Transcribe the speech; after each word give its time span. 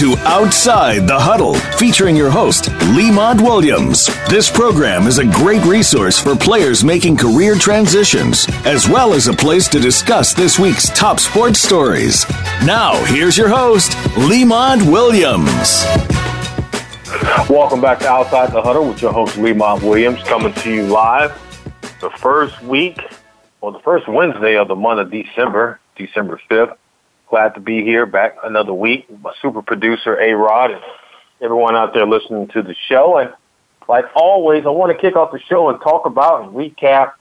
To 0.00 0.16
Outside 0.20 1.06
the 1.06 1.18
Huddle, 1.18 1.52
featuring 1.76 2.16
your 2.16 2.30
host, 2.30 2.70
Lemont 2.96 3.42
Williams. 3.42 4.06
This 4.30 4.50
program 4.50 5.06
is 5.06 5.18
a 5.18 5.26
great 5.26 5.62
resource 5.66 6.18
for 6.18 6.34
players 6.34 6.82
making 6.82 7.18
career 7.18 7.54
transitions, 7.54 8.46
as 8.64 8.88
well 8.88 9.12
as 9.12 9.28
a 9.28 9.34
place 9.34 9.68
to 9.68 9.78
discuss 9.78 10.32
this 10.32 10.58
week's 10.58 10.88
top 10.88 11.20
sports 11.20 11.60
stories. 11.60 12.24
Now, 12.64 12.94
here's 13.04 13.36
your 13.36 13.50
host, 13.50 13.94
Lemont 14.16 14.90
Williams. 14.90 15.84
Welcome 17.50 17.82
back 17.82 17.98
to 17.98 18.08
Outside 18.08 18.52
the 18.52 18.62
Huddle 18.62 18.88
with 18.88 19.02
your 19.02 19.12
host, 19.12 19.36
Lemont 19.36 19.82
Williams, 19.82 20.22
coming 20.22 20.54
to 20.54 20.72
you 20.72 20.84
live 20.86 21.38
the 22.00 22.08
first 22.08 22.62
week, 22.62 22.98
or 23.60 23.70
the 23.70 23.80
first 23.80 24.08
Wednesday 24.08 24.56
of 24.56 24.66
the 24.68 24.76
month 24.76 25.00
of 25.00 25.10
December, 25.10 25.78
December 25.94 26.40
5th. 26.50 26.78
Glad 27.30 27.54
to 27.54 27.60
be 27.60 27.84
here 27.84 28.06
back 28.06 28.34
another 28.42 28.74
week. 28.74 29.06
My 29.22 29.32
super 29.40 29.62
producer, 29.62 30.20
A 30.20 30.34
Rod, 30.34 30.72
and 30.72 30.82
everyone 31.40 31.76
out 31.76 31.94
there 31.94 32.04
listening 32.04 32.48
to 32.48 32.60
the 32.60 32.74
show. 32.88 33.18
And 33.18 33.32
like 33.88 34.06
always, 34.16 34.66
I 34.66 34.70
want 34.70 34.90
to 34.90 35.00
kick 35.00 35.14
off 35.14 35.30
the 35.30 35.38
show 35.38 35.68
and 35.70 35.80
talk 35.80 36.06
about 36.06 36.42
and 36.42 36.52
recap 36.56 37.12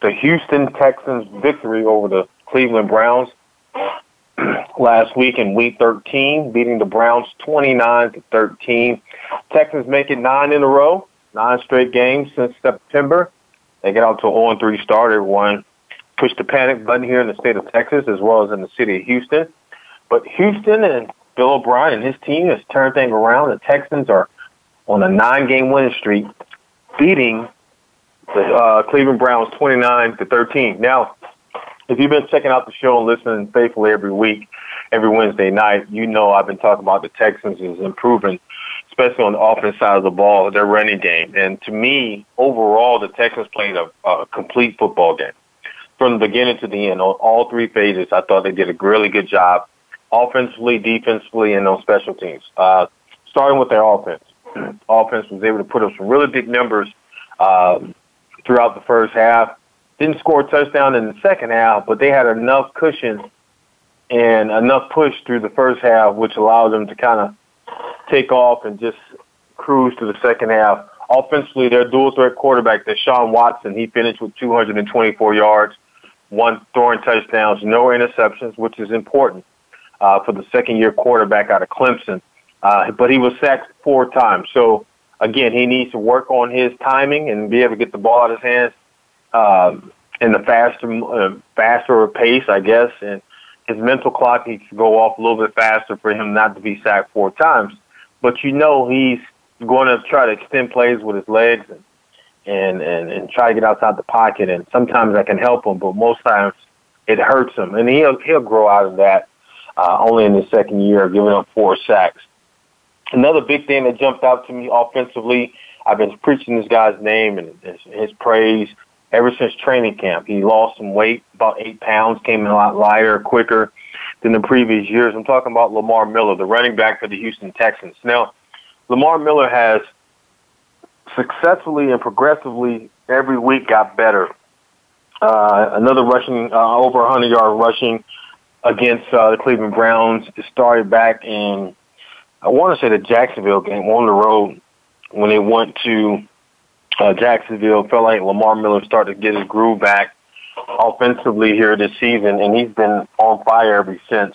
the 0.00 0.10
Houston 0.10 0.72
Texans 0.72 1.28
victory 1.42 1.84
over 1.84 2.08
the 2.08 2.28
Cleveland 2.46 2.88
Browns 2.88 3.28
last 4.78 5.14
week 5.18 5.36
in 5.36 5.52
week 5.52 5.76
13, 5.78 6.50
beating 6.50 6.78
the 6.78 6.86
Browns 6.86 7.26
29 7.44 8.12
to 8.12 8.22
13. 8.32 9.02
Texans 9.52 9.86
make 9.86 10.08
it 10.08 10.16
nine 10.16 10.54
in 10.54 10.62
a 10.62 10.66
row, 10.66 11.06
nine 11.34 11.58
straight 11.62 11.92
games 11.92 12.30
since 12.34 12.54
September. 12.62 13.30
They 13.82 13.92
get 13.92 14.02
out 14.02 14.22
to 14.22 14.28
a 14.28 14.30
0 14.30 14.56
3 14.58 14.82
start. 14.82 15.12
Everyone 15.12 15.62
pushed 16.16 16.38
the 16.38 16.44
panic 16.44 16.86
button 16.86 17.04
here 17.04 17.20
in 17.20 17.26
the 17.26 17.36
state 17.36 17.56
of 17.56 17.70
Texas 17.70 18.04
as 18.08 18.18
well 18.18 18.44
as 18.44 18.50
in 18.50 18.62
the 18.62 18.70
city 18.74 18.96
of 18.96 19.02
Houston. 19.02 19.52
But 20.08 20.26
Houston 20.26 20.84
and 20.84 21.12
Bill 21.36 21.54
O'Brien 21.54 21.94
and 21.94 22.04
his 22.04 22.16
team 22.24 22.48
has 22.48 22.60
turned 22.72 22.94
things 22.94 23.12
around. 23.12 23.50
The 23.50 23.58
Texans 23.58 24.08
are 24.08 24.28
on 24.86 25.02
a 25.02 25.08
nine-game 25.08 25.70
winning 25.70 25.94
streak, 25.98 26.26
beating 26.98 27.48
the 28.34 28.40
uh, 28.40 28.82
Cleveland 28.84 29.18
Browns 29.18 29.48
29 29.58 30.16
to 30.16 30.24
13. 30.24 30.80
Now, 30.80 31.14
if 31.88 31.98
you've 31.98 32.10
been 32.10 32.26
checking 32.28 32.50
out 32.50 32.66
the 32.66 32.72
show 32.72 32.98
and 32.98 33.06
listening 33.06 33.52
faithfully 33.52 33.90
every 33.90 34.12
week, 34.12 34.48
every 34.92 35.08
Wednesday 35.08 35.50
night, 35.50 35.90
you 35.90 36.06
know 36.06 36.32
I've 36.32 36.46
been 36.46 36.58
talking 36.58 36.84
about 36.84 37.02
the 37.02 37.08
Texans 37.10 37.60
is 37.60 37.80
improving, 37.80 38.40
especially 38.88 39.24
on 39.24 39.32
the 39.32 39.38
offense 39.38 39.78
side 39.78 39.96
of 39.96 40.02
the 40.02 40.10
ball, 40.10 40.50
their 40.50 40.66
running 40.66 41.00
game. 41.00 41.34
And 41.36 41.60
to 41.62 41.70
me, 41.70 42.26
overall, 42.36 42.98
the 42.98 43.08
Texans 43.08 43.46
played 43.54 43.76
a, 43.76 43.90
a 44.04 44.26
complete 44.26 44.76
football 44.78 45.16
game 45.16 45.32
from 45.98 46.18
the 46.18 46.26
beginning 46.26 46.58
to 46.58 46.66
the 46.66 46.88
end 46.88 47.00
on 47.00 47.14
all 47.20 47.48
three 47.48 47.68
phases. 47.68 48.08
I 48.12 48.22
thought 48.22 48.44
they 48.44 48.52
did 48.52 48.68
a 48.68 48.74
really 48.80 49.08
good 49.08 49.28
job 49.28 49.66
offensively, 50.12 50.78
defensively, 50.78 51.54
and 51.54 51.66
on 51.68 51.82
special 51.82 52.14
teams. 52.14 52.42
Uh, 52.56 52.86
starting 53.30 53.58
with 53.58 53.68
their 53.68 53.84
offense. 53.84 54.24
offense 54.88 55.26
was 55.30 55.42
able 55.42 55.58
to 55.58 55.64
put 55.64 55.82
up 55.82 55.92
some 55.96 56.08
really 56.08 56.26
big 56.26 56.48
numbers 56.48 56.88
um, 57.38 57.94
throughout 58.46 58.74
the 58.74 58.82
first 58.86 59.12
half. 59.14 59.56
Didn't 59.98 60.18
score 60.20 60.40
a 60.40 60.50
touchdown 60.50 60.94
in 60.94 61.06
the 61.06 61.14
second 61.22 61.50
half, 61.50 61.86
but 61.86 61.98
they 61.98 62.08
had 62.08 62.26
enough 62.26 62.72
cushion 62.74 63.30
and 64.10 64.50
enough 64.50 64.90
push 64.90 65.12
through 65.26 65.40
the 65.40 65.50
first 65.50 65.82
half, 65.82 66.14
which 66.14 66.36
allowed 66.36 66.70
them 66.70 66.86
to 66.86 66.94
kind 66.94 67.20
of 67.20 67.34
take 68.10 68.32
off 68.32 68.64
and 68.64 68.78
just 68.78 68.96
cruise 69.56 69.94
to 69.98 70.06
the 70.06 70.18
second 70.22 70.50
half. 70.50 70.86
Offensively, 71.10 71.68
their 71.68 71.88
dual 71.88 72.12
threat 72.14 72.36
quarterback, 72.36 72.86
Deshaun 72.86 73.32
Watson, 73.32 73.76
he 73.76 73.86
finished 73.88 74.20
with 74.20 74.34
224 74.36 75.34
yards, 75.34 75.74
one 76.28 76.64
throwing 76.74 77.00
touchdowns, 77.00 77.60
no 77.62 77.86
interceptions, 77.86 78.56
which 78.56 78.78
is 78.78 78.90
important 78.90 79.44
uh, 80.00 80.22
for 80.24 80.32
the 80.32 80.44
second 80.52 80.76
year 80.76 80.92
quarterback 80.92 81.50
out 81.50 81.62
of 81.62 81.68
Clemson. 81.68 82.20
Uh, 82.62 82.90
but 82.92 83.10
he 83.10 83.18
was 83.18 83.32
sacked 83.40 83.72
four 83.82 84.10
times. 84.10 84.48
So 84.52 84.86
again, 85.20 85.52
he 85.52 85.66
needs 85.66 85.92
to 85.92 85.98
work 85.98 86.30
on 86.30 86.50
his 86.50 86.72
timing 86.80 87.30
and 87.30 87.50
be 87.50 87.62
able 87.62 87.74
to 87.74 87.76
get 87.76 87.92
the 87.92 87.98
ball 87.98 88.22
out 88.22 88.30
of 88.30 88.40
his 88.40 88.50
hands 88.50 88.72
um, 89.32 89.92
in 90.20 90.32
the 90.32 90.40
faster, 90.40 91.04
uh, 91.04 91.34
faster 91.54 92.08
pace, 92.08 92.44
I 92.48 92.60
guess. 92.60 92.90
And 93.00 93.22
his 93.66 93.76
mental 93.76 94.10
clock 94.10 94.46
needs 94.46 94.62
to 94.70 94.76
go 94.76 94.98
off 94.98 95.18
a 95.18 95.22
little 95.22 95.36
bit 95.36 95.54
faster 95.54 95.96
for 95.96 96.10
him 96.10 96.32
not 96.32 96.54
to 96.54 96.60
be 96.60 96.80
sacked 96.82 97.12
four 97.12 97.30
times. 97.32 97.74
But 98.20 98.42
you 98.42 98.52
know 98.52 98.88
he's 98.88 99.20
going 99.64 99.88
to 99.88 100.02
try 100.08 100.26
to 100.26 100.32
extend 100.32 100.70
plays 100.70 101.00
with 101.00 101.16
his 101.16 101.28
legs 101.28 101.66
and 101.68 101.84
and 102.46 102.80
and, 102.80 103.12
and 103.12 103.30
try 103.30 103.48
to 103.48 103.54
get 103.54 103.62
outside 103.62 103.96
the 103.96 104.02
pocket. 104.02 104.48
And 104.48 104.66
sometimes 104.72 105.14
that 105.14 105.26
can 105.26 105.38
help 105.38 105.66
him, 105.66 105.78
but 105.78 105.94
most 105.94 106.22
times 106.24 106.54
it 107.06 107.18
hurts 107.18 107.54
him. 107.54 107.74
And 107.74 107.88
he'll 107.88 108.18
he'll 108.20 108.40
grow 108.40 108.68
out 108.68 108.86
of 108.86 108.96
that 108.96 109.28
uh, 109.78 109.98
only 110.00 110.24
in 110.24 110.34
his 110.34 110.50
second 110.50 110.80
year, 110.82 111.08
giving 111.08 111.30
up 111.30 111.48
four 111.54 111.76
sacks. 111.86 112.20
Another 113.12 113.40
big 113.40 113.66
thing 113.66 113.84
that 113.84 113.98
jumped 113.98 114.24
out 114.24 114.46
to 114.48 114.52
me 114.52 114.68
offensively, 114.70 115.54
I've 115.86 115.98
been 115.98 116.18
preaching 116.18 116.58
this 116.58 116.68
guy's 116.68 117.00
name 117.00 117.38
and 117.38 117.56
his, 117.62 117.80
his 117.84 118.10
praise 118.20 118.68
ever 119.12 119.32
since 119.38 119.54
training 119.54 119.96
camp. 119.96 120.26
He 120.26 120.44
lost 120.44 120.76
some 120.76 120.92
weight, 120.92 121.22
about 121.32 121.60
eight 121.60 121.80
pounds, 121.80 122.20
came 122.24 122.40
in 122.40 122.48
a 122.48 122.54
lot 122.54 122.76
lighter, 122.76 123.20
quicker 123.20 123.72
than 124.22 124.32
the 124.32 124.40
previous 124.40 124.90
years. 124.90 125.14
I'm 125.14 125.24
talking 125.24 125.52
about 125.52 125.72
Lamar 125.72 126.04
Miller, 126.04 126.36
the 126.36 126.44
running 126.44 126.76
back 126.76 127.00
for 127.00 127.08
the 127.08 127.16
Houston 127.16 127.52
Texans. 127.52 127.94
Now, 128.04 128.34
Lamar 128.88 129.18
Miller 129.18 129.48
has 129.48 129.80
successfully 131.16 131.92
and 131.92 132.00
progressively 132.00 132.90
every 133.08 133.38
week 133.38 133.68
got 133.68 133.96
better. 133.96 134.28
Uh, 135.22 135.70
another 135.74 136.02
rushing, 136.02 136.52
uh, 136.52 136.76
over 136.76 137.00
100 137.02 137.28
yard 137.28 137.58
rushing 137.58 138.04
against 138.64 139.12
uh, 139.12 139.30
the 139.30 139.36
Cleveland 139.36 139.74
Browns. 139.74 140.26
It 140.36 140.44
started 140.50 140.90
back 140.90 141.24
in, 141.24 141.74
I 142.42 142.48
want 142.48 142.78
to 142.78 142.84
say 142.84 142.90
the 142.90 142.98
Jacksonville 142.98 143.60
game 143.60 143.84
on 143.84 144.06
the 144.06 144.12
road 144.12 144.60
when 145.10 145.30
they 145.30 145.38
went 145.38 145.76
to 145.84 146.18
uh, 146.98 147.14
Jacksonville. 147.14 147.86
Felt 147.88 148.04
like 148.04 148.20
Lamar 148.20 148.56
Miller 148.56 148.84
started 148.84 149.14
to 149.14 149.20
get 149.20 149.34
his 149.34 149.46
groove 149.46 149.80
back 149.80 150.14
offensively 150.78 151.52
here 151.52 151.76
this 151.76 151.92
season, 152.00 152.40
and 152.40 152.56
he's 152.56 152.74
been 152.74 153.06
on 153.18 153.44
fire 153.44 153.74
ever 153.74 154.00
since. 154.10 154.34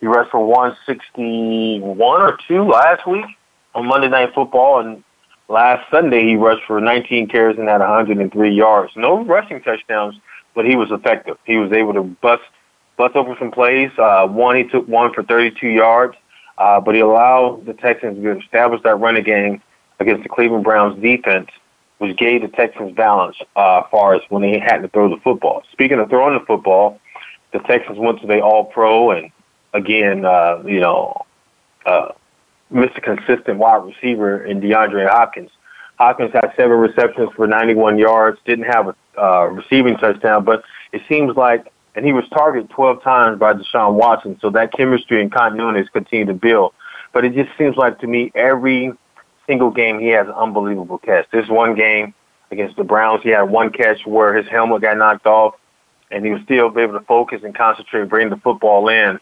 He 0.00 0.06
rushed 0.06 0.30
for 0.30 0.44
161 0.44 1.98
or 2.00 2.38
two 2.48 2.64
last 2.64 3.06
week 3.06 3.26
on 3.74 3.86
Monday 3.86 4.08
Night 4.08 4.30
Football, 4.34 4.80
and 4.80 5.04
last 5.48 5.88
Sunday 5.90 6.24
he 6.26 6.36
rushed 6.36 6.62
for 6.66 6.80
19 6.80 7.28
carries 7.28 7.58
and 7.58 7.68
had 7.68 7.80
103 7.80 8.54
yards. 8.54 8.92
No 8.96 9.24
rushing 9.24 9.60
touchdowns, 9.62 10.16
but 10.54 10.64
he 10.64 10.74
was 10.74 10.90
effective. 10.90 11.36
He 11.44 11.56
was 11.58 11.72
able 11.72 11.92
to 11.94 12.02
bust 12.02 12.42
bust 13.00 13.16
over 13.16 13.34
some 13.38 13.50
plays. 13.50 13.90
Uh, 13.96 14.26
one, 14.26 14.56
he 14.56 14.64
took 14.64 14.86
one 14.86 15.10
for 15.14 15.22
32 15.22 15.68
yards, 15.68 16.14
uh, 16.58 16.78
but 16.78 16.94
he 16.94 17.00
allowed 17.00 17.64
the 17.64 17.72
Texans 17.72 18.22
to 18.22 18.38
establish 18.38 18.82
that 18.82 18.96
running 18.96 19.24
game 19.24 19.62
against 20.00 20.22
the 20.22 20.28
Cleveland 20.28 20.64
Browns 20.64 21.00
defense, 21.00 21.48
which 21.96 22.14
gave 22.18 22.42
the 22.42 22.48
Texans 22.48 22.94
balance 22.94 23.36
uh, 23.56 23.84
far 23.90 24.14
as 24.14 24.20
when 24.28 24.42
they 24.42 24.58
had 24.58 24.82
to 24.82 24.88
throw 24.88 25.08
the 25.08 25.20
football. 25.22 25.62
Speaking 25.72 25.98
of 25.98 26.10
throwing 26.10 26.38
the 26.38 26.44
football, 26.44 27.00
the 27.54 27.60
Texans 27.60 27.98
went 27.98 28.20
to 28.20 28.26
the 28.26 28.42
All-Pro, 28.42 29.12
and 29.12 29.30
again, 29.72 30.26
uh, 30.26 30.62
you 30.66 30.80
know, 30.80 31.24
uh, 31.86 32.08
Mr. 32.70 33.02
Consistent 33.02 33.56
wide 33.56 33.82
receiver 33.82 34.44
in 34.44 34.60
DeAndre 34.60 35.08
Hopkins. 35.08 35.50
Hopkins 35.98 36.32
had 36.34 36.52
seven 36.54 36.76
receptions 36.76 37.30
for 37.34 37.46
91 37.46 37.96
yards, 37.96 38.38
didn't 38.44 38.66
have 38.66 38.88
a 38.88 38.94
uh, 39.18 39.46
receiving 39.46 39.96
touchdown, 39.96 40.44
but 40.44 40.62
it 40.92 41.00
seems 41.08 41.34
like 41.34 41.72
and 41.94 42.04
he 42.04 42.12
was 42.12 42.24
targeted 42.30 42.70
12 42.70 43.02
times 43.02 43.38
by 43.38 43.52
Deshaun 43.54 43.94
Watson. 43.94 44.38
So 44.40 44.50
that 44.50 44.72
chemistry 44.72 45.20
and 45.20 45.32
continuity 45.32 45.80
has 45.80 45.88
continued 45.88 46.28
to 46.28 46.34
build. 46.34 46.72
But 47.12 47.24
it 47.24 47.34
just 47.34 47.50
seems 47.58 47.76
like 47.76 47.98
to 48.00 48.06
me 48.06 48.30
every 48.34 48.92
single 49.46 49.70
game 49.70 49.98
he 49.98 50.08
has 50.08 50.26
an 50.26 50.34
unbelievable 50.34 50.98
catch. 50.98 51.26
This 51.32 51.48
one 51.48 51.74
game 51.74 52.14
against 52.50 52.76
the 52.76 52.84
Browns, 52.84 53.22
he 53.22 53.30
had 53.30 53.42
one 53.42 53.70
catch 53.70 54.06
where 54.06 54.36
his 54.36 54.46
helmet 54.48 54.82
got 54.82 54.96
knocked 54.96 55.26
off, 55.26 55.54
and 56.10 56.24
he 56.24 56.30
was 56.32 56.42
still 56.42 56.66
able 56.78 56.98
to 56.98 57.04
focus 57.06 57.40
and 57.44 57.54
concentrate, 57.54 58.08
bring 58.08 58.30
the 58.30 58.36
football 58.36 58.88
in 58.88 59.18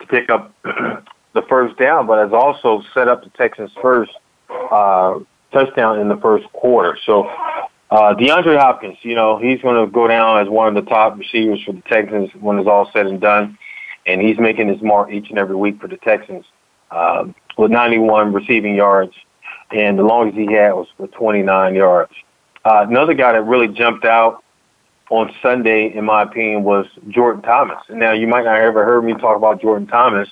to 0.00 0.06
pick 0.06 0.30
up 0.30 0.52
the 0.64 1.42
first 1.48 1.76
down, 1.78 2.06
but 2.06 2.18
has 2.18 2.32
also 2.32 2.82
set 2.94 3.08
up 3.08 3.22
the 3.22 3.30
Texans' 3.30 3.70
first 3.80 4.12
uh, 4.70 5.18
touchdown 5.52 6.00
in 6.00 6.08
the 6.08 6.16
first 6.16 6.46
quarter. 6.52 6.98
So 7.06 7.30
uh, 7.90 8.14
DeAndre 8.14 8.56
Hopkins, 8.56 8.98
you 9.02 9.16
know, 9.16 9.38
he's 9.38 9.60
going 9.60 9.84
to 9.84 9.90
go 9.90 10.06
down 10.06 10.40
as 10.40 10.48
one 10.48 10.68
of 10.68 10.84
the 10.84 10.88
top 10.88 11.18
receivers 11.18 11.60
for 11.64 11.72
the 11.72 11.82
Texans 11.82 12.30
when 12.38 12.58
it's 12.58 12.68
all 12.68 12.88
said 12.92 13.06
and 13.06 13.20
done. 13.20 13.58
And 14.06 14.20
he's 14.20 14.38
making 14.38 14.68
his 14.68 14.80
mark 14.80 15.10
each 15.10 15.28
and 15.28 15.38
every 15.38 15.56
week 15.56 15.80
for 15.80 15.88
the 15.88 15.96
Texans 15.96 16.44
uh, 16.90 17.24
with 17.58 17.70
91 17.70 18.32
receiving 18.32 18.76
yards. 18.76 19.12
And 19.72 19.98
the 19.98 20.04
longest 20.04 20.38
he 20.38 20.52
had 20.52 20.72
was 20.72 20.86
for 20.96 21.08
29 21.08 21.74
yards. 21.74 22.12
Uh, 22.64 22.86
another 22.88 23.14
guy 23.14 23.32
that 23.32 23.42
really 23.42 23.68
jumped 23.68 24.04
out 24.04 24.44
on 25.10 25.32
Sunday, 25.42 25.92
in 25.92 26.04
my 26.04 26.22
opinion, 26.22 26.62
was 26.62 26.86
Jordan 27.08 27.42
Thomas. 27.42 27.78
Now, 27.88 28.12
you 28.12 28.28
might 28.28 28.44
not 28.44 28.56
have 28.56 28.64
ever 28.64 28.84
heard 28.84 29.02
me 29.02 29.14
talk 29.14 29.36
about 29.36 29.60
Jordan 29.60 29.88
Thomas 29.88 30.28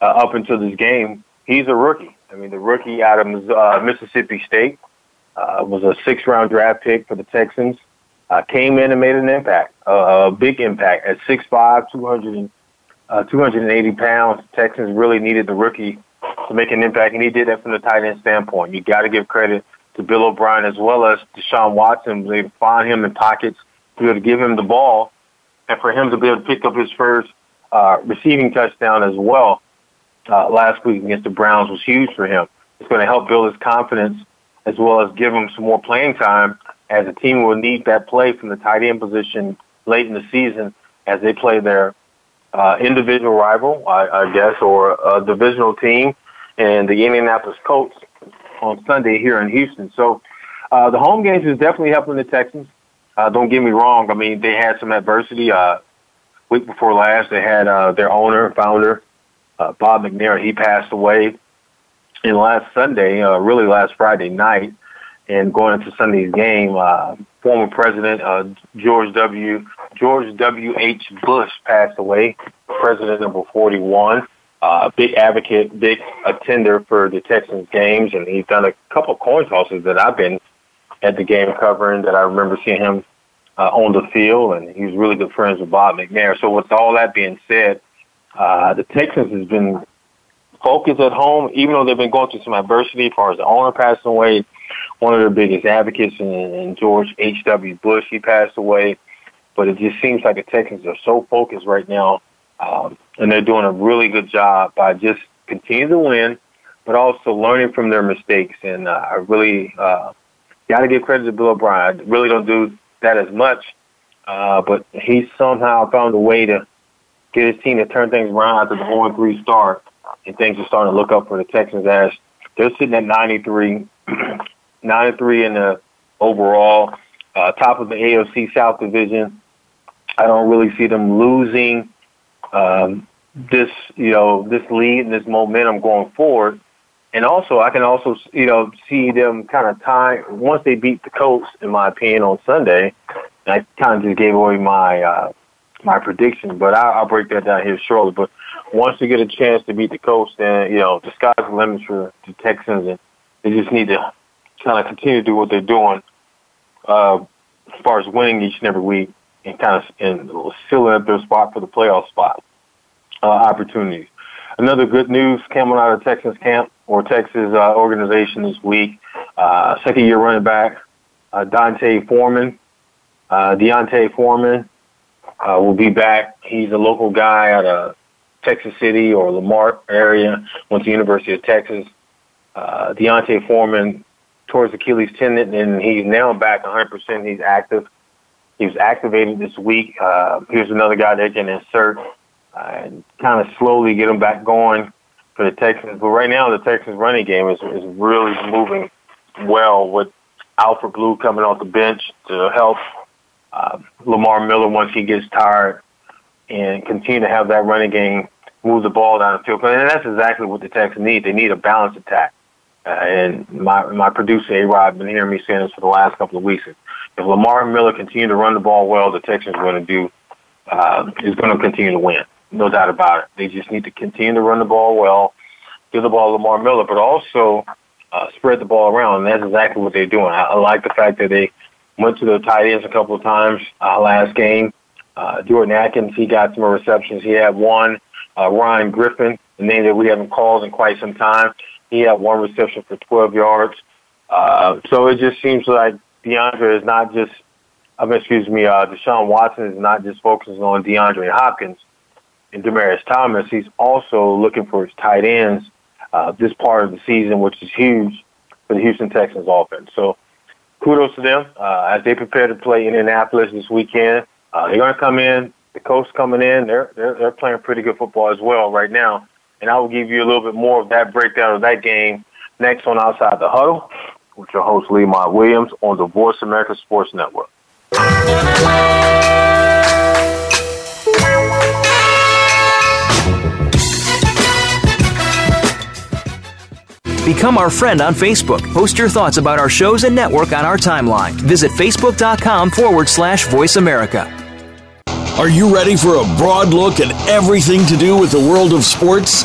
uh, 0.00 0.04
up 0.04 0.34
until 0.34 0.58
this 0.58 0.74
game. 0.76 1.22
He's 1.46 1.66
a 1.68 1.74
rookie. 1.74 2.16
I 2.30 2.34
mean, 2.34 2.50
the 2.50 2.58
rookie 2.58 3.02
out 3.02 3.24
of 3.24 3.50
uh, 3.50 3.80
Mississippi 3.84 4.42
State 4.44 4.78
uh, 5.38 5.64
was 5.64 5.82
a 5.82 5.94
six 6.04 6.26
round 6.26 6.50
draft 6.50 6.82
pick 6.82 7.06
for 7.06 7.14
the 7.14 7.24
Texans. 7.24 7.76
Uh, 8.30 8.42
came 8.42 8.78
in 8.78 8.92
and 8.92 9.00
made 9.00 9.14
an 9.14 9.28
impact, 9.28 9.74
uh, 9.86 10.28
a 10.28 10.32
big 10.32 10.60
impact 10.60 11.06
at 11.06 11.18
6'5", 11.20 11.90
200 11.90 12.50
uh, 13.08 13.22
280 13.24 13.92
pounds. 13.92 14.42
Texans 14.54 14.94
really 14.94 15.18
needed 15.18 15.46
the 15.46 15.54
rookie 15.54 15.98
to 16.48 16.54
make 16.54 16.70
an 16.70 16.82
impact, 16.82 17.14
and 17.14 17.22
he 17.22 17.30
did 17.30 17.48
that 17.48 17.62
from 17.62 17.72
the 17.72 17.78
tight 17.78 18.04
end 18.04 18.20
standpoint. 18.20 18.74
You 18.74 18.82
got 18.82 19.02
to 19.02 19.08
give 19.08 19.28
credit 19.28 19.64
to 19.94 20.02
Bill 20.02 20.24
O'Brien 20.24 20.66
as 20.66 20.76
well 20.76 21.06
as 21.06 21.18
Deshaun 21.34 21.72
Watson. 21.72 22.26
They 22.26 22.50
find 22.60 22.90
him 22.90 23.04
in 23.04 23.14
pockets 23.14 23.58
be 23.98 24.04
able 24.04 24.14
to 24.14 24.20
give 24.20 24.40
him 24.40 24.56
the 24.56 24.62
ball, 24.62 25.12
and 25.68 25.80
for 25.80 25.92
him 25.92 26.10
to 26.10 26.16
be 26.16 26.28
able 26.28 26.40
to 26.40 26.46
pick 26.46 26.64
up 26.64 26.76
his 26.76 26.90
first 26.92 27.30
uh, 27.72 27.98
receiving 28.04 28.52
touchdown 28.52 29.02
as 29.02 29.14
well 29.16 29.62
uh, 30.28 30.48
last 30.48 30.84
week 30.84 31.02
against 31.02 31.24
the 31.24 31.30
Browns 31.30 31.70
was 31.70 31.82
huge 31.84 32.10
for 32.14 32.26
him. 32.26 32.46
It's 32.80 32.88
going 32.88 33.00
to 33.00 33.06
help 33.06 33.28
build 33.28 33.52
his 33.52 33.60
confidence 33.60 34.22
as 34.68 34.78
well 34.78 35.00
as 35.00 35.10
give 35.16 35.32
him 35.32 35.48
some 35.54 35.64
more 35.64 35.80
playing 35.80 36.14
time 36.14 36.58
as 36.90 37.06
the 37.06 37.12
team 37.12 37.44
will 37.44 37.56
need 37.56 37.84
that 37.86 38.06
play 38.06 38.32
from 38.36 38.48
the 38.50 38.56
tight 38.56 38.82
end 38.82 39.00
position 39.00 39.56
late 39.86 40.06
in 40.06 40.14
the 40.14 40.26
season 40.30 40.74
as 41.06 41.20
they 41.22 41.32
play 41.32 41.58
their 41.60 41.94
uh, 42.52 42.76
individual 42.80 43.32
rival, 43.32 43.86
I, 43.86 44.08
I 44.08 44.32
guess, 44.32 44.54
or 44.60 44.92
a 44.92 45.24
divisional 45.24 45.74
team, 45.74 46.14
and 46.56 46.88
the 46.88 47.04
Indianapolis 47.04 47.56
Colts 47.64 47.96
on 48.60 48.84
Sunday 48.86 49.18
here 49.18 49.40
in 49.40 49.48
Houston. 49.48 49.92
So 49.96 50.22
uh, 50.70 50.90
the 50.90 50.98
home 50.98 51.22
games 51.22 51.44
is 51.46 51.58
definitely 51.58 51.90
helping 51.90 52.16
the 52.16 52.24
Texans. 52.24 52.66
Uh, 53.16 53.30
don't 53.30 53.48
get 53.48 53.62
me 53.62 53.70
wrong. 53.70 54.10
I 54.10 54.14
mean, 54.14 54.40
they 54.40 54.52
had 54.52 54.78
some 54.80 54.92
adversity. 54.92 55.50
Uh, 55.50 55.78
week 56.50 56.66
before 56.66 56.94
last, 56.94 57.30
they 57.30 57.40
had 57.40 57.68
uh, 57.68 57.92
their 57.92 58.10
owner, 58.10 58.52
founder, 58.54 59.02
uh, 59.58 59.72
Bob 59.72 60.02
McNair. 60.02 60.42
He 60.42 60.52
passed 60.52 60.92
away. 60.92 61.36
And 62.24 62.36
last 62.36 62.72
Sunday, 62.74 63.22
uh, 63.22 63.38
really 63.38 63.66
last 63.66 63.94
Friday 63.96 64.28
night, 64.28 64.74
and 65.28 65.52
going 65.52 65.80
into 65.80 65.94
Sunday's 65.96 66.32
game, 66.32 66.74
uh, 66.76 67.16
former 67.42 67.68
President 67.68 68.20
uh, 68.22 68.44
George 68.76 69.14
W. 69.14 69.64
George 69.94 70.36
W. 70.36 70.74
H. 70.78 71.12
Bush 71.22 71.50
passed 71.64 71.98
away, 71.98 72.36
President 72.66 73.20
number 73.20 73.42
41. 73.52 74.26
Uh, 74.60 74.90
big 74.96 75.14
advocate, 75.14 75.78
big 75.78 75.98
attender 76.26 76.84
for 76.88 77.08
the 77.08 77.20
Texans 77.20 77.68
games, 77.70 78.12
and 78.12 78.26
he's 78.26 78.44
done 78.46 78.64
a 78.64 78.72
couple 78.92 79.14
of 79.14 79.20
coin 79.20 79.48
tosses 79.48 79.84
that 79.84 79.98
I've 80.00 80.16
been 80.16 80.40
at 81.02 81.16
the 81.16 81.22
game 81.22 81.48
covering 81.60 82.02
that 82.02 82.16
I 82.16 82.22
remember 82.22 82.58
seeing 82.64 82.80
him 82.80 83.04
uh, 83.56 83.68
on 83.68 83.92
the 83.92 84.08
field, 84.12 84.54
and 84.54 84.74
he's 84.74 84.96
really 84.96 85.14
good 85.14 85.32
friends 85.32 85.60
with 85.60 85.70
Bob 85.70 85.96
McNair. 85.96 86.38
So 86.40 86.50
with 86.50 86.72
all 86.72 86.92
that 86.94 87.14
being 87.14 87.38
said, 87.46 87.80
uh, 88.36 88.74
the 88.74 88.82
Texans 88.82 89.32
has 89.32 89.46
been 89.46 89.84
focused 90.62 91.00
at 91.00 91.12
home, 91.12 91.50
even 91.54 91.74
though 91.74 91.84
they've 91.84 91.96
been 91.96 92.10
going 92.10 92.30
through 92.30 92.42
some 92.42 92.54
adversity 92.54 93.06
as 93.06 93.12
far 93.14 93.32
as 93.32 93.38
the 93.38 93.44
owner 93.44 93.72
passing 93.72 94.06
away, 94.06 94.44
one 94.98 95.14
of 95.14 95.20
their 95.20 95.30
biggest 95.30 95.64
advocates 95.64 96.16
in 96.18 96.76
George 96.78 97.14
H.W. 97.18 97.76
Bush, 97.76 98.04
he 98.10 98.18
passed 98.18 98.56
away. 98.56 98.98
But 99.56 99.68
it 99.68 99.78
just 99.78 100.00
seems 100.00 100.22
like 100.22 100.36
the 100.36 100.44
Texans 100.44 100.86
are 100.86 100.96
so 101.04 101.26
focused 101.28 101.66
right 101.66 101.88
now, 101.88 102.22
um, 102.60 102.96
and 103.18 103.30
they're 103.30 103.42
doing 103.42 103.64
a 103.64 103.72
really 103.72 104.08
good 104.08 104.28
job 104.28 104.74
by 104.76 104.94
just 104.94 105.20
continuing 105.48 105.90
to 105.90 105.98
win, 105.98 106.38
but 106.84 106.94
also 106.94 107.32
learning 107.32 107.72
from 107.72 107.90
their 107.90 108.02
mistakes. 108.02 108.56
And 108.62 108.86
uh, 108.86 108.92
I 109.10 109.14
really 109.14 109.74
uh, 109.76 110.12
got 110.68 110.80
to 110.80 110.88
give 110.88 111.02
credit 111.02 111.24
to 111.24 111.32
Bill 111.32 111.48
O'Brien. 111.48 112.00
I 112.00 112.04
really 112.04 112.28
don't 112.28 112.46
do 112.46 112.78
that 113.02 113.16
as 113.16 113.32
much, 113.34 113.64
uh, 114.28 114.62
but 114.62 114.86
he 114.92 115.28
somehow 115.36 115.90
found 115.90 116.14
a 116.14 116.18
way 116.18 116.46
to 116.46 116.66
get 117.32 117.54
his 117.54 117.62
team 117.64 117.78
to 117.78 117.86
turn 117.86 118.10
things 118.10 118.30
around 118.30 118.62
after 118.62 118.76
the 118.76 118.84
0-3 118.84 119.42
start, 119.42 119.82
and 120.26 120.36
things 120.36 120.58
are 120.58 120.66
starting 120.66 120.92
to 120.92 120.96
look 120.96 121.12
up 121.12 121.28
for 121.28 121.38
the 121.38 121.44
Texans 121.44 121.86
as 121.86 122.12
they're 122.56 122.70
sitting 122.78 122.94
at 122.94 123.04
93 123.04 123.86
nine 124.82 125.08
and 125.08 125.18
three 125.18 125.44
in 125.44 125.54
the 125.54 125.80
overall, 126.20 126.94
uh, 127.34 127.52
top 127.52 127.80
of 127.80 127.88
the 127.88 127.94
AFC 127.94 128.52
South 128.54 128.80
division. 128.80 129.40
I 130.16 130.26
don't 130.26 130.48
really 130.48 130.74
see 130.76 130.86
them 130.86 131.18
losing 131.18 131.88
um, 132.52 133.06
this, 133.34 133.70
you 133.96 134.10
know, 134.10 134.48
this 134.48 134.62
lead 134.70 135.00
and 135.00 135.12
this 135.12 135.26
momentum 135.26 135.80
going 135.80 136.10
forward. 136.12 136.60
And 137.14 137.24
also, 137.24 137.60
I 137.60 137.70
can 137.70 137.82
also, 137.82 138.16
you 138.32 138.46
know, 138.46 138.70
see 138.88 139.12
them 139.12 139.44
kind 139.44 139.66
of 139.66 139.82
tie 139.82 140.22
once 140.28 140.62
they 140.64 140.74
beat 140.74 141.02
the 141.04 141.10
Colts, 141.10 141.46
in 141.62 141.70
my 141.70 141.88
opinion, 141.88 142.22
on 142.22 142.38
Sunday. 142.44 142.92
I 143.46 143.64
kind 143.80 143.94
of 143.96 144.02
just 144.02 144.18
gave 144.18 144.34
away 144.34 144.58
my 144.58 145.02
uh, 145.02 145.32
my 145.84 145.98
prediction, 145.98 146.58
but 146.58 146.74
I, 146.74 146.90
I'll 146.90 147.08
break 147.08 147.30
that 147.30 147.46
down 147.46 147.62
here 147.62 147.78
shortly. 147.78 148.12
But 148.12 148.30
once 148.72 148.98
they 149.00 149.06
get 149.06 149.20
a 149.20 149.26
chance 149.26 149.62
to 149.66 149.74
beat 149.74 149.90
the 149.90 149.98
Colts, 149.98 150.32
then 150.38 150.70
you 150.70 150.78
know 150.78 151.00
the 151.02 151.12
sky's 151.14 151.34
the 151.36 151.54
limit 151.54 151.82
for 151.86 152.12
the 152.26 152.32
Texans, 152.34 152.88
and 152.88 152.98
they 153.42 153.50
just 153.50 153.72
need 153.72 153.88
to 153.88 154.12
kind 154.62 154.78
of 154.78 154.86
continue 154.86 155.20
to 155.20 155.24
do 155.24 155.34
what 155.34 155.50
they're 155.50 155.60
doing 155.60 156.02
uh, 156.86 157.16
as 157.16 157.80
far 157.84 158.00
as 158.00 158.06
winning 158.06 158.42
each 158.42 158.58
and 158.58 158.68
every 158.68 158.82
week 158.82 159.10
and 159.44 159.58
kind 159.58 159.82
of 159.82 159.94
and 160.00 160.30
filling 160.68 160.94
up 160.94 161.06
their 161.06 161.20
spot 161.20 161.52
for 161.52 161.60
the 161.60 161.68
playoff 161.68 162.08
spot 162.08 162.42
uh, 163.22 163.26
opportunities. 163.26 164.06
Another 164.58 164.86
good 164.86 165.08
news 165.08 165.40
coming 165.50 165.78
out 165.78 165.92
of 165.92 166.02
Texas 166.02 166.36
camp 166.42 166.72
or 166.86 167.02
Texas 167.02 167.52
uh, 167.54 167.74
organization 167.74 168.42
this 168.42 168.56
week. 168.62 168.98
Uh, 169.36 169.76
second 169.84 170.04
year 170.04 170.18
running 170.18 170.42
back 170.42 170.78
uh, 171.32 171.44
D'Onta 171.44 172.06
Foreman, 172.06 172.58
uh, 173.30 173.54
D'Onta 173.54 174.12
Foreman 174.14 174.68
uh, 175.38 175.58
will 175.60 175.74
be 175.74 175.90
back. 175.90 176.36
He's 176.42 176.72
a 176.72 176.76
local 176.78 177.10
guy 177.10 177.52
out 177.52 177.64
of 177.64 177.96
Texas 178.48 178.72
City 178.80 179.12
or 179.12 179.30
Lamar 179.30 179.80
area. 179.90 180.48
Went 180.70 180.84
to 180.84 180.90
University 180.90 181.34
of 181.34 181.42
Texas. 181.42 181.86
Uh, 182.54 182.94
D'Onta 182.94 183.46
Foreman 183.46 184.04
towards 184.46 184.72
Achilles 184.72 185.10
tendon, 185.18 185.54
and 185.54 185.82
he's 185.82 186.06
now 186.06 186.32
back 186.32 186.64
100%. 186.64 187.28
He's 187.28 187.40
active. 187.40 187.86
He 188.58 188.66
was 188.66 188.76
activated 188.76 189.38
this 189.38 189.56
week. 189.58 189.96
Uh, 190.00 190.40
here's 190.50 190.70
another 190.70 190.96
guy 190.96 191.14
they 191.14 191.30
can 191.30 191.48
insert 191.48 191.98
uh, 191.98 192.58
and 192.58 193.04
kind 193.20 193.46
of 193.46 193.54
slowly 193.58 193.94
get 193.94 194.08
him 194.08 194.18
back 194.18 194.44
going 194.44 194.92
for 195.34 195.44
the 195.44 195.54
Texans. 195.54 196.00
But 196.00 196.08
right 196.08 196.30
now, 196.30 196.48
the 196.50 196.58
Texans 196.64 196.96
running 196.96 197.26
game 197.26 197.48
is, 197.50 197.58
is 197.60 197.84
really 197.96 198.34
moving 198.50 198.90
well 199.42 199.88
with 199.90 200.08
Alfred 200.56 200.94
Blue 200.94 201.16
coming 201.18 201.44
off 201.44 201.58
the 201.58 201.66
bench 201.66 202.00
to 202.26 202.50
help 202.54 202.78
uh, 203.52 203.78
Lamar 204.04 204.44
Miller 204.46 204.68
once 204.68 204.92
he 204.94 205.04
gets 205.04 205.28
tired 205.28 205.82
and 206.48 206.84
continue 206.86 207.20
to 207.20 207.28
have 207.28 207.48
that 207.48 207.64
running 207.64 207.90
game 207.90 208.28
move 208.64 208.82
the 208.82 208.90
ball 208.90 209.18
down 209.18 209.38
the 209.38 209.44
field. 209.44 209.62
And 209.62 209.88
that's 209.88 210.06
exactly 210.06 210.46
what 210.46 210.60
the 210.60 210.68
Texans 210.68 211.04
need. 211.04 211.24
They 211.24 211.32
need 211.32 211.50
a 211.50 211.56
balanced 211.56 211.98
attack. 211.98 212.32
Uh, 212.86 212.90
and 212.90 213.50
my 213.50 213.84
my 213.92 214.08
producer 214.08 214.54
A 214.54 214.66
Rod 214.66 214.98
been 214.98 215.08
hearing 215.08 215.30
me 215.30 215.42
saying 215.46 215.60
this 215.60 215.72
for 215.72 215.80
the 215.80 215.86
last 215.86 216.16
couple 216.16 216.38
of 216.38 216.44
weeks. 216.44 216.64
If 216.66 216.76
Lamar 217.18 217.66
Miller 217.66 217.92
continue 217.92 218.28
to 218.28 218.36
run 218.36 218.54
the 218.54 218.60
ball 218.60 218.88
well, 218.88 219.10
the 219.10 219.20
Texans 219.20 219.56
are 219.56 219.62
going 219.62 219.84
to 219.84 219.86
do 219.86 220.10
uh, 220.70 221.10
is 221.22 221.34
going 221.34 221.54
to 221.54 221.62
continue 221.62 221.92
to 221.92 221.98
win, 221.98 222.24
no 222.50 222.68
doubt 222.68 222.88
about 222.88 223.24
it. 223.24 223.28
They 223.36 223.48
just 223.48 223.70
need 223.70 223.84
to 223.84 223.90
continue 223.90 224.34
to 224.34 224.40
run 224.40 224.58
the 224.58 224.64
ball 224.64 224.96
well, 224.96 225.34
give 225.92 226.02
the 226.02 226.08
ball 226.08 226.28
to 226.28 226.32
Lamar 226.32 226.62
Miller, 226.62 226.84
but 226.84 226.96
also 226.96 227.64
uh, 228.12 228.26
spread 228.36 228.60
the 228.60 228.64
ball 228.64 228.94
around. 228.94 229.18
And 229.18 229.26
that's 229.26 229.44
exactly 229.44 229.82
what 229.82 229.92
they're 229.92 230.06
doing. 230.06 230.32
I, 230.32 230.44
I 230.44 230.54
like 230.54 230.82
the 230.82 230.94
fact 230.94 231.18
that 231.18 231.30
they 231.30 231.50
went 231.98 232.18
to 232.18 232.24
the 232.24 232.38
tight 232.38 232.70
ends 232.70 232.84
a 232.84 232.88
couple 232.88 233.14
of 233.14 233.22
times 233.22 233.60
uh, 233.80 234.00
last 234.00 234.34
game. 234.34 234.72
Uh, 235.16 235.42
Jordan 235.42 235.74
Akins, 235.74 236.14
he 236.14 236.26
got 236.26 236.54
some 236.54 236.64
receptions. 236.64 237.22
He 237.22 237.30
had 237.30 237.54
one. 237.56 237.98
Uh, 238.38 238.50
Ryan 238.50 238.90
Griffin, 238.90 239.38
the 239.56 239.64
name 239.64 239.84
that 239.84 239.94
we 239.94 240.06
haven't 240.06 240.30
called 240.30 240.64
in 240.64 240.70
quite 240.70 241.00
some 241.00 241.14
time. 241.14 241.52
He 241.90 242.00
had 242.00 242.12
one 242.14 242.40
reception 242.40 242.84
for 242.86 242.96
12 242.96 243.34
yards. 243.34 243.74
Uh, 244.30 244.80
so 244.90 245.08
it 245.08 245.18
just 245.18 245.40
seems 245.42 245.66
like 245.66 245.94
DeAndre 246.24 246.78
is 246.78 246.84
not 246.84 247.12
just, 247.14 247.32
um, 247.98 248.12
excuse 248.12 248.48
me, 248.48 248.66
uh, 248.66 248.86
Deshaun 248.86 249.26
Watson 249.26 249.72
is 249.72 249.78
not 249.78 250.04
just 250.04 250.20
focusing 250.22 250.62
on 250.62 250.84
DeAndre 250.84 251.30
Hopkins 251.30 251.78
and 252.52 252.62
Demaryius 252.62 253.04
Thomas. 253.06 253.46
He's 253.50 253.66
also 253.78 254.34
looking 254.34 254.66
for 254.66 254.86
his 254.86 254.94
tight 255.00 255.24
ends 255.24 255.64
uh, 256.12 256.32
this 256.32 256.52
part 256.54 256.84
of 256.84 256.92
the 256.92 257.00
season, 257.06 257.40
which 257.40 257.60
is 257.62 257.70
huge 257.74 258.24
for 258.66 258.74
the 258.74 258.80
Houston 258.80 259.10
Texans 259.10 259.46
offense. 259.48 259.90
So 259.96 260.16
kudos 260.80 261.14
to 261.16 261.22
them 261.22 261.46
uh, 261.56 261.96
as 261.96 262.04
they 262.04 262.14
prepare 262.14 262.46
to 262.46 262.54
play 262.54 262.86
in 262.86 262.94
Indianapolis 262.94 263.50
this 263.52 263.68
weekend. 263.68 264.26
Uh, 264.52 264.68
they're 264.68 264.76
going 264.76 264.92
to 264.92 264.98
come 264.98 265.18
in. 265.18 265.52
The 265.78 265.84
Colts 265.88 266.10
coming 266.16 266.42
in. 266.42 266.66
They're, 266.66 266.92
they're 266.96 267.14
they're 267.14 267.30
playing 267.30 267.58
pretty 267.60 267.82
good 267.82 267.96
football 267.96 268.32
as 268.32 268.40
well 268.40 268.70
right 268.70 268.90
now 268.90 269.28
and 269.60 269.70
I 269.70 269.78
will 269.78 269.88
give 269.88 270.08
you 270.08 270.22
a 270.22 270.26
little 270.26 270.42
bit 270.42 270.54
more 270.54 270.80
of 270.80 270.88
that 270.90 271.12
breakdown 271.12 271.54
of 271.56 271.60
that 271.62 271.82
game 271.82 272.24
next 272.58 272.86
on 272.86 272.98
Outside 272.98 273.38
the 273.40 273.48
Huddle 273.48 273.90
with 274.36 274.48
your 274.54 274.62
host, 274.62 274.90
Lemont 274.90 275.32
Williams, 275.32 275.72
on 275.80 275.96
the 275.96 276.06
Voice 276.06 276.36
America 276.42 276.76
Sports 276.76 277.12
Network. 277.12 277.50
Become 287.24 287.58
our 287.58 287.68
friend 287.68 288.00
on 288.00 288.14
Facebook. 288.14 288.62
Post 288.72 288.96
your 288.96 289.08
thoughts 289.08 289.36
about 289.36 289.58
our 289.58 289.68
shows 289.68 290.04
and 290.04 290.14
network 290.14 290.52
on 290.52 290.64
our 290.64 290.78
timeline. 290.78 291.32
Visit 291.32 291.70
facebook.com 291.72 292.70
forward 292.70 293.08
slash 293.08 293.46
voice 293.48 293.76
America. 293.76 294.37
Are 295.38 295.48
you 295.48 295.72
ready 295.72 295.94
for 295.94 296.16
a 296.16 296.24
broad 296.36 296.74
look 296.74 296.98
at 296.98 297.12
everything 297.28 297.86
to 297.86 297.96
do 297.96 298.16
with 298.16 298.32
the 298.32 298.40
world 298.40 298.72
of 298.72 298.84
sports? 298.84 299.44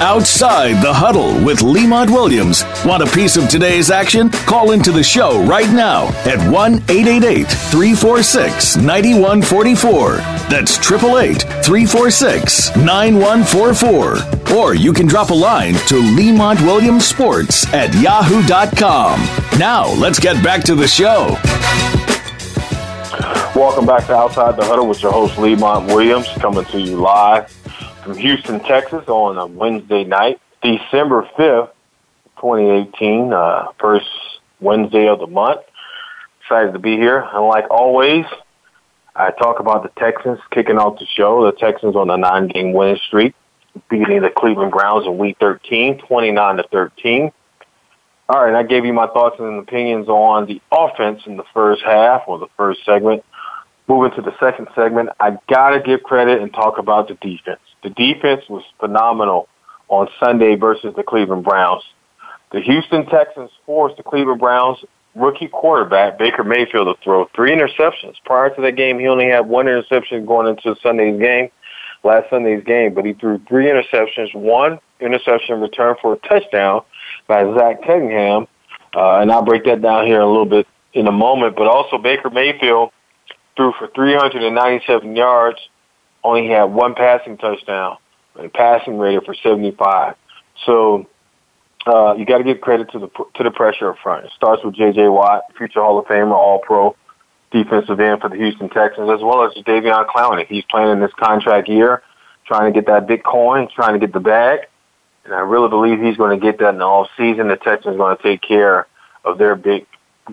Outside 0.00 0.80
the 0.82 0.92
huddle 0.92 1.34
with 1.44 1.62
Lemont 1.62 2.10
Williams. 2.10 2.64
Want 2.84 3.02
a 3.02 3.06
piece 3.06 3.36
of 3.36 3.48
today's 3.48 3.90
action? 3.90 4.30
Call 4.30 4.70
into 4.72 4.92
the 4.92 5.02
show 5.02 5.42
right 5.44 5.70
now 5.72 6.06
at 6.24 6.38
1 6.50 6.74
888 6.88 7.46
346 7.46 8.76
9144. 8.76 10.16
That's 10.48 10.78
888 10.78 11.42
346 11.64 12.76
9144. 12.76 14.56
Or 14.56 14.74
you 14.74 14.92
can 14.92 15.06
drop 15.06 15.30
a 15.30 15.34
line 15.34 15.74
to 15.88 15.96
Lemont 15.96 16.60
Williams 16.62 17.04
Sports 17.06 17.66
at 17.72 17.92
yahoo.com. 17.94 19.20
Now, 19.58 19.92
let's 19.94 20.18
get 20.20 20.42
back 20.42 20.62
to 20.64 20.74
the 20.74 20.88
show. 20.88 21.36
Welcome 23.58 23.86
back 23.86 24.06
to 24.06 24.14
Outside 24.14 24.56
the 24.56 24.64
Huddle 24.64 24.86
with 24.86 25.02
your 25.02 25.10
host, 25.10 25.36
Lemont 25.36 25.86
Williams, 25.86 26.28
coming 26.38 26.64
to 26.66 26.80
you 26.80 26.96
live 26.96 27.52
from 28.08 28.16
Houston, 28.16 28.58
Texas 28.60 29.06
on 29.06 29.36
a 29.36 29.46
Wednesday 29.46 30.02
night, 30.02 30.40
December 30.62 31.28
5th, 31.38 31.72
2018, 32.36 33.34
uh, 33.34 33.66
first 33.78 34.06
Wednesday 34.60 35.08
of 35.08 35.18
the 35.18 35.26
month. 35.26 35.60
Excited 36.40 36.72
to 36.72 36.78
be 36.78 36.96
here. 36.96 37.18
And 37.20 37.46
like 37.48 37.70
always, 37.70 38.24
I 39.14 39.30
talk 39.32 39.60
about 39.60 39.82
the 39.82 39.90
Texans 40.00 40.38
kicking 40.50 40.78
off 40.78 40.98
the 40.98 41.04
show. 41.04 41.44
The 41.44 41.52
Texans 41.52 41.96
on 41.96 42.08
a 42.08 42.16
nine 42.16 42.48
game 42.48 42.72
winning 42.72 42.98
streak, 43.06 43.34
beating 43.90 44.22
the 44.22 44.30
Cleveland 44.34 44.72
Browns 44.72 45.04
in 45.04 45.18
week 45.18 45.36
13, 45.38 45.98
29 45.98 46.56
to 46.56 46.62
13. 46.72 47.30
All 48.30 48.42
right, 48.42 48.54
I 48.54 48.62
gave 48.62 48.86
you 48.86 48.94
my 48.94 49.08
thoughts 49.08 49.36
and 49.38 49.58
opinions 49.58 50.08
on 50.08 50.46
the 50.46 50.62
offense 50.72 51.24
in 51.26 51.36
the 51.36 51.44
first 51.52 51.82
half 51.84 52.22
or 52.26 52.38
the 52.38 52.48
first 52.56 52.86
segment. 52.86 53.22
Moving 53.88 54.10
to 54.16 54.22
the 54.22 54.36
second 54.38 54.68
segment, 54.74 55.08
I 55.18 55.38
gotta 55.48 55.80
give 55.80 56.02
credit 56.02 56.42
and 56.42 56.52
talk 56.52 56.76
about 56.76 57.08
the 57.08 57.14
defense. 57.14 57.60
The 57.82 57.88
defense 57.90 58.42
was 58.48 58.62
phenomenal 58.78 59.48
on 59.88 60.08
Sunday 60.20 60.56
versus 60.56 60.92
the 60.94 61.02
Cleveland 61.02 61.44
Browns. 61.44 61.82
The 62.52 62.60
Houston 62.60 63.06
Texans 63.06 63.50
forced 63.64 63.96
the 63.96 64.02
Cleveland 64.02 64.40
Browns 64.40 64.78
rookie 65.14 65.48
quarterback 65.48 66.18
Baker 66.18 66.44
Mayfield 66.44 66.94
to 66.94 67.02
throw 67.02 67.28
three 67.34 67.50
interceptions. 67.50 68.14
Prior 68.26 68.54
to 68.54 68.60
that 68.60 68.72
game, 68.72 68.98
he 68.98 69.06
only 69.06 69.26
had 69.26 69.48
one 69.48 69.66
interception 69.66 70.26
going 70.26 70.46
into 70.46 70.78
Sunday's 70.82 71.18
game, 71.18 71.50
last 72.04 72.28
Sunday's 72.28 72.62
game, 72.64 72.92
but 72.92 73.06
he 73.06 73.14
threw 73.14 73.40
three 73.48 73.66
interceptions, 73.66 74.34
one 74.34 74.78
interception 75.00 75.60
returned 75.60 75.96
for 76.02 76.12
a 76.12 76.16
touchdown 76.28 76.82
by 77.26 77.42
Zach 77.54 77.82
Cunningham, 77.84 78.46
uh, 78.94 79.18
and 79.20 79.32
I'll 79.32 79.44
break 79.44 79.64
that 79.64 79.80
down 79.80 80.06
here 80.06 80.20
a 80.20 80.26
little 80.26 80.46
bit 80.46 80.66
in 80.92 81.06
a 81.06 81.12
moment. 81.12 81.56
But 81.56 81.68
also 81.68 81.96
Baker 81.96 82.28
Mayfield 82.30 82.90
threw 83.58 83.72
for 83.76 83.88
397 83.88 85.16
yards, 85.16 85.58
only 86.22 86.48
had 86.48 86.64
one 86.64 86.94
passing 86.94 87.36
touchdown, 87.36 87.98
and 88.38 88.52
passing 88.52 88.98
rated 88.98 89.24
for 89.24 89.34
75. 89.34 90.14
So 90.64 91.06
uh, 91.86 92.14
you 92.14 92.24
got 92.24 92.38
to 92.38 92.44
give 92.44 92.60
credit 92.60 92.90
to 92.92 93.00
the 93.00 93.08
to 93.08 93.42
the 93.42 93.50
pressure 93.50 93.90
up 93.90 93.98
front. 94.02 94.26
It 94.26 94.32
starts 94.36 94.64
with 94.64 94.76
J.J. 94.76 95.08
Watt, 95.08 95.42
future 95.56 95.80
Hall 95.80 95.98
of 95.98 96.06
Famer, 96.06 96.32
All 96.32 96.60
Pro 96.60 96.96
defensive 97.50 97.98
end 97.98 98.20
for 98.20 98.28
the 98.28 98.36
Houston 98.36 98.68
Texans, 98.68 99.10
as 99.10 99.20
well 99.22 99.42
as 99.44 99.52
Davion 99.64 100.06
Clowney. 100.06 100.46
He's 100.46 100.64
playing 100.70 100.90
in 100.90 101.00
this 101.00 101.12
contract 101.18 101.68
year, 101.68 102.02
trying 102.46 102.72
to 102.72 102.78
get 102.78 102.86
that 102.88 103.06
big 103.06 103.24
coin, 103.24 103.68
trying 103.74 103.94
to 103.94 103.98
get 103.98 104.12
the 104.12 104.20
bag, 104.20 104.60
and 105.24 105.34
I 105.34 105.40
really 105.40 105.68
believe 105.68 106.00
he's 106.00 106.16
going 106.16 106.38
to 106.38 106.44
get 106.44 106.58
that 106.58 106.70
in 106.70 106.78
the 106.78 106.84
off 106.84 107.08
season. 107.16 107.48
The 107.48 107.56
Texans 107.56 107.94
are 107.94 107.98
going 107.98 108.16
to 108.16 108.22
take 108.22 108.42
care 108.42 108.86
of 109.24 109.38
their 109.38 109.56
big 109.56 109.86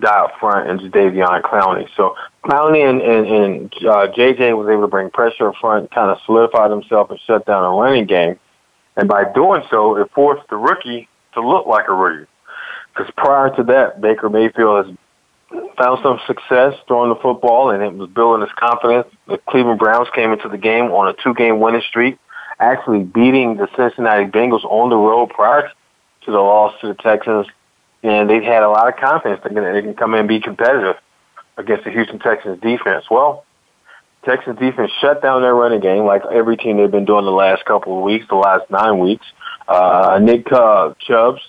up 0.04 0.32
front 0.38 0.68
and 0.68 0.80
Davion 0.92 1.42
Clowney. 1.42 1.88
So 1.96 2.14
Clowney 2.44 2.88
and, 2.88 3.00
and, 3.00 3.26
and 3.26 3.74
uh, 3.86 4.08
JJ 4.12 4.56
was 4.56 4.68
able 4.68 4.82
to 4.82 4.88
bring 4.88 5.10
pressure 5.10 5.48
up 5.48 5.56
front, 5.60 5.90
kind 5.90 6.10
of 6.10 6.18
solidified 6.26 6.70
himself 6.70 7.10
and 7.10 7.20
shut 7.26 7.46
down 7.46 7.64
a 7.64 7.70
running 7.70 8.06
game. 8.06 8.38
And 8.96 9.08
by 9.08 9.24
doing 9.32 9.62
so, 9.70 9.96
it 9.96 10.10
forced 10.14 10.48
the 10.48 10.56
rookie 10.56 11.08
to 11.34 11.46
look 11.46 11.66
like 11.66 11.88
a 11.88 11.94
rookie. 11.94 12.30
Because 12.94 13.12
prior 13.16 13.54
to 13.56 13.62
that, 13.64 14.00
Baker 14.00 14.30
Mayfield 14.30 14.86
has 14.86 14.96
found 15.76 16.00
some 16.02 16.18
success 16.26 16.74
throwing 16.88 17.10
the 17.10 17.20
football 17.20 17.70
and 17.70 17.82
it 17.82 17.92
was 17.92 18.08
building 18.10 18.46
his 18.46 18.54
confidence. 18.56 19.06
The 19.28 19.38
Cleveland 19.48 19.78
Browns 19.78 20.08
came 20.14 20.32
into 20.32 20.48
the 20.48 20.58
game 20.58 20.86
on 20.86 21.08
a 21.08 21.14
two 21.22 21.34
game 21.34 21.60
winning 21.60 21.82
streak, 21.88 22.18
actually 22.58 23.02
beating 23.02 23.56
the 23.56 23.68
Cincinnati 23.76 24.24
Bengals 24.24 24.64
on 24.64 24.88
the 24.88 24.96
road 24.96 25.30
prior 25.30 25.70
to 26.24 26.30
the 26.30 26.38
loss 26.38 26.74
to 26.80 26.88
the 26.88 26.94
Texans 26.94 27.46
and 28.06 28.30
they've 28.30 28.42
had 28.42 28.62
a 28.62 28.68
lot 28.68 28.88
of 28.88 28.96
confidence 29.00 29.40
that 29.42 29.52
they 29.52 29.82
can 29.82 29.94
come 29.94 30.14
in 30.14 30.20
and 30.20 30.28
be 30.28 30.40
competitive 30.40 30.96
against 31.56 31.84
the 31.84 31.90
Houston 31.90 32.18
Texans 32.18 32.60
defense. 32.60 33.04
Well, 33.10 33.44
Texans 34.24 34.58
defense 34.58 34.92
shut 35.00 35.22
down 35.22 35.42
their 35.42 35.54
running 35.54 35.80
game 35.80 36.04
like 36.04 36.22
every 36.32 36.56
team 36.56 36.76
they've 36.76 36.90
been 36.90 37.04
doing 37.04 37.24
the 37.24 37.32
last 37.32 37.64
couple 37.64 37.98
of 37.98 38.04
weeks, 38.04 38.26
the 38.28 38.36
last 38.36 38.70
nine 38.70 38.98
weeks. 38.98 39.26
Uh, 39.66 40.20
Nick 40.22 40.50
uh, 40.52 40.94
Chubbs, 41.00 41.40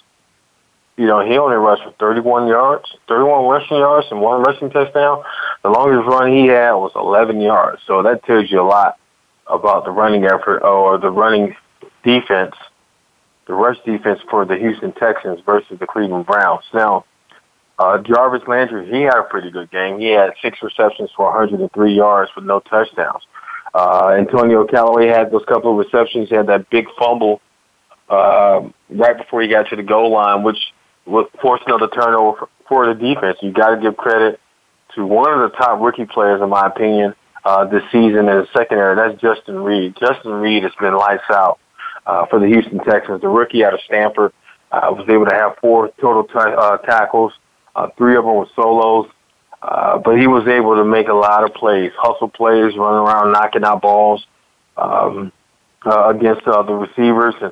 you 0.96 1.06
know, 1.06 1.24
he 1.24 1.38
only 1.38 1.58
rushed 1.58 1.84
for 1.84 1.92
31 2.00 2.48
yards, 2.48 2.86
31 3.08 3.46
rushing 3.46 3.78
yards 3.78 4.08
and 4.10 4.20
one 4.20 4.42
rushing 4.42 4.72
touchdown. 4.72 5.24
The 5.62 5.70
longest 5.70 6.08
run 6.08 6.32
he 6.32 6.48
had 6.48 6.74
was 6.74 6.92
11 6.96 7.40
yards. 7.40 7.82
So 7.86 8.02
that 8.02 8.24
tells 8.26 8.50
you 8.50 8.62
a 8.62 8.66
lot 8.68 8.98
about 9.46 9.86
the 9.86 9.92
running 9.92 10.26
effort 10.26 10.60
or 10.62 10.98
the 10.98 11.12
running 11.12 11.56
defense 12.04 12.56
the 13.48 13.54
rush 13.54 13.78
defense 13.86 14.20
for 14.30 14.46
the 14.46 14.56
Houston 14.56 14.92
Texans 14.94 15.40
versus 15.46 15.80
the 15.80 15.88
Cleveland 15.88 16.26
Browns. 16.26 16.64
Now, 16.74 17.06
uh, 17.80 18.00
Jarvis 18.00 18.48
Landry, 18.48 18.90
he 18.90 19.02
had 19.02 19.18
a 19.18 19.24
pretty 19.24 19.52
good 19.52 19.72
game. 19.72 20.00
He 20.00 20.08
had 20.08 20.34
six 20.42 20.58
receptions 20.62 21.10
for 21.16 21.26
103 21.26 21.94
yards 21.94 22.32
with 22.36 22.46
no 22.46 22.60
touchdowns. 22.60 23.24
Uh, 23.74 24.16
Antonio 24.18 24.66
Callaway 24.66 25.08
had 25.08 25.32
those 25.32 25.46
couple 25.48 25.72
of 25.72 25.86
receptions. 25.86 26.30
He 26.30 26.36
had 26.36 26.48
that 26.48 26.70
big 26.70 26.88
fumble 27.00 27.42
uh, 28.10 28.62
right 28.90 29.18
before 29.18 29.42
he 29.42 29.48
got 29.48 29.70
to 29.70 29.76
the 29.76 29.84
goal 29.84 30.12
line, 30.12 30.44
which 30.44 30.58
forced 31.42 31.64
another 31.68 31.88
turnover 31.88 32.50
for, 32.68 32.88
the 32.88 32.94
defense. 32.94 33.38
You 33.42 33.52
got 33.52 33.76
to 33.76 33.82
give 33.82 33.96
credit 33.96 34.40
to 34.96 35.06
one 35.06 35.32
of 35.32 35.52
the 35.52 35.56
top 35.56 35.80
rookie 35.80 36.06
players, 36.06 36.42
in 36.42 36.50
my 36.50 36.68
opinion, 36.68 37.14
uh, 37.46 37.66
this 37.66 37.84
season 37.92 38.20
in 38.20 38.26
the 38.26 38.48
secondary. 38.56 38.96
That's 38.96 39.22
Justin 39.22 39.60
Reid. 39.60 39.96
Justin 40.00 40.32
Reid 40.32 40.64
has 40.64 40.74
been 40.80 40.96
lights 40.96 41.24
out 41.30 41.60
uh, 42.08 42.26
for 42.28 42.40
the 42.40 42.48
Houston 42.48 42.80
Texans. 42.80 43.22
The 43.22 43.28
rookie 43.28 43.64
out 43.64 43.74
of 43.74 43.82
Stanford 43.82 44.34
uh, 44.72 44.88
was 44.92 45.08
able 45.10 45.26
to 45.26 45.36
have 45.36 45.58
four 45.62 45.90
total 46.02 46.24
t- 46.24 46.34
uh, 46.36 46.78
tackles. 46.78 47.34
Uh, 47.76 47.90
three 47.98 48.16
of 48.16 48.24
them 48.24 48.36
were 48.36 48.48
solos. 48.56 49.08
Uh, 49.62 49.98
but 49.98 50.20
he 50.20 50.28
was 50.28 50.48
able 50.48 50.76
to 50.76 50.86
make 50.86 51.08
a 51.08 51.14
lot 51.14 51.44
of 51.44 51.54
plays, 51.54 51.92
hustle 51.98 52.30
plays, 52.30 52.76
running 52.78 53.08
around, 53.08 53.32
knocking 53.32 53.64
out 53.64 53.82
balls 53.82 54.26
um, 54.78 55.32
uh, 55.86 56.10
against 56.10 56.48
uh, 56.48 56.62
the 56.62 56.74
receivers. 56.74 57.34
And 57.42 57.52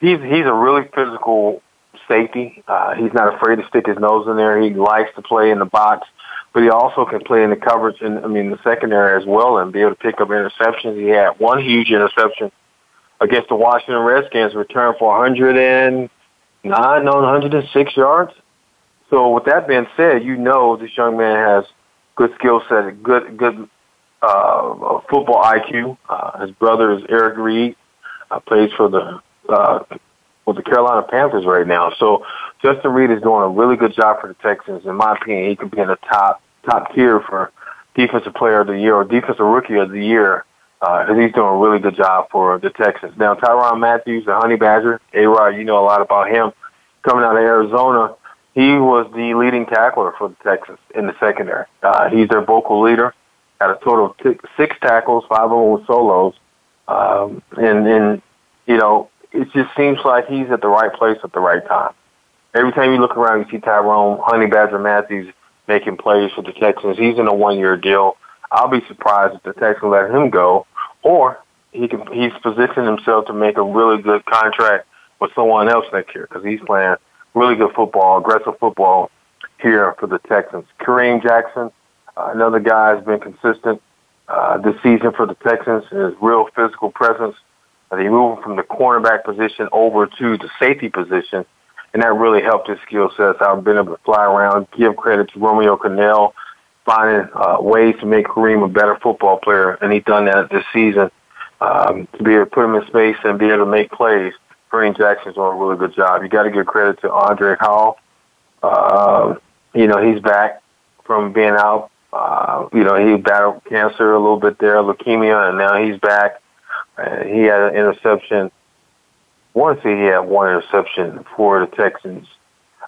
he's 0.00 0.18
he's 0.20 0.46
a 0.46 0.52
really 0.52 0.88
physical 0.94 1.62
safety. 2.08 2.62
Uh, 2.66 2.94
he's 2.94 3.12
not 3.12 3.34
afraid 3.34 3.56
to 3.56 3.68
stick 3.68 3.86
his 3.86 3.98
nose 3.98 4.26
in 4.26 4.36
there. 4.36 4.60
He 4.60 4.70
likes 4.70 5.14
to 5.16 5.22
play 5.22 5.50
in 5.50 5.58
the 5.58 5.66
box, 5.66 6.08
but 6.54 6.62
he 6.62 6.70
also 6.70 7.04
can 7.04 7.20
play 7.20 7.44
in 7.44 7.50
the 7.50 7.56
coverage 7.56 8.00
and 8.00 8.20
I 8.20 8.26
mean 8.26 8.50
the 8.50 8.58
secondary 8.64 9.20
as 9.20 9.26
well 9.26 9.58
and 9.58 9.70
be 9.70 9.82
able 9.82 9.90
to 9.90 9.96
pick 9.96 10.22
up 10.22 10.28
interceptions. 10.28 10.98
He 10.98 11.08
had 11.08 11.38
one 11.38 11.62
huge 11.62 11.90
interception 11.90 12.50
against 13.24 13.48
the 13.48 13.56
Washington 13.56 14.02
Redskins, 14.02 14.54
returned 14.54 14.96
for 14.98 15.18
109, 15.18 16.10
no, 16.64 17.12
106 17.12 17.96
yards. 17.96 18.32
So 19.10 19.30
with 19.30 19.44
that 19.46 19.66
being 19.66 19.86
said, 19.96 20.24
you 20.24 20.36
know 20.36 20.76
this 20.76 20.96
young 20.96 21.16
man 21.16 21.36
has 21.36 21.64
good 22.16 22.32
skill 22.38 22.62
set, 22.68 23.02
good 23.02 23.36
good 23.36 23.68
uh, 24.22 25.00
football 25.10 25.42
IQ. 25.42 25.96
Uh, 26.08 26.46
his 26.46 26.50
brother 26.52 26.92
is 26.92 27.02
Eric 27.08 27.36
Reid, 27.36 27.76
uh, 28.30 28.40
plays 28.40 28.70
for 28.76 28.88
the 28.88 29.20
uh, 29.48 29.84
with 30.46 30.56
the 30.56 30.62
Carolina 30.62 31.06
Panthers 31.08 31.44
right 31.46 31.66
now. 31.66 31.92
So 31.98 32.24
Justin 32.62 32.92
Reid 32.92 33.10
is 33.10 33.22
doing 33.22 33.42
a 33.42 33.48
really 33.48 33.76
good 33.76 33.94
job 33.94 34.20
for 34.20 34.28
the 34.28 34.34
Texans. 34.34 34.84
In 34.84 34.96
my 34.96 35.16
opinion, 35.20 35.50
he 35.50 35.56
could 35.56 35.70
be 35.70 35.80
in 35.80 35.88
the 35.88 35.96
top 35.96 36.42
top 36.68 36.94
tier 36.94 37.20
for 37.20 37.52
defensive 37.94 38.34
player 38.34 38.60
of 38.60 38.66
the 38.66 38.78
year 38.78 38.94
or 38.94 39.04
defensive 39.04 39.44
rookie 39.44 39.76
of 39.76 39.90
the 39.90 40.04
year. 40.04 40.44
Uh, 40.80 41.14
he's 41.14 41.32
doing 41.32 41.46
a 41.46 41.56
really 41.56 41.78
good 41.78 41.96
job 41.96 42.28
for 42.30 42.58
the 42.58 42.70
Texans. 42.70 43.16
Now, 43.16 43.34
Tyrann 43.34 43.78
Mathieu, 43.80 44.22
the 44.22 44.34
Honey 44.34 44.56
Badger, 44.56 45.00
A-Rod, 45.14 45.56
you 45.56 45.64
know 45.64 45.78
a 45.78 45.86
lot 45.86 46.02
about 46.02 46.28
him. 46.28 46.52
Coming 47.02 47.24
out 47.24 47.36
of 47.36 47.42
Arizona, 47.42 48.14
he 48.54 48.72
was 48.72 49.10
the 49.14 49.34
leading 49.34 49.66
tackler 49.66 50.12
for 50.18 50.28
the 50.28 50.36
Texans 50.42 50.78
in 50.94 51.06
the 51.06 51.14
secondary. 51.18 51.64
Uh, 51.82 52.10
he's 52.10 52.28
their 52.28 52.44
vocal 52.44 52.82
leader. 52.82 53.14
Had 53.60 53.70
a 53.70 53.78
total 53.82 54.06
of 54.06 54.18
t- 54.18 54.38
six 54.56 54.76
tackles, 54.80 55.24
five 55.28 55.44
of 55.44 55.50
them 55.50 55.70
were 55.70 55.84
solos. 55.86 56.34
Um, 56.86 57.42
and, 57.56 57.86
and, 57.86 58.22
you 58.66 58.76
know, 58.76 59.08
it 59.32 59.50
just 59.52 59.74
seems 59.76 59.98
like 60.04 60.26
he's 60.28 60.50
at 60.50 60.60
the 60.60 60.68
right 60.68 60.92
place 60.92 61.18
at 61.24 61.32
the 61.32 61.40
right 61.40 61.66
time. 61.66 61.92
Every 62.54 62.72
time 62.72 62.92
you 62.92 63.00
look 63.00 63.16
around, 63.16 63.44
you 63.44 63.50
see 63.50 63.60
Tyrone, 63.60 64.20
Honey 64.22 64.46
Badger 64.46 64.78
Matthews 64.78 65.32
making 65.66 65.96
plays 65.96 66.30
for 66.32 66.42
the 66.42 66.52
Texans. 66.52 66.98
He's 66.98 67.18
in 67.18 67.26
a 67.26 67.34
one-year 67.34 67.76
deal. 67.78 68.16
I'll 68.54 68.68
be 68.68 68.86
surprised 68.86 69.34
if 69.34 69.42
the 69.42 69.52
Texans 69.52 69.90
let 69.90 70.10
him 70.10 70.30
go, 70.30 70.66
or 71.02 71.38
he 71.72 71.88
can. 71.88 72.06
He's 72.12 72.32
positioned 72.40 72.86
himself 72.86 73.26
to 73.26 73.32
make 73.32 73.56
a 73.56 73.62
really 73.62 74.00
good 74.00 74.24
contract 74.26 74.86
with 75.20 75.32
someone 75.34 75.68
else 75.68 75.86
next 75.92 76.14
year 76.14 76.28
because 76.28 76.44
he's 76.44 76.60
playing 76.64 76.94
really 77.34 77.56
good 77.56 77.72
football, 77.74 78.18
aggressive 78.18 78.56
football 78.60 79.10
here 79.60 79.94
for 79.98 80.06
the 80.06 80.18
Texans. 80.20 80.66
Kareem 80.80 81.20
Jackson, 81.20 81.72
uh, 82.16 82.30
another 82.32 82.60
guy 82.60 82.94
has 82.94 83.04
been 83.04 83.18
consistent 83.18 83.82
uh, 84.28 84.58
this 84.58 84.76
season 84.84 85.12
for 85.16 85.26
the 85.26 85.34
Texans. 85.34 85.84
His 85.90 86.14
real 86.22 86.48
physical 86.54 86.92
presence. 86.92 87.34
Uh, 87.90 87.96
they 87.96 88.08
moved 88.08 88.42
from 88.42 88.54
the 88.54 88.62
cornerback 88.62 89.24
position 89.24 89.68
over 89.72 90.06
to 90.06 90.38
the 90.38 90.48
safety 90.60 90.88
position, 90.88 91.44
and 91.92 92.04
that 92.04 92.14
really 92.14 92.40
helped 92.40 92.68
his 92.68 92.78
skill 92.86 93.10
sets 93.16 93.38
I've 93.40 93.64
been 93.64 93.78
able 93.78 93.96
to 93.96 94.02
fly 94.04 94.24
around. 94.24 94.68
Give 94.76 94.94
credit 94.96 95.30
to 95.32 95.40
Romeo 95.40 95.76
Crennel 95.76 96.32
finding 96.84 97.28
uh, 97.34 97.56
ways 97.60 97.94
to 98.00 98.06
make 98.06 98.26
Kareem 98.26 98.64
a 98.64 98.68
better 98.68 98.96
football 99.02 99.38
player, 99.38 99.72
and 99.72 99.92
he's 99.92 100.04
done 100.04 100.26
that 100.26 100.50
this 100.50 100.64
season. 100.72 101.10
Um, 101.60 102.08
to 102.18 102.22
be 102.22 102.34
able 102.34 102.44
to 102.44 102.50
put 102.50 102.64
him 102.64 102.74
in 102.74 102.86
space 102.88 103.16
and 103.24 103.38
be 103.38 103.46
able 103.46 103.64
to 103.64 103.70
make 103.70 103.90
plays 103.90 104.34
Kareem 104.70 104.96
Jackson's 104.96 105.36
doing 105.36 105.52
a 105.52 105.54
really 105.54 105.76
good 105.76 105.94
job. 105.94 106.22
You 106.22 106.28
got 106.28 106.42
to 106.42 106.50
give 106.50 106.66
credit 106.66 107.00
to 107.02 107.12
Andre 107.12 107.56
Hal. 107.60 107.98
Uh, 108.62 109.36
you 109.72 109.86
know, 109.86 109.98
he's 109.98 110.20
back 110.20 110.62
from 111.04 111.32
being 111.32 111.54
out. 111.56 111.90
Uh, 112.12 112.68
you 112.72 112.84
know, 112.84 112.94
he 112.94 113.16
battled 113.16 113.62
cancer 113.64 114.12
a 114.12 114.18
little 114.18 114.38
bit 114.38 114.58
there, 114.58 114.76
leukemia, 114.76 115.48
and 115.48 115.58
now 115.58 115.82
he's 115.82 115.98
back. 116.00 116.40
Uh, 116.98 117.24
he 117.24 117.42
had 117.42 117.60
an 117.62 117.74
interception. 117.74 118.50
Say 119.54 119.96
he 119.96 120.04
had 120.04 120.20
one 120.20 120.48
interception 120.48 121.24
for 121.36 121.60
the 121.60 121.66
Texans 121.66 122.26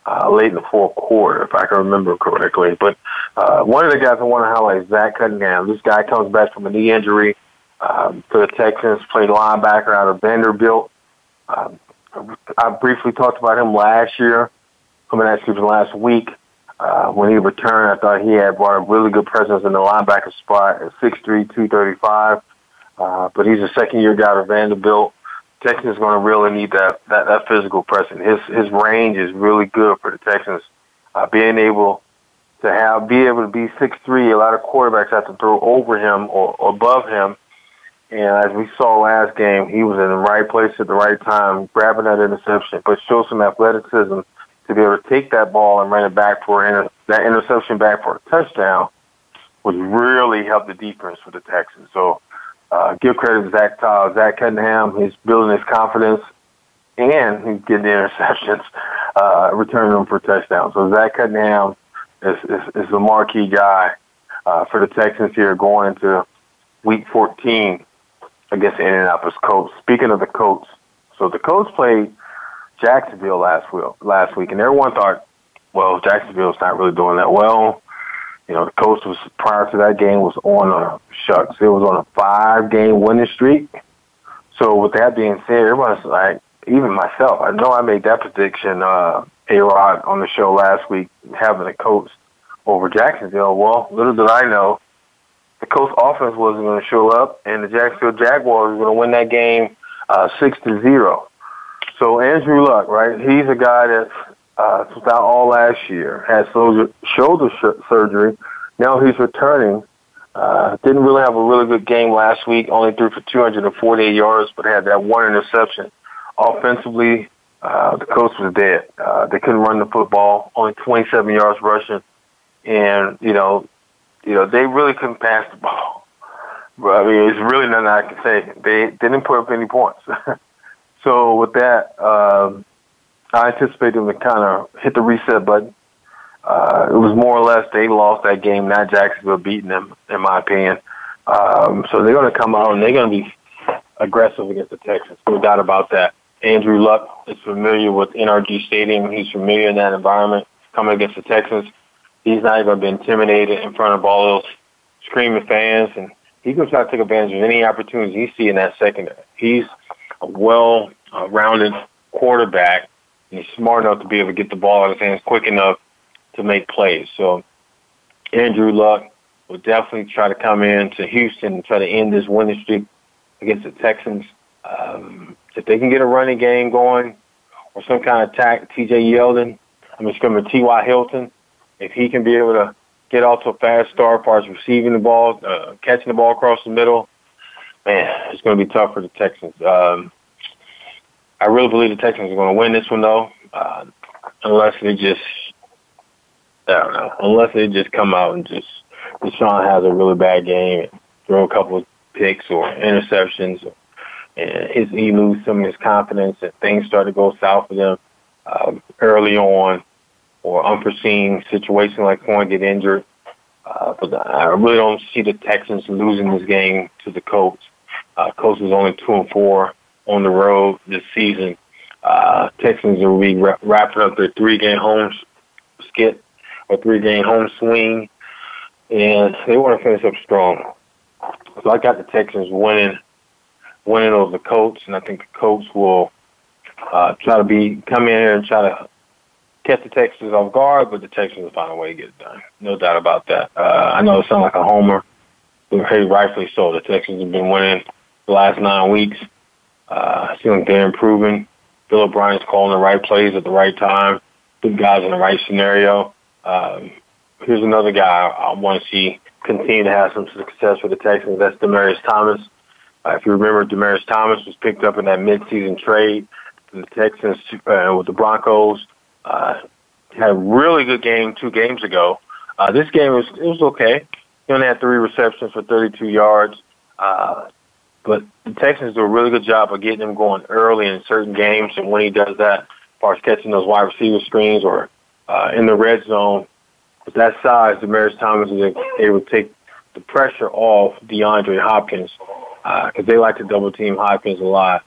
uh, 0.06 0.30
late 0.30 0.48
in 0.48 0.54
the 0.54 0.64
fourth 0.70 0.94
quarter, 0.94 1.42
if 1.44 1.54
I 1.54 1.66
can 1.66 1.78
remember 1.78 2.16
correctly. 2.16 2.76
But 2.78 2.96
uh, 3.36 3.62
one 3.62 3.84
of 3.84 3.92
the 3.92 3.98
guys 3.98 4.16
I 4.20 4.24
want 4.24 4.44
to 4.44 4.54
highlight 4.54 4.82
is 4.82 4.88
Zach 4.88 5.18
Cunningham. 5.18 5.68
This 5.68 5.80
guy 5.82 6.02
comes 6.04 6.32
back 6.32 6.54
from 6.54 6.66
a 6.66 6.70
knee 6.70 6.92
injury 6.92 7.36
um, 7.80 8.22
for 8.30 8.40
the 8.40 8.46
Texans, 8.46 9.00
played 9.10 9.28
linebacker 9.28 9.94
out 9.94 10.08
of 10.08 10.20
Vanderbilt. 10.20 10.90
Um, 11.48 11.80
I 12.56 12.70
briefly 12.80 13.12
talked 13.12 13.38
about 13.38 13.58
him 13.58 13.74
last 13.74 14.18
year, 14.18 14.50
coming 15.10 15.26
excuse 15.26 15.56
me, 15.56 15.62
last 15.62 15.94
week. 15.94 16.30
Uh, 16.78 17.10
when 17.10 17.30
he 17.30 17.36
returned, 17.36 17.90
I 17.90 18.00
thought 18.00 18.22
he 18.22 18.32
had 18.32 18.56
brought 18.58 18.76
a 18.76 18.80
really 18.80 19.10
good 19.10 19.26
presence 19.26 19.64
in 19.64 19.72
the 19.72 19.78
linebacker 19.78 20.32
spot 20.38 20.82
at 20.82 20.92
6'3", 21.00 21.22
235. 21.54 22.42
Uh, 22.98 23.28
but 23.34 23.46
he's 23.46 23.58
a 23.58 23.70
second-year 23.74 24.14
guy 24.14 24.40
at 24.40 24.46
Vanderbilt. 24.46 25.12
Texans 25.66 25.98
going 25.98 26.18
to 26.18 26.24
really 26.24 26.50
need 26.50 26.70
that, 26.72 27.00
that, 27.08 27.26
that 27.26 27.48
physical 27.48 27.82
presence. 27.82 28.20
His, 28.24 28.56
his 28.56 28.70
range 28.70 29.16
is 29.16 29.32
really 29.32 29.66
good 29.66 29.98
for 30.00 30.10
the 30.10 30.18
Texans. 30.18 30.62
Uh, 31.14 31.26
being 31.26 31.58
able 31.58 32.02
to 32.62 32.70
have, 32.70 33.08
be 33.08 33.26
able 33.26 33.42
to 33.42 33.48
be 33.48 33.68
6'3", 33.78 34.32
a 34.32 34.36
lot 34.36 34.54
of 34.54 34.60
quarterbacks 34.62 35.10
have 35.10 35.26
to 35.26 35.34
throw 35.34 35.58
over 35.60 35.98
him 35.98 36.28
or, 36.30 36.54
or 36.54 36.70
above 36.70 37.08
him 37.08 37.36
and 38.10 38.44
as 38.44 38.56
we 38.56 38.68
saw 38.76 39.00
last 39.00 39.36
game, 39.36 39.68
he 39.68 39.82
was 39.82 39.98
in 39.98 40.08
the 40.08 40.16
right 40.16 40.48
place 40.48 40.72
at 40.78 40.86
the 40.86 40.94
right 40.94 41.20
time, 41.20 41.68
grabbing 41.72 42.04
that 42.04 42.20
interception, 42.20 42.80
but 42.84 42.98
show 43.08 43.26
some 43.28 43.42
athleticism 43.42 44.20
to 44.68 44.74
be 44.74 44.80
able 44.80 44.98
to 44.98 45.08
take 45.08 45.32
that 45.32 45.52
ball 45.52 45.80
and 45.80 45.90
run 45.90 46.04
it 46.04 46.14
back 46.14 46.44
for 46.44 46.64
inter- 46.66 46.88
that 47.08 47.26
interception 47.26 47.78
back 47.78 48.04
for 48.04 48.16
a 48.16 48.30
touchdown 48.30 48.88
would 49.64 49.74
really 49.74 50.44
help 50.44 50.68
the 50.68 50.74
defense 50.74 51.18
for 51.24 51.32
the 51.32 51.40
Texans. 51.40 51.88
So 51.92 52.20
uh, 52.70 52.96
give 53.00 53.16
credit 53.16 53.50
to 53.50 53.50
Zach 53.50 53.80
Todd, 53.80 54.14
Zach 54.14 54.38
Cunningham. 54.38 55.00
He's 55.00 55.14
building 55.24 55.56
his 55.56 55.66
confidence 55.68 56.22
and 56.98 57.46
he's 57.46 57.64
getting 57.66 57.82
the 57.82 57.88
interceptions, 57.88 58.62
uh, 59.16 59.50
returning 59.54 59.92
them 59.92 60.06
for 60.06 60.18
touchdowns. 60.20 60.74
So 60.74 60.92
Zach 60.94 61.16
Cunningham 61.16 61.76
is, 62.22 62.36
is, 62.44 62.62
is 62.74 62.90
the 62.90 62.98
marquee 62.98 63.48
guy 63.48 63.92
uh, 64.44 64.64
for 64.66 64.80
the 64.80 64.86
Texans 64.86 65.34
here 65.34 65.54
going 65.54 65.94
into 65.94 66.26
week 66.84 67.06
14 67.12 67.84
against 68.52 68.78
the 68.78 68.84
Indianapolis 68.84 69.34
Colts. 69.42 69.74
Speaking 69.80 70.10
of 70.10 70.20
the 70.20 70.26
Colts, 70.26 70.68
so 71.18 71.28
the 71.28 71.38
Colts 71.38 71.70
played 71.74 72.12
Jacksonville 72.80 73.38
last 73.38 73.72
week, 73.72 73.84
last 74.02 74.36
week, 74.36 74.52
and 74.52 74.60
everyone 74.60 74.92
thought, 74.94 75.26
well, 75.72 76.00
Jacksonville's 76.00 76.56
not 76.60 76.78
really 76.78 76.94
doing 76.94 77.16
that 77.16 77.32
well. 77.32 77.82
You 78.48 78.54
know, 78.54 78.64
the 78.64 78.70
Colts 78.72 79.04
was 79.04 79.16
prior 79.38 79.70
to 79.70 79.76
that 79.78 79.98
game 79.98 80.20
was 80.20 80.36
on 80.44 80.70
a 80.70 81.00
shucks. 81.26 81.56
It 81.60 81.66
was 81.66 81.82
on 81.82 81.96
a 81.96 82.04
five 82.14 82.70
game 82.70 83.00
winning 83.00 83.26
streak. 83.34 83.68
So 84.58 84.76
with 84.76 84.92
that 84.92 85.16
being 85.16 85.42
said, 85.46 85.58
everyone's 85.58 86.04
like, 86.04 86.40
even 86.66 86.92
myself, 86.92 87.40
I 87.40 87.50
know 87.50 87.72
I 87.72 87.82
made 87.82 88.04
that 88.04 88.20
prediction, 88.20 88.82
uh, 88.82 89.24
A 89.48 89.58
Rod 89.58 90.02
on 90.04 90.20
the 90.20 90.28
show 90.28 90.52
last 90.54 90.88
week, 90.90 91.08
having 91.38 91.66
the 91.66 91.74
Colts 91.74 92.12
over 92.66 92.88
Jacksonville. 92.88 93.56
Well, 93.56 93.88
little 93.90 94.14
did 94.14 94.28
I 94.28 94.42
know 94.42 94.80
the 95.60 95.66
Colts 95.66 95.94
offense 95.98 96.34
wasn't 96.36 96.64
going 96.64 96.80
to 96.80 96.86
show 96.86 97.10
up, 97.10 97.40
and 97.44 97.64
the 97.64 97.68
Jacksonville 97.68 98.12
Jaguars 98.12 98.78
were 98.78 98.84
going 98.84 98.96
to 98.96 99.00
win 99.00 99.10
that 99.12 99.30
game 99.30 99.76
uh, 100.08 100.28
six 100.40 100.58
to 100.64 100.80
zero. 100.82 101.28
So 101.98 102.20
Andrew 102.20 102.64
Luck, 102.64 102.88
right? 102.88 103.18
He's 103.18 103.48
a 103.48 103.54
guy 103.54 103.86
that 103.86 104.10
uh, 104.56 104.84
was 104.94 105.02
out 105.06 105.22
all 105.22 105.48
last 105.48 105.78
year, 105.88 106.24
had 106.26 106.50
shoulder, 106.52 106.90
shoulder 107.16 107.50
sh- 107.60 107.82
surgery. 107.88 108.36
Now 108.78 109.04
he's 109.04 109.18
returning. 109.18 109.82
Uh, 110.34 110.76
didn't 110.84 111.02
really 111.02 111.22
have 111.22 111.34
a 111.34 111.42
really 111.42 111.66
good 111.66 111.86
game 111.86 112.12
last 112.12 112.46
week. 112.46 112.68
Only 112.68 112.92
threw 112.92 113.10
for 113.10 113.22
248 113.22 114.14
yards, 114.14 114.50
but 114.54 114.66
had 114.66 114.84
that 114.84 115.02
one 115.02 115.26
interception. 115.26 115.90
Offensively, 116.36 117.28
uh, 117.62 117.96
the 117.96 118.04
Colts 118.04 118.34
was 118.38 118.52
dead. 118.54 118.88
Uh, 118.98 119.26
they 119.26 119.40
couldn't 119.40 119.60
run 119.60 119.78
the 119.78 119.86
football. 119.86 120.52
Only 120.54 120.74
27 120.74 121.34
yards 121.34 121.60
rushing, 121.62 122.02
and 122.64 123.18
you 123.22 123.32
know 123.32 123.66
you 124.26 124.34
know, 124.34 124.44
they 124.44 124.66
really 124.66 124.92
couldn't 124.92 125.20
pass 125.20 125.46
the 125.50 125.56
ball. 125.56 126.02
But, 126.78 126.90
I 126.90 127.04
mean, 127.06 127.30
it's 127.30 127.38
really 127.38 127.68
nothing 127.68 127.86
I 127.86 128.02
can 128.02 128.22
say. 128.22 128.52
They 128.62 128.90
didn't 129.00 129.22
put 129.22 129.38
up 129.38 129.50
any 129.50 129.64
points. 129.64 130.00
so 131.04 131.34
with 131.36 131.54
that, 131.54 131.98
um, 131.98 132.66
I 133.32 133.48
anticipate 133.48 133.94
them 133.94 134.06
to 134.06 134.14
kind 134.14 134.38
of 134.38 134.68
hit 134.80 134.94
the 134.94 135.02
reset 135.02 135.44
button. 135.44 135.74
Uh, 136.44 136.88
it 136.90 136.96
was 136.96 137.16
more 137.16 137.36
or 137.36 137.44
less 137.44 137.66
they 137.72 137.88
lost 137.88 138.22
that 138.22 138.42
game, 138.42 138.68
not 138.68 138.90
Jacksonville 138.90 139.38
beating 139.38 139.68
them, 139.68 139.94
in 140.08 140.20
my 140.20 140.38
opinion. 140.38 140.78
Um, 141.26 141.84
so 141.90 142.04
they're 142.04 142.14
going 142.14 142.32
to 142.32 142.38
come 142.38 142.54
out 142.54 142.72
and 142.72 142.82
they're 142.82 142.92
going 142.92 143.10
to 143.10 143.24
be 143.24 143.34
aggressive 143.98 144.48
against 144.48 144.70
the 144.70 144.76
Texans. 144.78 145.18
No 145.26 145.40
doubt 145.40 145.58
about 145.58 145.90
that. 145.90 146.14
Andrew 146.42 146.80
Luck 146.80 147.24
is 147.26 147.36
familiar 147.44 147.90
with 147.90 148.10
NRG 148.10 148.66
Stadium. 148.66 149.10
He's 149.10 149.30
familiar 149.32 149.68
in 149.68 149.76
that 149.76 149.92
environment. 149.92 150.46
Coming 150.74 150.94
against 150.94 151.16
the 151.16 151.22
Texans, 151.22 151.68
he's 152.22 152.42
not 152.42 152.62
to 152.62 152.76
be 152.76 152.86
intimidated 152.86 153.60
in 153.60 153.74
front 153.74 153.94
of 153.94 154.04
all 154.04 154.42
those 154.42 154.50
screaming 155.06 155.46
fans, 155.46 155.90
and 155.96 156.10
he's 156.42 156.54
going 156.54 156.68
to 156.68 156.70
try 156.70 156.84
to 156.84 156.90
take 156.90 157.00
advantage 157.00 157.34
of 157.34 157.42
any 157.42 157.64
opportunities 157.64 158.30
he 158.36 158.44
see 158.44 158.48
in 158.50 158.56
that 158.56 158.74
secondary. 158.78 159.16
He's 159.36 159.64
a 160.20 160.26
well-rounded 160.26 161.72
quarterback, 162.12 162.88
and 163.36 163.44
he's 163.44 163.54
smart 163.56 163.84
enough 163.84 164.00
to 164.00 164.08
be 164.08 164.18
able 164.18 164.30
to 164.30 164.34
get 164.34 164.50
the 164.50 164.56
ball 164.56 164.84
out 164.84 164.90
of 164.90 164.98
his 164.98 165.06
hands 165.06 165.20
quick 165.26 165.46
enough 165.46 165.78
to 166.34 166.42
make 166.42 166.68
plays. 166.68 167.08
So 167.16 167.44
Andrew 168.32 168.72
Luck 168.72 169.04
will 169.48 169.58
definitely 169.58 170.12
try 170.12 170.28
to 170.28 170.34
come 170.34 170.62
in 170.62 170.90
to 170.92 171.06
Houston 171.06 171.54
and 171.54 171.64
try 171.64 171.78
to 171.78 171.86
end 171.86 172.12
this 172.12 172.26
winning 172.26 172.60
streak 172.62 172.86
against 173.40 173.64
the 173.64 173.72
Texans. 173.72 174.24
Um, 174.64 175.36
if 175.54 175.66
they 175.66 175.78
can 175.78 175.90
get 175.90 176.00
a 176.00 176.06
running 176.06 176.38
game 176.38 176.70
going 176.70 177.16
or 177.74 177.82
some 177.84 178.02
kind 178.02 178.22
of 178.22 178.34
attack, 178.34 178.74
TJ 178.74 179.12
Yeldon, 179.12 179.58
I 179.98 180.02
mean, 180.02 180.10
excuse 180.10 180.44
me, 180.44 180.50
T.Y. 180.50 180.84
Hilton, 180.84 181.30
if 181.78 181.92
he 181.92 182.08
can 182.08 182.24
be 182.24 182.36
able 182.36 182.54
to 182.54 182.74
get 183.10 183.22
off 183.22 183.44
to 183.44 183.50
a 183.50 183.54
fast 183.58 183.90
start 183.92 184.24
far 184.24 184.38
as 184.38 184.48
receiving 184.48 184.92
the 184.92 184.98
ball, 184.98 185.40
uh, 185.46 185.74
catching 185.82 186.08
the 186.08 186.14
ball 186.14 186.32
across 186.32 186.58
the 186.64 186.70
middle, 186.70 187.08
man, 187.84 188.12
it's 188.32 188.42
going 188.42 188.58
to 188.58 188.64
be 188.64 188.70
tough 188.70 188.94
for 188.94 189.00
the 189.00 189.08
Texans. 189.08 189.54
Um, 189.64 190.10
I 191.40 191.46
really 191.46 191.68
believe 191.68 191.90
the 191.90 191.96
Texans 191.96 192.30
are 192.30 192.36
going 192.36 192.54
to 192.54 192.58
win 192.58 192.72
this 192.72 192.90
one, 192.90 193.02
though, 193.02 193.30
uh, 193.52 193.84
unless 194.44 194.74
they 194.82 194.94
just, 194.94 195.20
I 196.66 196.72
don't 196.72 196.92
know, 196.92 197.12
unless 197.20 197.54
they 197.54 197.68
just 197.68 197.92
come 197.92 198.14
out 198.14 198.34
and 198.34 198.46
just, 198.46 198.66
Deshaun 199.22 199.68
has 199.68 199.84
a 199.84 199.92
really 199.92 200.14
bad 200.14 200.46
game 200.46 200.88
throw 201.26 201.44
a 201.44 201.48
couple 201.48 201.78
of 201.78 201.86
picks 202.14 202.44
or 202.50 202.64
interceptions, 202.72 203.66
and 204.36 204.70
his, 204.70 204.88
he 204.90 205.12
lose 205.12 205.44
some 205.44 205.60
of 205.60 205.66
his 205.66 205.76
confidence 205.82 206.36
and 206.40 206.52
things 206.60 206.86
start 206.86 207.06
to 207.06 207.12
go 207.12 207.36
south 207.40 207.68
for 207.68 207.74
them 207.74 207.98
um, 208.46 208.82
early 209.00 209.36
on 209.36 209.82
or 210.42 210.64
unforeseen 210.64 211.44
situation 211.50 212.04
like 212.04 212.20
someone 212.24 212.48
get 212.48 212.62
injured. 212.62 213.04
Uh, 213.64 213.94
but 214.00 214.14
I 214.14 214.44
really 214.44 214.76
don't 214.76 215.02
see 215.12 215.22
the 215.22 215.32
Texans 215.32 215.84
losing 215.88 216.30
this 216.30 216.46
game 216.46 216.88
to 217.04 217.10
the 217.10 217.20
Colts. 217.20 217.62
Uh, 218.16 218.30
Colts 218.32 218.60
is 218.60 218.70
only 218.70 218.94
two 219.04 219.12
and 219.14 219.28
four 219.30 219.74
on 220.06 220.22
the 220.22 220.30
road 220.30 220.78
this 220.86 221.02
season. 221.14 221.56
Uh, 222.02 222.50
Texans 222.60 222.98
will 222.98 223.20
be 223.20 223.34
wrapping 223.34 224.02
up 224.02 224.16
their 224.16 224.32
three-game 224.36 224.78
home 224.78 225.12
skit 225.88 226.22
or 226.68 226.76
three-game 226.78 227.24
home 227.24 227.50
swing, 227.58 228.08
and 228.90 229.36
they 229.46 229.56
want 229.56 229.78
to 229.78 229.84
finish 229.84 230.04
up 230.04 230.14
strong. 230.22 230.72
So 231.62 231.70
I 231.70 231.78
got 231.78 231.98
the 231.98 232.04
Texans 232.04 232.48
winning, 232.50 232.98
winning 233.84 234.12
over 234.12 234.30
the 234.30 234.38
Colts, 234.38 234.82
and 234.86 234.94
I 234.94 235.00
think 235.00 235.20
the 235.20 235.38
Colts 235.38 235.66
will 235.74 236.12
uh, 236.92 237.14
try 237.20 237.38
to 237.38 237.44
be 237.44 237.82
come 237.86 238.04
in 238.04 238.08
here 238.08 238.36
and 238.36 238.46
try 238.46 238.68
to 238.68 238.88
catch 239.64 239.82
the 239.82 239.88
Texans 239.88 240.32
off 240.32 240.52
guard, 240.52 240.90
but 240.90 241.00
the 241.00 241.08
Texans 241.08 241.42
will 241.42 241.50
find 241.50 241.72
a 241.72 241.74
way 241.74 241.88
to 241.88 241.94
get 241.94 242.06
it 242.06 242.18
done. 242.18 242.40
No 242.60 242.78
doubt 242.78 242.96
about 242.96 243.26
that. 243.26 243.50
Uh, 243.56 243.92
I 243.94 244.02
know 244.02 244.20
it 244.20 244.26
sounds 244.28 244.42
like 244.42 244.54
a 244.54 244.62
homer, 244.62 245.02
but 245.70 245.86
hey, 245.86 246.02
rightfully 246.02 246.48
so. 246.54 246.72
The 246.72 246.80
Texans 246.80 247.20
have 247.20 247.32
been 247.32 247.50
winning 247.50 247.82
the 248.26 248.32
last 248.32 248.60
nine 248.60 248.90
weeks. 248.92 249.18
Uh, 249.88 250.28
I 250.30 250.36
feel 250.42 250.56
like 250.56 250.66
they're 250.66 250.86
improving. 250.86 251.46
Bill 251.88 252.02
O'Brien's 252.02 252.42
calling 252.48 252.72
the 252.72 252.78
right 252.78 253.02
plays 253.02 253.34
at 253.34 253.44
the 253.44 253.50
right 253.50 253.76
time, 253.76 254.20
put 254.60 254.76
guys 254.76 255.02
in 255.04 255.10
the 255.10 255.16
right 255.16 255.38
scenario. 255.46 256.14
Um, 256.44 256.90
here's 257.40 257.62
another 257.62 257.92
guy 257.92 258.28
I 258.28 258.52
want 258.54 258.82
to 258.82 258.88
see 258.88 259.20
continue 259.44 259.84
to 259.84 259.90
have 259.90 260.10
some 260.12 260.26
success 260.36 260.78
for 260.80 260.88
the 260.88 260.96
Texans. 260.96 261.38
That's 261.38 261.56
Demaryius 261.56 262.02
Thomas. 262.08 262.40
Uh, 263.04 263.16
if 263.16 263.24
you 263.24 263.32
remember, 263.32 263.64
Demaryius 263.64 264.04
Thomas 264.06 264.44
was 264.44 264.56
picked 264.60 264.82
up 264.82 264.98
in 264.98 265.04
that 265.04 265.20
midseason 265.20 265.78
trade 265.78 266.26
from 266.68 266.80
the 266.80 266.86
Texans 266.88 267.36
uh, 267.66 267.94
with 267.96 268.06
the 268.06 268.12
Broncos. 268.12 268.84
Uh, 269.24 269.60
had 270.10 270.30
a 270.30 270.34
really 270.34 270.84
good 270.84 271.02
game 271.02 271.34
two 271.40 271.50
games 271.50 271.84
ago. 271.84 272.18
Uh, 272.58 272.72
this 272.72 272.90
game 272.90 273.12
was 273.12 273.26
it 273.36 273.44
was 273.44 273.60
okay. 273.60 274.06
He 274.46 274.52
only 274.52 274.66
had 274.66 274.80
three 274.80 274.96
receptions 274.96 275.52
for 275.52 275.62
32 275.62 276.08
yards. 276.08 276.54
Uh, 276.98 277.48
but 278.06 278.22
the 278.44 278.54
Texans 278.54 278.94
do 278.94 279.00
a 279.00 279.06
really 279.06 279.30
good 279.30 279.44
job 279.44 279.72
of 279.72 279.80
getting 279.80 280.00
him 280.00 280.14
going 280.14 280.44
early 280.48 280.86
in 280.86 281.02
certain 281.08 281.34
games, 281.34 281.72
and 281.76 281.90
when 281.90 282.02
he 282.02 282.10
does 282.10 282.36
that, 282.38 282.60
as 282.60 282.66
far 283.00 283.14
as 283.14 283.22
catching 283.22 283.50
those 283.50 283.66
wide 283.66 283.82
receiver 283.82 284.20
screens 284.24 284.64
or 284.64 284.88
uh, 285.28 285.50
in 285.56 285.66
the 285.66 285.74
red 285.74 286.04
zone, 286.06 286.46
with 287.04 287.14
that 287.14 287.34
size, 287.42 287.76
Demaryius 287.76 288.18
Thomas 288.18 288.50
is 288.50 288.74
able 289.00 289.20
to 289.20 289.30
take 289.30 289.52
the 289.94 290.00
pressure 290.00 290.50
off 290.50 290.94
DeAndre 291.06 291.60
Hopkins 291.60 292.10
because 292.62 292.92
uh, 292.98 293.02
they 293.06 293.16
like 293.16 293.36
to 293.38 293.44
double 293.44 293.70
team 293.72 293.96
Hopkins 293.96 294.40
a 294.40 294.44
lot 294.44 294.84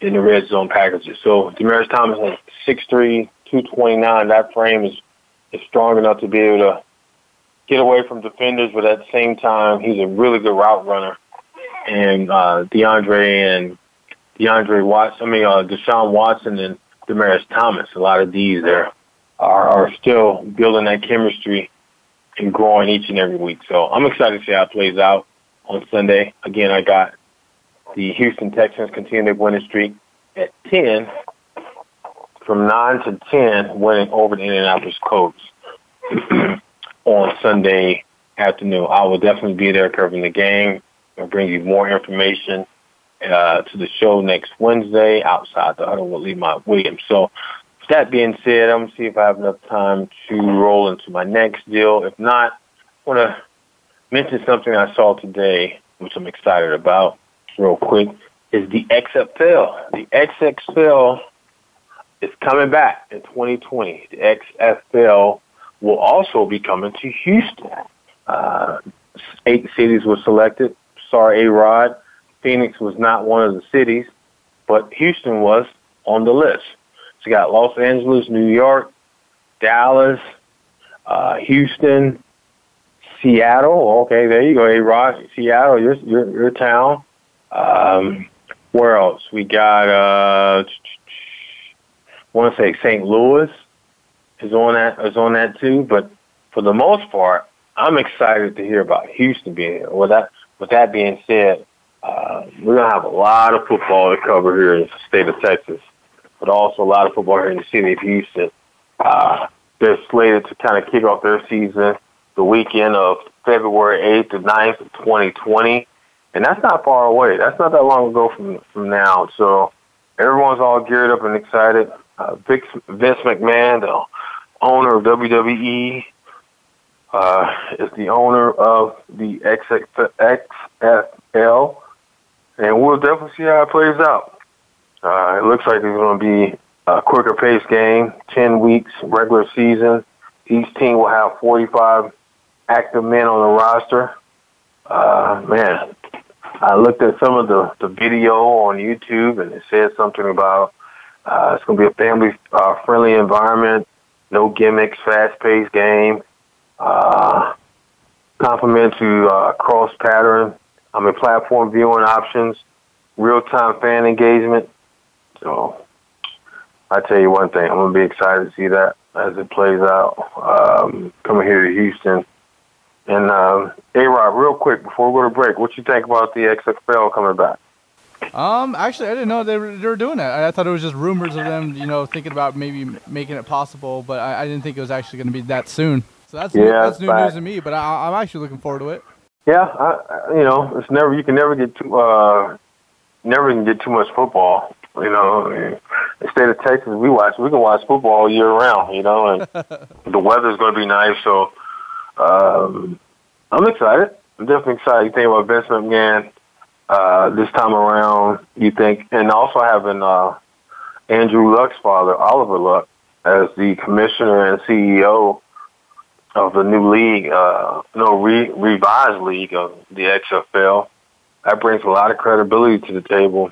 in 0.00 0.14
the 0.14 0.20
red 0.20 0.46
zone 0.48 0.68
packages. 0.68 1.16
So 1.22 1.50
Demaryius 1.58 1.90
Thomas 1.90 2.18
has 2.18 2.38
6'3", 2.66 3.28
229. 3.50 4.28
That 4.28 4.52
frame 4.52 4.84
is 4.84 4.94
is 5.52 5.60
strong 5.68 5.98
enough 5.98 6.20
to 6.20 6.28
be 6.28 6.40
able 6.40 6.58
to 6.58 6.82
get 7.68 7.78
away 7.78 8.06
from 8.06 8.20
defenders, 8.20 8.70
but 8.74 8.84
at 8.84 8.98
the 8.98 9.04
same 9.12 9.36
time, 9.36 9.80
he's 9.80 10.00
a 10.00 10.06
really 10.06 10.40
good 10.40 10.52
route 10.52 10.84
runner. 10.86 11.16
And 11.86 12.30
uh, 12.30 12.64
DeAndre 12.72 13.56
and 13.56 13.78
DeAndre 14.38 14.84
Watson, 14.84 15.28
I 15.28 15.30
mean 15.30 15.44
uh, 15.44 15.62
Deshaun 15.62 16.12
Watson 16.12 16.58
and 16.58 16.78
Demaryius 17.08 17.46
Thomas, 17.48 17.88
a 17.94 17.98
lot 17.98 18.20
of 18.20 18.32
these 18.32 18.62
there 18.62 18.90
are, 19.38 19.68
are 19.68 19.94
still 19.94 20.42
building 20.42 20.86
that 20.86 21.02
chemistry 21.02 21.70
and 22.38 22.52
growing 22.52 22.88
each 22.88 23.08
and 23.08 23.18
every 23.18 23.36
week. 23.36 23.58
So 23.68 23.86
I'm 23.88 24.06
excited 24.06 24.40
to 24.40 24.46
see 24.46 24.52
how 24.52 24.62
it 24.62 24.70
plays 24.70 24.98
out 24.98 25.26
on 25.66 25.86
Sunday. 25.90 26.32
Again, 26.44 26.70
I 26.70 26.80
got 26.80 27.14
the 27.94 28.12
Houston 28.14 28.50
Texans 28.50 28.90
continue 28.92 29.24
their 29.24 29.34
winning 29.34 29.64
streak 29.66 29.94
at 30.36 30.50
10 30.70 31.08
from 32.44 32.66
9 32.66 33.04
to 33.04 33.18
10 33.30 33.78
winning 33.78 34.10
over 34.10 34.36
the 34.36 34.42
Indianapolis 34.42 34.96
Colts 35.06 35.38
on 37.04 37.36
Sunday 37.40 38.04
afternoon. 38.36 38.86
I 38.90 39.04
will 39.04 39.18
definitely 39.18 39.54
be 39.54 39.72
there 39.72 39.90
covering 39.90 40.22
the 40.22 40.30
game. 40.30 40.82
I'll 41.18 41.26
bring 41.26 41.48
you 41.48 41.60
more 41.60 41.88
information 41.88 42.66
uh, 43.24 43.62
to 43.62 43.78
the 43.78 43.88
show 43.98 44.20
next 44.20 44.52
Wednesday 44.58 45.22
outside 45.22 45.76
the 45.76 45.86
huddle 45.86 46.08
with 46.08 46.22
Lemont 46.22 46.66
Williams. 46.66 47.00
So 47.08 47.30
that 47.88 48.10
being 48.10 48.36
said, 48.44 48.70
I'm 48.70 48.88
to 48.88 48.96
see 48.96 49.04
if 49.04 49.16
I 49.16 49.26
have 49.26 49.38
enough 49.38 49.56
time 49.68 50.08
to 50.28 50.36
roll 50.36 50.90
into 50.90 51.10
my 51.10 51.24
next 51.24 51.68
deal. 51.70 52.04
If 52.04 52.18
not, 52.18 52.52
I 52.52 53.10
want 53.10 53.18
to 53.18 53.42
mention 54.10 54.42
something 54.46 54.74
I 54.74 54.94
saw 54.94 55.14
today, 55.14 55.80
which 55.98 56.12
I'm 56.16 56.26
excited 56.26 56.72
about 56.72 57.18
real 57.58 57.76
quick, 57.76 58.08
is 58.52 58.68
the 58.70 58.84
XFL. 58.84 59.90
The 59.92 60.06
XFL 60.12 61.20
is 62.20 62.30
coming 62.40 62.70
back 62.70 63.06
in 63.10 63.20
2020. 63.22 64.08
The 64.10 64.16
XFL 64.16 65.40
will 65.80 65.98
also 65.98 66.46
be 66.46 66.58
coming 66.58 66.92
to 66.92 67.12
Houston. 67.24 67.70
Uh, 68.26 68.78
eight 69.46 69.68
cities 69.76 70.04
were 70.04 70.16
selected. 70.24 70.74
Sorry, 71.14 71.44
A-Rod. 71.44 71.94
Phoenix 72.42 72.80
was 72.80 72.96
not 72.98 73.24
one 73.24 73.44
of 73.44 73.54
the 73.54 73.62
cities, 73.70 74.04
but 74.66 74.92
Houston 74.94 75.42
was 75.42 75.64
on 76.06 76.24
the 76.24 76.32
list. 76.32 76.64
So 77.22 77.30
you 77.30 77.30
got 77.30 77.52
Los 77.52 77.78
Angeles, 77.78 78.28
New 78.28 78.48
York, 78.48 78.90
Dallas, 79.60 80.18
uh, 81.06 81.36
Houston, 81.36 82.20
Seattle. 83.22 84.00
Okay, 84.06 84.26
there 84.26 84.42
you 84.42 84.56
go, 84.56 84.66
A-Rod. 84.66 85.28
Seattle, 85.36 85.80
your, 85.80 85.94
your, 85.94 86.28
your 86.30 86.50
town. 86.50 87.04
Um, 87.52 88.28
where 88.72 88.96
else? 88.96 89.22
We 89.32 89.44
got, 89.44 89.88
uh, 89.88 90.64
want 92.32 92.56
to 92.56 92.60
say 92.60 92.74
St. 92.82 93.04
Louis 93.04 93.50
is 94.40 94.52
on 94.52 94.74
that 94.74 94.98
is 95.06 95.16
on 95.16 95.34
that 95.34 95.60
too. 95.60 95.86
But 95.88 96.10
for 96.52 96.60
the 96.60 96.74
most 96.74 97.08
part, 97.12 97.44
I'm 97.76 97.98
excited 97.98 98.56
to 98.56 98.64
hear 98.64 98.80
about 98.80 99.06
Houston 99.10 99.54
being. 99.54 99.86
With 99.88 100.10
that, 100.10 100.30
with 100.64 100.70
that 100.70 100.92
being 100.92 101.22
said, 101.26 101.66
uh, 102.02 102.44
we're 102.62 102.76
gonna 102.76 102.90
have 102.90 103.04
a 103.04 103.08
lot 103.08 103.52
of 103.52 103.66
football 103.68 104.16
to 104.16 104.22
cover 104.22 104.56
here 104.56 104.76
in 104.76 104.80
the 104.82 104.90
state 105.06 105.28
of 105.28 105.38
Texas, 105.42 105.80
but 106.40 106.48
also 106.48 106.82
a 106.82 106.84
lot 106.84 107.06
of 107.06 107.12
football 107.12 107.36
here 107.36 107.50
in 107.50 107.58
the 107.58 107.64
city 107.70 107.92
of 107.92 107.98
Houston. 107.98 108.50
Uh, 108.98 109.46
they're 109.78 109.98
slated 110.10 110.46
to 110.46 110.54
kind 110.54 110.82
of 110.82 110.90
kick 110.90 111.04
off 111.04 111.22
their 111.22 111.46
season 111.50 111.96
the 112.34 112.44
weekend 112.44 112.96
of 112.96 113.18
February 113.44 114.00
8th 114.22 114.30
to 114.30 114.38
9th 114.38 114.80
of 114.80 114.92
2020. 114.94 115.86
And 116.32 116.42
that's 116.42 116.62
not 116.62 116.82
far 116.82 117.04
away. 117.04 117.36
That's 117.36 117.58
not 117.58 117.72
that 117.72 117.84
long 117.84 118.10
ago 118.10 118.32
from 118.34 118.60
from 118.72 118.88
now. 118.88 119.28
So 119.36 119.70
everyone's 120.18 120.60
all 120.60 120.82
geared 120.82 121.10
up 121.10 121.22
and 121.24 121.36
excited. 121.36 121.92
Uh, 122.16 122.36
Vince, 122.36 122.64
Vince 122.88 123.18
McMahon, 123.18 123.82
the 123.82 124.02
owner 124.62 124.96
of 124.96 125.04
WWE, 125.04 126.04
uh, 127.12 127.52
is 127.78 127.90
the 127.96 128.08
owner 128.08 128.50
of 128.50 128.96
the 129.10 129.40
XFL, 131.34 131.76
and 132.58 132.80
we'll 132.80 132.98
definitely 132.98 133.32
see 133.36 133.42
how 133.42 133.62
it 133.62 133.70
plays 133.70 133.96
out. 134.00 134.38
Uh, 135.02 135.38
it 135.38 135.44
looks 135.44 135.66
like 135.66 135.76
it's 135.76 135.82
going 135.82 136.18
to 136.18 136.50
be 136.52 136.58
a 136.86 137.02
quicker 137.02 137.34
paced 137.34 137.68
game, 137.68 138.12
10 138.30 138.60
weeks 138.60 138.92
regular 139.02 139.44
season. 139.54 140.04
Each 140.46 140.72
team 140.74 140.98
will 140.98 141.08
have 141.08 141.38
45 141.40 142.12
active 142.68 143.04
men 143.04 143.26
on 143.26 143.40
the 143.40 143.62
roster. 143.62 144.14
Uh, 144.86 145.44
man, 145.48 145.94
I 146.42 146.76
looked 146.76 147.02
at 147.02 147.18
some 147.18 147.34
of 147.34 147.48
the, 147.48 147.72
the 147.80 147.88
video 147.88 148.34
on 148.34 148.76
YouTube 148.76 149.42
and 149.42 149.52
it 149.52 149.62
said 149.70 149.90
something 149.96 150.24
about 150.24 150.74
uh, 151.24 151.54
it's 151.56 151.64
going 151.64 151.78
to 151.78 151.84
be 151.84 151.90
a 151.90 151.94
family 151.94 152.36
uh, 152.52 152.74
friendly 152.84 153.14
environment, 153.14 153.88
no 154.30 154.50
gimmicks, 154.50 154.98
fast 155.04 155.40
paced 155.40 155.72
game, 155.72 156.22
uh, 156.78 157.54
to 158.40 159.26
uh, 159.26 159.52
cross 159.54 159.90
pattern 160.00 160.54
I 160.94 161.00
mean, 161.00 161.12
platform 161.14 161.70
viewing 161.72 162.04
options, 162.04 162.56
real 163.16 163.42
time 163.42 163.80
fan 163.80 164.06
engagement. 164.06 164.68
So 165.40 165.84
I 166.90 167.00
tell 167.00 167.20
you 167.20 167.30
one 167.30 167.50
thing, 167.50 167.64
I'm 167.64 167.76
gonna 167.76 167.92
be 167.92 168.00
excited 168.00 168.44
to 168.44 168.52
see 168.56 168.68
that 168.68 168.96
as 169.14 169.36
it 169.36 169.50
plays 169.50 169.80
out. 169.80 170.30
Um, 170.36 171.12
coming 171.24 171.46
here 171.46 171.64
to 171.66 171.72
Houston. 171.72 172.24
And 173.06 173.30
uh, 173.30 173.70
A 173.94 174.08
Rod, 174.08 174.28
real 174.28 174.54
quick 174.54 174.82
before 174.82 175.12
we 175.12 175.18
go 175.20 175.28
to 175.28 175.34
break, 175.34 175.58
what 175.58 175.76
you 175.76 175.82
think 175.82 176.06
about 176.06 176.32
the 176.32 176.40
XFL 176.40 177.12
coming 177.12 177.36
back? 177.36 177.58
Um, 178.34 178.74
actually, 178.74 179.08
I 179.08 179.14
didn't 179.14 179.28
know 179.28 179.42
they 179.42 179.58
were, 179.58 179.76
they 179.76 179.86
were 179.86 179.96
doing 179.96 180.16
that. 180.16 180.30
I, 180.30 180.48
I 180.48 180.50
thought 180.52 180.66
it 180.66 180.70
was 180.70 180.80
just 180.80 180.94
rumors 180.94 181.36
of 181.36 181.44
them, 181.44 181.74
you 181.76 181.86
know, 181.86 182.06
thinking 182.06 182.32
about 182.32 182.56
maybe 182.56 182.98
making 183.06 183.36
it 183.36 183.44
possible, 183.44 184.02
but 184.02 184.20
I, 184.20 184.42
I 184.42 184.48
didn't 184.48 184.62
think 184.62 184.78
it 184.78 184.80
was 184.80 184.90
actually 184.90 185.18
going 185.18 185.26
to 185.26 185.32
be 185.34 185.42
that 185.42 185.68
soon. 185.68 186.02
So 186.28 186.38
that's 186.38 186.54
Yeah, 186.54 186.70
that's 186.82 186.98
new 186.98 187.08
fact. 187.08 187.24
news 187.24 187.34
to 187.34 187.40
me. 187.42 187.60
But 187.60 187.74
I, 187.74 188.08
I'm 188.08 188.14
actually 188.14 188.40
looking 188.40 188.58
forward 188.58 188.78
to 188.78 188.88
it. 188.90 189.04
Yeah, 189.46 189.62
I, 189.62 190.32
you 190.34 190.44
know, 190.44 190.78
it's 190.78 190.90
never 190.90 191.14
you 191.14 191.22
can 191.22 191.34
never 191.34 191.54
get 191.54 191.76
too 191.76 191.96
uh, 191.96 192.56
never 193.24 193.50
can 193.50 193.64
get 193.64 193.80
too 193.82 193.90
much 193.90 194.08
football. 194.14 194.74
You 194.96 195.10
know, 195.10 195.78
the 196.20 196.30
state 196.30 196.48
of 196.48 196.58
Texas, 196.60 196.88
we 196.88 197.10
watch 197.10 197.34
we 197.38 197.50
can 197.50 197.58
watch 197.58 197.80
football 197.86 198.12
all 198.12 198.30
year 198.30 198.50
round. 198.50 198.94
You 198.96 199.02
know, 199.02 199.26
and 199.28 199.42
the 200.12 200.18
weather's 200.18 200.56
going 200.56 200.74
to 200.74 200.80
be 200.80 200.86
nice, 200.86 201.16
so 201.24 201.52
um, 202.16 202.98
I'm 203.52 203.66
excited. 203.68 204.10
I'm 204.38 204.46
definitely 204.46 204.74
excited. 204.74 205.06
You 205.06 205.12
think 205.12 205.26
about 205.26 205.46
Vince 205.46 205.66
McMahon 205.66 206.32
uh, 206.88 207.30
this 207.30 207.50
time 207.52 207.74
around. 207.74 208.46
You 208.56 208.70
think, 208.70 209.08
and 209.10 209.30
also 209.30 209.60
having 209.60 210.02
uh, 210.02 210.38
Andrew 211.08 211.54
Luck's 211.54 211.76
father, 211.82 212.14
Oliver 212.14 212.58
Luck, 212.58 212.88
as 213.24 213.48
the 213.56 213.76
commissioner 213.84 214.54
and 214.54 214.62
CEO 214.62 215.40
of 216.34 216.52
the 216.52 216.62
new 216.62 216.90
league, 216.90 217.30
uh, 217.30 217.82
no 217.94 218.20
re- 218.20 218.50
revised 218.50 219.22
league 219.22 219.54
of 219.54 219.78
the 219.90 220.20
XFL. 220.30 220.88
That 221.44 221.60
brings 221.60 221.84
a 221.84 221.88
lot 221.88 222.10
of 222.10 222.18
credibility 222.18 222.84
to 222.86 222.92
the 222.92 223.02
table. 223.02 223.50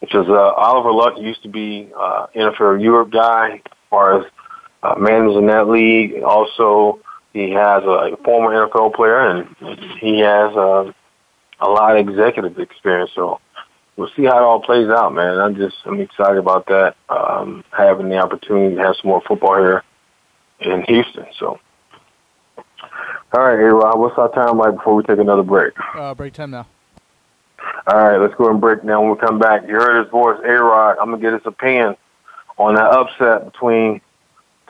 Because 0.00 0.28
uh, 0.28 0.52
Oliver 0.52 0.92
Luck 0.92 1.18
used 1.18 1.42
to 1.42 1.48
be 1.48 1.90
uh, 1.98 2.26
NFL 2.34 2.82
Europe 2.82 3.10
guy, 3.10 3.62
as 3.64 3.72
far 3.90 4.20
as 4.20 4.26
uh, 4.82 4.94
managing 4.98 5.46
that 5.46 5.68
league. 5.68 6.22
Also, 6.22 7.00
he 7.32 7.50
has 7.50 7.82
a 7.82 8.16
former 8.24 8.50
NFL 8.50 8.94
player, 8.94 9.18
and 9.18 9.48
he 10.00 10.20
has 10.20 10.54
uh, 10.56 10.92
a 11.60 11.68
lot 11.68 11.96
of 11.96 12.08
executive 12.08 12.58
experience. 12.58 13.10
So 13.14 13.40
we'll 13.96 14.10
see 14.16 14.24
how 14.24 14.36
it 14.36 14.42
all 14.42 14.60
plays 14.60 14.88
out, 14.88 15.14
man. 15.14 15.38
I'm 15.38 15.56
just 15.56 15.76
I'm 15.86 16.00
excited 16.00 16.38
about 16.38 16.66
that. 16.66 16.96
Um, 17.08 17.64
having 17.72 18.08
the 18.08 18.18
opportunity 18.18 18.76
to 18.76 18.82
have 18.82 18.96
some 19.00 19.10
more 19.10 19.22
football 19.26 19.56
here 19.56 19.82
in 20.60 20.82
Houston. 20.82 21.26
So. 21.38 21.58
All 23.36 23.42
right, 23.42 23.60
A-Rod, 23.60 23.98
what's 23.98 24.16
our 24.16 24.32
time 24.32 24.56
like 24.56 24.76
before 24.76 24.94
we 24.94 25.02
take 25.02 25.18
another 25.18 25.42
break? 25.42 25.74
Uh, 25.94 26.14
break 26.14 26.32
time 26.32 26.52
now. 26.52 26.66
All 27.86 27.98
right, 27.98 28.16
let's 28.16 28.34
go 28.36 28.48
and 28.48 28.58
break 28.58 28.82
now. 28.82 29.02
When 29.02 29.10
we 29.10 29.18
come 29.18 29.38
back, 29.38 29.68
you 29.68 29.74
heard 29.74 30.02
his 30.02 30.10
voice, 30.10 30.38
A-Rod. 30.42 30.96
I'm 30.98 31.10
going 31.10 31.20
to 31.20 31.22
get 31.22 31.34
his 31.34 31.44
opinion 31.44 31.96
on 32.56 32.76
that 32.76 32.90
upset 32.90 33.44
between 33.52 34.00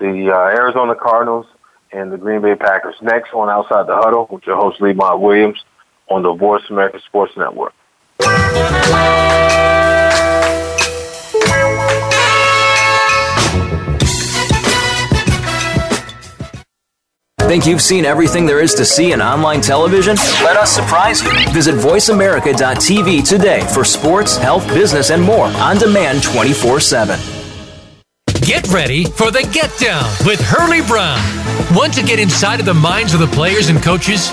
the 0.01 0.33
uh, 0.35 0.59
Arizona 0.59 0.97
Cardinals 0.97 1.47
and 1.93 2.11
the 2.11 2.17
Green 2.17 2.43
Bay 2.43 2.57
Packers. 2.57 2.97
Next 3.01 3.33
on 3.33 3.49
Outside 3.49 3.87
the 3.87 3.95
Huddle 3.95 4.27
with 4.29 4.45
your 4.49 4.57
host, 4.57 4.81
Lemont 4.81 5.21
Williams 5.21 5.65
on 6.09 6.25
the 6.25 6.33
Voice 6.33 6.65
America 6.69 7.01
Sports 7.07 7.37
Network. 7.37 7.73
Think 17.47 17.65
you've 17.65 17.81
seen 17.81 18.05
everything 18.05 18.45
there 18.45 18.61
is 18.61 18.75
to 18.75 18.85
see 18.85 19.13
in 19.13 19.23
online 19.23 19.61
television? 19.61 20.17
Let 20.43 20.57
us 20.57 20.73
surprise 20.73 21.23
you. 21.23 21.31
Visit 21.53 21.77
VoiceAmerica.tv 21.77 23.27
today 23.27 23.61
for 23.73 23.85
sports, 23.85 24.37
health, 24.37 24.67
business, 24.69 25.11
and 25.11 25.23
more 25.23 25.47
on 25.47 25.79
demand 25.79 26.25
24 26.25 26.81
7. 26.81 27.21
Get 28.41 28.67
ready 28.69 29.05
for 29.05 29.31
the 29.31 29.49
Get 29.53 29.71
Down 29.79 30.11
with 30.27 30.41
Hurley 30.41 30.81
Brown. 30.83 31.21
Want 31.73 31.95
to 31.95 32.03
get 32.03 32.19
inside 32.19 32.59
of 32.59 32.67
the 32.67 32.75
minds 32.75 33.15
of 33.15 33.21
the 33.21 33.29
players 33.29 33.69
and 33.69 33.81
coaches? 33.81 34.33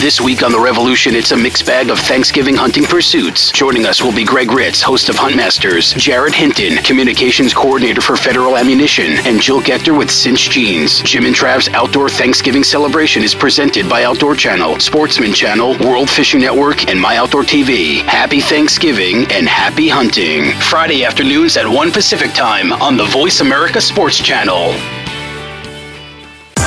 This 0.00 0.20
week 0.20 0.42
on 0.42 0.52
The 0.52 0.60
Revolution, 0.60 1.14
it's 1.14 1.30
a 1.30 1.36
mixed 1.36 1.64
bag 1.64 1.88
of 1.88 1.98
Thanksgiving 1.98 2.56
hunting 2.56 2.84
pursuits. 2.84 3.50
Joining 3.52 3.86
us 3.86 4.02
will 4.02 4.12
be 4.12 4.24
Greg 4.24 4.52
Ritz, 4.52 4.82
host 4.82 5.08
of 5.08 5.14
Huntmasters, 5.14 5.96
Jared 5.96 6.34
Hinton, 6.34 6.76
communications 6.82 7.54
coordinator 7.54 8.02
for 8.02 8.16
Federal 8.16 8.58
Ammunition, 8.58 9.16
and 9.24 9.40
Jill 9.40 9.62
Gechter 9.62 9.96
with 9.96 10.10
Cinch 10.10 10.50
Jeans. 10.50 11.00
Jim 11.02 11.24
and 11.24 11.34
Trav's 11.34 11.68
Outdoor 11.70 12.10
Thanksgiving 12.10 12.64
celebration 12.64 13.22
is 13.22 13.34
presented 13.34 13.88
by 13.88 14.04
Outdoor 14.04 14.34
Channel, 14.34 14.78
Sportsman 14.78 15.32
Channel, 15.32 15.78
World 15.78 16.10
Fishing 16.10 16.40
Network, 16.40 16.88
and 16.88 17.00
My 17.00 17.16
Outdoor 17.16 17.44
TV. 17.44 18.02
Happy 18.02 18.40
Thanksgiving 18.40 19.24
and 19.30 19.48
happy 19.48 19.88
hunting. 19.88 20.52
Friday 20.60 21.04
afternoons 21.04 21.56
at 21.56 21.66
1 21.66 21.92
Pacific 21.92 22.32
Time 22.34 22.72
on 22.74 22.98
the 22.98 23.06
Voice 23.06 23.40
America 23.40 23.80
Sports 23.80 24.18
Channel. 24.18 24.74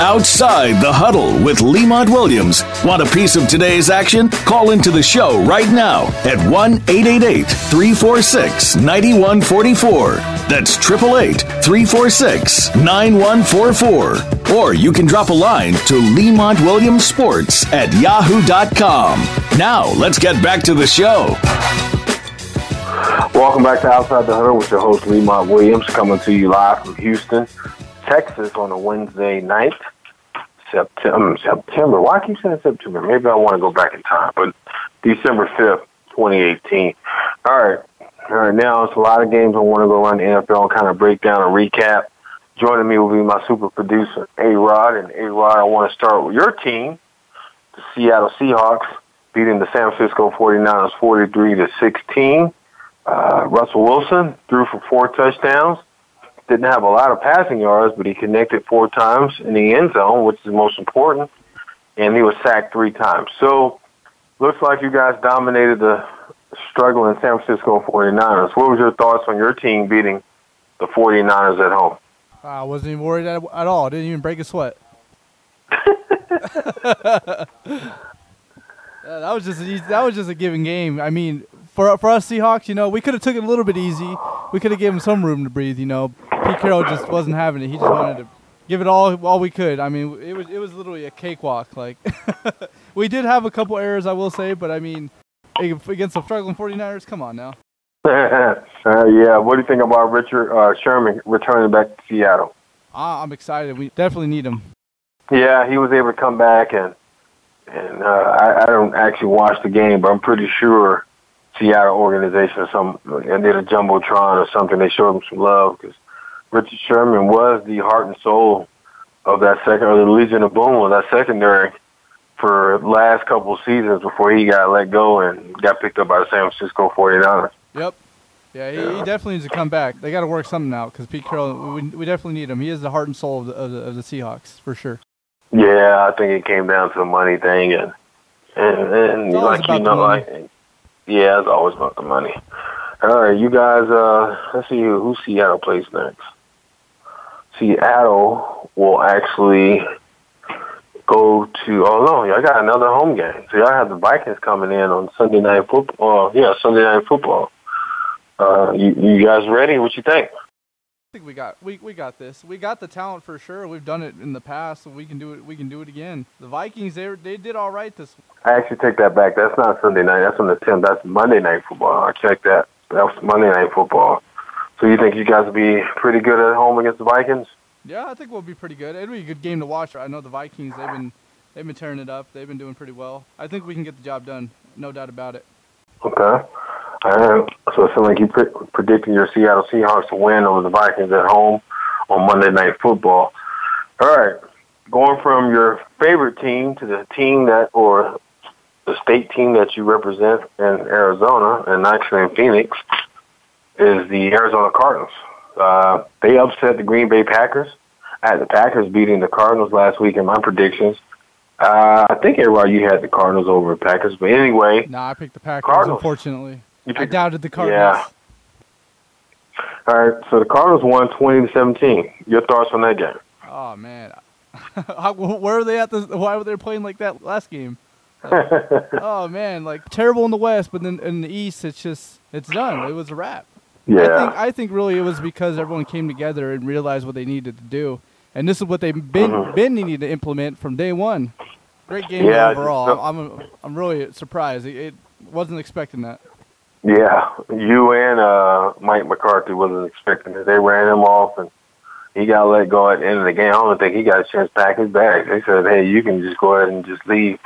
Outside 0.00 0.80
the 0.82 0.92
huddle 0.92 1.42
with 1.42 1.60
Lemont 1.60 2.08
Williams. 2.08 2.62
Want 2.84 3.02
a 3.02 3.06
piece 3.06 3.36
of 3.36 3.48
today's 3.48 3.90
action? 3.90 4.28
Call 4.30 4.70
into 4.70 4.90
the 4.90 5.02
show 5.02 5.42
right 5.44 5.68
now 5.70 6.06
at 6.24 6.38
1 6.50 6.72
888 6.88 7.46
346 7.46 8.76
9144. 8.76 10.14
That's 10.48 10.76
888 10.76 11.42
346 11.62 12.74
9144. 12.76 14.56
Or 14.56 14.74
you 14.74 14.92
can 14.92 15.06
drop 15.06 15.30
a 15.30 15.34
line 15.34 15.74
to 15.86 15.96
Lemont 16.14 16.60
Williams 16.60 17.04
Sports 17.04 17.66
at 17.72 17.92
yahoo.com. 17.94 19.20
Now, 19.58 19.92
let's 19.94 20.18
get 20.18 20.42
back 20.42 20.62
to 20.62 20.74
the 20.74 20.86
show. 20.86 21.36
Welcome 23.34 23.62
back 23.62 23.80
to 23.82 23.88
Outside 23.88 24.26
the 24.26 24.34
Huddle 24.34 24.56
with 24.56 24.70
your 24.70 24.80
host, 24.80 25.06
Lemont 25.06 25.48
Williams, 25.48 25.84
coming 25.86 26.18
to 26.20 26.32
you 26.32 26.48
live 26.48 26.84
from 26.84 26.96
Houston, 26.96 27.46
Texas 28.08 28.50
on 28.54 28.72
a 28.72 28.78
Wednesday 28.78 29.40
night, 29.40 29.74
September. 30.72 31.36
September. 31.42 32.00
Why 32.00 32.24
keep 32.26 32.38
saying 32.42 32.60
September? 32.62 33.02
Maybe 33.02 33.26
I 33.26 33.34
want 33.34 33.54
to 33.54 33.58
go 33.58 33.70
back 33.70 33.94
in 33.94 34.02
time, 34.02 34.32
but 34.34 34.54
December 35.02 35.46
5th, 35.58 35.86
2018. 36.10 36.94
All 37.44 37.56
right. 37.56 37.78
All 38.30 38.36
right, 38.36 38.54
now 38.54 38.84
it's 38.84 38.94
a 38.94 39.00
lot 39.00 39.22
of 39.22 39.30
games 39.30 39.54
I 39.56 39.60
want 39.60 39.82
to 39.82 39.86
go 39.86 40.04
around 40.04 40.18
the 40.18 40.24
NFL 40.24 40.62
and 40.62 40.70
kind 40.70 40.86
of 40.86 40.98
break 40.98 41.22
down 41.22 41.40
and 41.40 41.52
recap. 41.52 42.04
Joining 42.58 42.86
me 42.86 42.98
will 42.98 43.08
be 43.08 43.22
my 43.22 43.42
super 43.46 43.70
producer, 43.70 44.28
A-Rod. 44.36 44.96
And 44.96 45.12
A-Rod, 45.12 45.56
I 45.56 45.62
want 45.62 45.90
to 45.90 45.94
start 45.94 46.24
with 46.24 46.34
your 46.34 46.52
team, 46.52 46.98
the 47.74 47.82
Seattle 47.94 48.30
Seahawks, 48.38 48.86
beating 49.32 49.60
the 49.60 49.72
San 49.72 49.92
Francisco 49.92 50.30
49ers 50.30 50.90
43 51.00 51.54
to 51.54 51.68
16. 51.80 52.52
Uh, 53.06 53.46
Russell 53.46 53.84
Wilson 53.84 54.34
threw 54.50 54.66
for 54.66 54.82
four 54.90 55.08
touchdowns. 55.08 55.78
Didn't 56.48 56.64
have 56.64 56.82
a 56.82 56.88
lot 56.88 57.10
of 57.10 57.20
passing 57.20 57.60
yards, 57.60 57.94
but 57.96 58.06
he 58.06 58.14
connected 58.14 58.64
four 58.66 58.88
times 58.88 59.34
in 59.40 59.52
the 59.54 59.74
end 59.74 59.92
zone, 59.94 60.24
which 60.24 60.38
is 60.44 60.52
most 60.52 60.78
important. 60.78 61.30
and 61.96 62.14
he 62.16 62.22
was 62.22 62.34
sacked 62.42 62.72
three 62.72 62.90
times. 62.92 63.28
So, 63.40 63.80
looks 64.38 64.60
like 64.62 64.80
you 64.82 64.90
guys 64.90 65.14
dominated 65.22 65.78
the 65.80 66.06
struggling 66.70 67.16
San 67.20 67.38
Francisco 67.40 67.84
49ers. 67.88 68.56
What 68.56 68.70
was 68.70 68.78
your 68.78 68.92
thoughts 68.94 69.24
on 69.28 69.36
your 69.36 69.52
team 69.52 69.88
beating 69.88 70.22
the 70.80 70.86
49ers 70.86 71.58
at 71.64 71.72
home? 71.72 71.98
I 72.42 72.62
wasn't 72.62 72.92
even 72.92 73.04
worried 73.04 73.26
at, 73.26 73.42
at 73.52 73.66
all. 73.66 73.90
Didn't 73.90 74.06
even 74.06 74.20
break 74.20 74.38
a 74.38 74.44
sweat. 74.44 74.76
Yeah, 79.04 79.20
that 79.20 79.32
was 79.32 79.44
just 79.44 79.60
a, 79.60 79.64
easy- 79.64 79.84
that 79.88 80.02
was 80.02 80.14
just 80.14 80.28
a 80.28 80.34
given 80.34 80.64
game. 80.64 81.00
I 81.00 81.08
mean, 81.08 81.44
for 81.78 81.96
for 81.96 82.10
us 82.10 82.28
Seahawks, 82.28 82.66
you 82.66 82.74
know, 82.74 82.88
we 82.88 83.00
could 83.00 83.14
have 83.14 83.22
took 83.22 83.36
it 83.36 83.44
a 83.44 83.46
little 83.46 83.64
bit 83.64 83.76
easy. 83.76 84.16
We 84.52 84.58
could 84.58 84.72
have 84.72 84.80
given 84.80 84.96
him 84.96 85.00
some 85.00 85.24
room 85.24 85.44
to 85.44 85.50
breathe. 85.50 85.78
You 85.78 85.86
know, 85.86 86.08
Pete 86.08 86.58
Carroll 86.58 86.82
just 86.82 87.08
wasn't 87.08 87.36
having 87.36 87.62
it. 87.62 87.68
He 87.68 87.74
just 87.74 87.88
wanted 87.88 88.18
to 88.18 88.28
give 88.68 88.80
it 88.80 88.88
all 88.88 89.14
all 89.24 89.38
we 89.38 89.48
could. 89.48 89.78
I 89.78 89.88
mean, 89.88 90.20
it 90.20 90.32
was 90.32 90.48
it 90.50 90.58
was 90.58 90.74
literally 90.74 91.04
a 91.04 91.12
cakewalk. 91.12 91.76
Like 91.76 91.96
we 92.96 93.06
did 93.06 93.24
have 93.24 93.44
a 93.44 93.50
couple 93.52 93.78
errors, 93.78 94.06
I 94.06 94.12
will 94.12 94.30
say, 94.30 94.54
but 94.54 94.72
I 94.72 94.80
mean, 94.80 95.08
against 95.60 96.14
the 96.14 96.22
struggling 96.22 96.56
49ers, 96.56 97.06
come 97.06 97.22
on 97.22 97.36
now. 97.36 97.54
uh, 98.04 98.56
yeah, 98.84 99.38
what 99.38 99.54
do 99.54 99.60
you 99.60 99.66
think 99.68 99.80
about 99.80 100.10
Richard 100.10 100.52
uh, 100.52 100.74
Sherman 100.82 101.20
returning 101.26 101.70
back 101.70 101.96
to 101.96 102.02
Seattle? 102.08 102.56
Ah, 102.92 103.22
I'm 103.22 103.30
excited. 103.30 103.78
We 103.78 103.90
definitely 103.90 104.26
need 104.26 104.46
him. 104.46 104.62
Yeah, 105.30 105.70
he 105.70 105.78
was 105.78 105.92
able 105.92 106.10
to 106.12 106.18
come 106.18 106.38
back, 106.38 106.72
and 106.72 106.92
and 107.68 108.02
uh, 108.02 108.36
I, 108.40 108.62
I 108.62 108.66
don't 108.66 108.96
actually 108.96 109.28
watch 109.28 109.62
the 109.62 109.68
game, 109.68 110.00
but 110.00 110.10
I'm 110.10 110.18
pretty 110.18 110.48
sure 110.58 111.04
Seattle 111.58 111.96
organization 111.96 112.58
or 112.58 112.70
some 112.70 112.98
and 113.04 113.42
did 113.42 113.56
a 113.56 113.62
jumbotron 113.62 114.38
or 114.38 114.48
something. 114.52 114.78
They 114.78 114.88
showed 114.88 115.16
him 115.16 115.22
some 115.28 115.38
love 115.38 115.78
because 115.80 115.96
Richard 116.50 116.78
Sherman 116.86 117.26
was 117.26 117.62
the 117.66 117.78
heart 117.78 118.06
and 118.06 118.16
soul 118.22 118.68
of 119.24 119.40
that 119.40 119.58
second, 119.58 119.86
or 119.86 120.04
the 120.04 120.10
Legion 120.10 120.42
of 120.42 120.54
Boom 120.54 120.82
of 120.82 120.90
that 120.90 121.04
secondary 121.10 121.72
for 122.38 122.78
last 122.78 123.26
couple 123.26 123.54
of 123.54 123.60
seasons 123.64 124.00
before 124.00 124.32
he 124.34 124.46
got 124.46 124.70
let 124.70 124.90
go 124.90 125.20
and 125.20 125.52
got 125.60 125.80
picked 125.80 125.98
up 125.98 126.08
by 126.08 126.20
the 126.20 126.30
San 126.30 126.50
Francisco 126.50 126.90
49ers. 126.96 127.50
Yep. 127.74 127.94
Yeah, 128.54 128.70
he, 128.70 128.76
he 128.76 129.04
definitely 129.04 129.34
needs 129.34 129.44
to 129.44 129.50
come 129.50 129.68
back. 129.68 130.00
They 130.00 130.10
got 130.10 130.22
to 130.22 130.26
work 130.26 130.46
something 130.46 130.72
out 130.72 130.92
because 130.92 131.06
Pete 131.06 131.24
Carroll, 131.24 131.74
we, 131.74 131.82
we 131.82 132.06
definitely 132.06 132.40
need 132.40 132.48
him. 132.48 132.60
He 132.60 132.70
is 132.70 132.80
the 132.80 132.90
heart 132.90 133.06
and 133.06 133.14
soul 133.14 133.40
of 133.40 133.46
the, 133.46 133.52
of 133.52 133.70
the, 133.70 133.78
of 133.78 133.94
the 133.94 134.00
Seahawks 134.00 134.58
for 134.60 134.74
sure. 134.74 135.00
Yeah, 135.52 136.08
I 136.08 136.16
think 136.16 136.30
it 136.32 136.46
came 136.46 136.66
down 136.66 136.92
to 136.92 136.98
the 136.98 137.04
money 137.04 137.36
thing, 137.36 137.72
and 137.72 137.92
and, 138.56 138.94
and 138.94 139.32
like 139.32 139.66
you 139.68 139.78
know, 139.78 139.96
like 139.96 140.50
yeah, 141.08 141.40
it's 141.40 141.48
always 141.48 141.74
about 141.74 141.96
the 141.96 142.02
money. 142.02 142.34
All 143.02 143.22
right, 143.22 143.38
you 143.38 143.50
guys. 143.50 143.88
Uh, 143.88 144.36
let's 144.54 144.68
see 144.68 144.80
who, 144.80 145.16
Seattle 145.24 145.58
plays 145.58 145.84
next. 145.92 146.22
Seattle 147.58 148.70
will 148.76 149.00
actually 149.00 149.80
go 151.06 151.46
to. 151.66 151.86
Oh 151.86 152.04
no, 152.04 152.24
y'all 152.24 152.42
got 152.42 152.62
another 152.62 152.88
home 152.88 153.16
game. 153.16 153.46
So 153.50 153.58
y'all 153.58 153.72
have 153.72 153.88
the 153.88 153.96
Vikings 153.96 154.38
coming 154.40 154.70
in 154.70 154.90
on 154.90 155.10
Sunday 155.16 155.40
night 155.40 155.68
football. 155.68 156.32
yeah, 156.34 156.54
Sunday 156.60 156.82
night 156.82 157.06
football. 157.08 157.50
Uh, 158.38 158.72
you, 158.72 158.94
you 158.94 159.24
guys 159.24 159.48
ready? 159.48 159.78
What 159.78 159.96
you 159.96 160.02
think? 160.02 160.30
Think 161.18 161.26
we 161.26 161.34
got 161.34 161.56
we, 161.60 161.78
we 161.82 161.94
got 161.94 162.16
this. 162.16 162.44
We 162.44 162.58
got 162.58 162.78
the 162.78 162.86
talent 162.86 163.24
for 163.24 163.40
sure. 163.40 163.66
We've 163.66 163.84
done 163.84 164.04
it 164.04 164.14
in 164.22 164.34
the 164.34 164.40
past, 164.40 164.84
so 164.84 164.90
we 164.90 165.04
can 165.04 165.18
do 165.18 165.32
it. 165.32 165.44
We 165.44 165.56
can 165.56 165.68
do 165.68 165.82
it 165.82 165.88
again. 165.88 166.26
The 166.38 166.46
Vikings, 166.46 166.94
they 166.94 167.08
they 167.08 167.36
did 167.36 167.56
all 167.56 167.72
right 167.72 167.94
this. 167.96 168.14
I 168.44 168.52
actually 168.52 168.76
take 168.76 168.98
that 168.98 169.16
back. 169.16 169.34
That's 169.34 169.58
not 169.58 169.80
Sunday 169.82 170.04
night. 170.04 170.20
That's 170.20 170.38
on 170.38 170.46
the 170.46 170.54
10th. 170.54 170.86
That's 170.86 171.04
Monday 171.04 171.40
night 171.40 171.64
football. 171.68 172.04
I 172.04 172.12
checked 172.12 172.44
that. 172.44 172.68
That 172.90 173.04
was 173.04 173.18
Monday 173.20 173.50
night 173.50 173.72
football. 173.74 174.22
So 174.78 174.86
you 174.86 174.96
think 174.96 175.16
you 175.16 175.24
guys 175.24 175.44
will 175.44 175.52
be 175.52 175.82
pretty 175.96 176.20
good 176.20 176.38
at 176.38 176.54
home 176.54 176.78
against 176.78 176.98
the 176.98 177.04
Vikings? 177.04 177.48
Yeah, 177.84 178.06
I 178.06 178.14
think 178.14 178.30
we'll 178.30 178.40
be 178.40 178.54
pretty 178.54 178.76
good. 178.76 178.94
It'll 178.94 179.12
be 179.12 179.22
a 179.22 179.24
good 179.24 179.42
game 179.42 179.58
to 179.58 179.66
watch. 179.66 179.96
I 179.96 180.06
know 180.06 180.20
the 180.20 180.28
Vikings. 180.28 180.76
They've 180.76 180.86
been 180.86 181.10
they've 181.54 181.66
been 181.66 181.74
tearing 181.74 181.98
it 181.98 182.08
up. 182.08 182.28
They've 182.32 182.46
been 182.46 182.58
doing 182.58 182.76
pretty 182.76 182.92
well. 182.92 183.24
I 183.40 183.48
think 183.48 183.66
we 183.66 183.74
can 183.74 183.82
get 183.82 183.96
the 183.96 184.04
job 184.04 184.24
done. 184.24 184.52
No 184.76 184.92
doubt 184.92 185.08
about 185.08 185.34
it. 185.34 185.44
Okay. 186.04 186.46
Right. 187.04 187.48
So 187.74 187.84
it 187.84 187.90
sounds 187.94 188.08
like 188.08 188.18
you 188.18 188.26
pre- 188.26 188.46
predicting 188.72 189.14
your 189.14 189.28
Seattle 189.34 189.64
Seahawks 189.72 190.08
to 190.08 190.16
win 190.16 190.44
over 190.44 190.62
the 190.62 190.68
Vikings 190.70 191.12
at 191.12 191.26
home 191.26 191.60
on 192.08 192.26
Monday 192.26 192.50
Night 192.50 192.74
Football. 192.80 193.32
All 194.00 194.16
right. 194.16 194.36
Going 194.90 195.20
from 195.22 195.52
your 195.52 195.80
favorite 196.00 196.38
team 196.38 196.74
to 196.76 196.86
the 196.86 197.06
team 197.14 197.46
that, 197.46 197.70
or 197.72 198.18
the 198.86 198.96
state 199.02 199.30
team 199.30 199.52
that 199.54 199.76
you 199.76 199.84
represent 199.84 200.40
in 200.58 200.64
Arizona, 200.64 201.62
and 201.66 201.86
actually 201.86 202.22
in 202.22 202.30
Phoenix, 202.34 202.76
is 203.78 204.08
the 204.08 204.30
Arizona 204.32 204.70
Cardinals. 204.74 205.10
Uh, 205.60 206.04
they 206.22 206.38
upset 206.38 206.78
the 206.78 206.82
Green 206.82 207.08
Bay 207.08 207.22
Packers. 207.22 207.68
I 208.22 208.30
had 208.30 208.40
the 208.40 208.46
Packers 208.46 208.90
beating 208.90 209.20
the 209.20 209.28
Cardinals 209.28 209.72
last 209.72 210.00
week 210.00 210.16
in 210.16 210.24
my 210.24 210.40
predictions. 210.40 210.96
Uh, 211.58 212.06
I 212.08 212.14
think 212.22 212.38
everybody 212.38 212.72
you 212.72 212.84
had 212.84 213.02
the 213.02 213.08
Cardinals 213.08 213.46
over 213.48 213.74
the 213.74 213.84
Packers, 213.84 214.14
but 214.18 214.30
anyway, 214.30 214.86
Nah, 214.88 215.10
I 215.10 215.14
picked 215.14 215.34
the 215.34 215.40
Packers. 215.40 215.66
Cardinals. 215.66 215.98
Unfortunately, 215.98 216.62
I 216.96 217.04
doubted 217.04 217.42
the 217.42 217.50
Cardinals. 217.50 217.96
Yeah. 217.96 218.04
All 219.86 219.98
right, 220.08 220.22
so 220.30 220.38
the 220.38 220.44
Cardinals 220.44 220.82
won 220.84 221.08
twenty 221.16 221.46
to 221.46 221.52
seventeen. 221.52 222.12
Your 222.26 222.42
thoughts 222.42 222.70
on 222.72 222.82
that 222.82 222.98
game? 222.98 223.16
Oh 223.48 223.74
man, 223.76 224.12
where 225.16 225.58
are 225.58 225.64
they 225.64 225.78
at? 225.80 225.90
This, 225.90 226.06
why 226.06 226.36
were 226.36 226.44
they 226.44 226.56
playing 226.56 226.82
like 226.82 226.98
that 226.98 227.24
last 227.24 227.50
game? 227.50 227.76
oh 228.24 229.28
man, 229.30 229.64
like 229.64 229.84
terrible 229.88 230.24
in 230.24 230.30
the 230.30 230.36
West, 230.36 230.70
but 230.72 230.82
then 230.82 231.00
in 231.00 231.22
the 231.22 231.28
East, 231.28 231.64
it's 231.64 231.82
just 231.82 232.20
it's 232.32 232.48
done. 232.48 232.88
It 232.88 232.92
was 232.92 233.10
a 233.10 233.14
wrap. 233.14 233.46
I 233.88 233.92
Yeah. 233.92 234.18
think 234.30 234.36
I 234.38 234.50
think 234.50 234.70
really 234.70 234.98
it 234.98 235.02
was 235.02 235.18
because 235.20 235.58
everyone 235.58 235.84
came 235.86 236.06
together 236.08 236.52
and 236.52 236.66
realized 236.66 237.06
what 237.06 237.14
they 237.14 237.24
needed 237.24 237.56
to 237.56 237.64
do, 237.64 238.00
and 238.34 238.48
this 238.48 238.58
is 238.58 238.64
what 238.64 238.80
they've 238.80 239.12
been 239.12 239.30
Mhm. 239.30 239.54
been 239.54 239.74
needing 239.74 240.00
to 240.00 240.08
implement 240.08 240.58
from 240.58 240.76
day 240.76 240.92
one. 240.92 241.32
Great 241.88 242.06
game 242.08 242.26
Yeah, 242.26 242.48
I 242.48 242.50
overall. 242.52 242.86
felt- 242.86 243.00
I'm 243.00 243.42
I'm 243.64 243.74
really 243.78 244.12
surprised. 244.12 244.66
It, 244.66 244.76
it 244.76 244.94
wasn't 245.32 245.58
expecting 245.58 246.02
that. 246.02 246.20
Yeah, 246.88 247.34
you 247.54 247.92
and 247.92 248.18
uh, 248.18 248.72
Mike 248.80 249.06
McCarthy 249.06 249.52
wasn't 249.52 249.84
expecting 249.86 250.32
it. 250.32 250.46
They 250.46 250.58
ran 250.58 250.88
him 250.88 251.00
off, 251.00 251.36
and 251.36 251.50
he 252.14 252.24
got 252.24 252.44
let 252.44 252.70
go 252.70 252.88
at 252.88 253.00
the 253.00 253.06
end 253.06 253.18
of 253.18 253.26
the 253.26 253.34
game. 253.34 253.50
I 253.50 253.52
don't 253.52 253.78
think 253.78 253.94
he 253.94 254.04
got 254.04 254.20
a 254.20 254.24
chance 254.24 254.48
to 254.48 254.54
pack 254.54 254.78
his 254.78 254.88
bag. 254.88 255.28
They 255.28 255.42
said, 255.42 255.66
"Hey, 255.66 255.86
you 255.86 256.02
can 256.02 256.22
just 256.22 256.38
go 256.38 256.54
ahead 256.54 256.72
and 256.72 256.86
just 256.86 257.06
leave, 257.06 257.38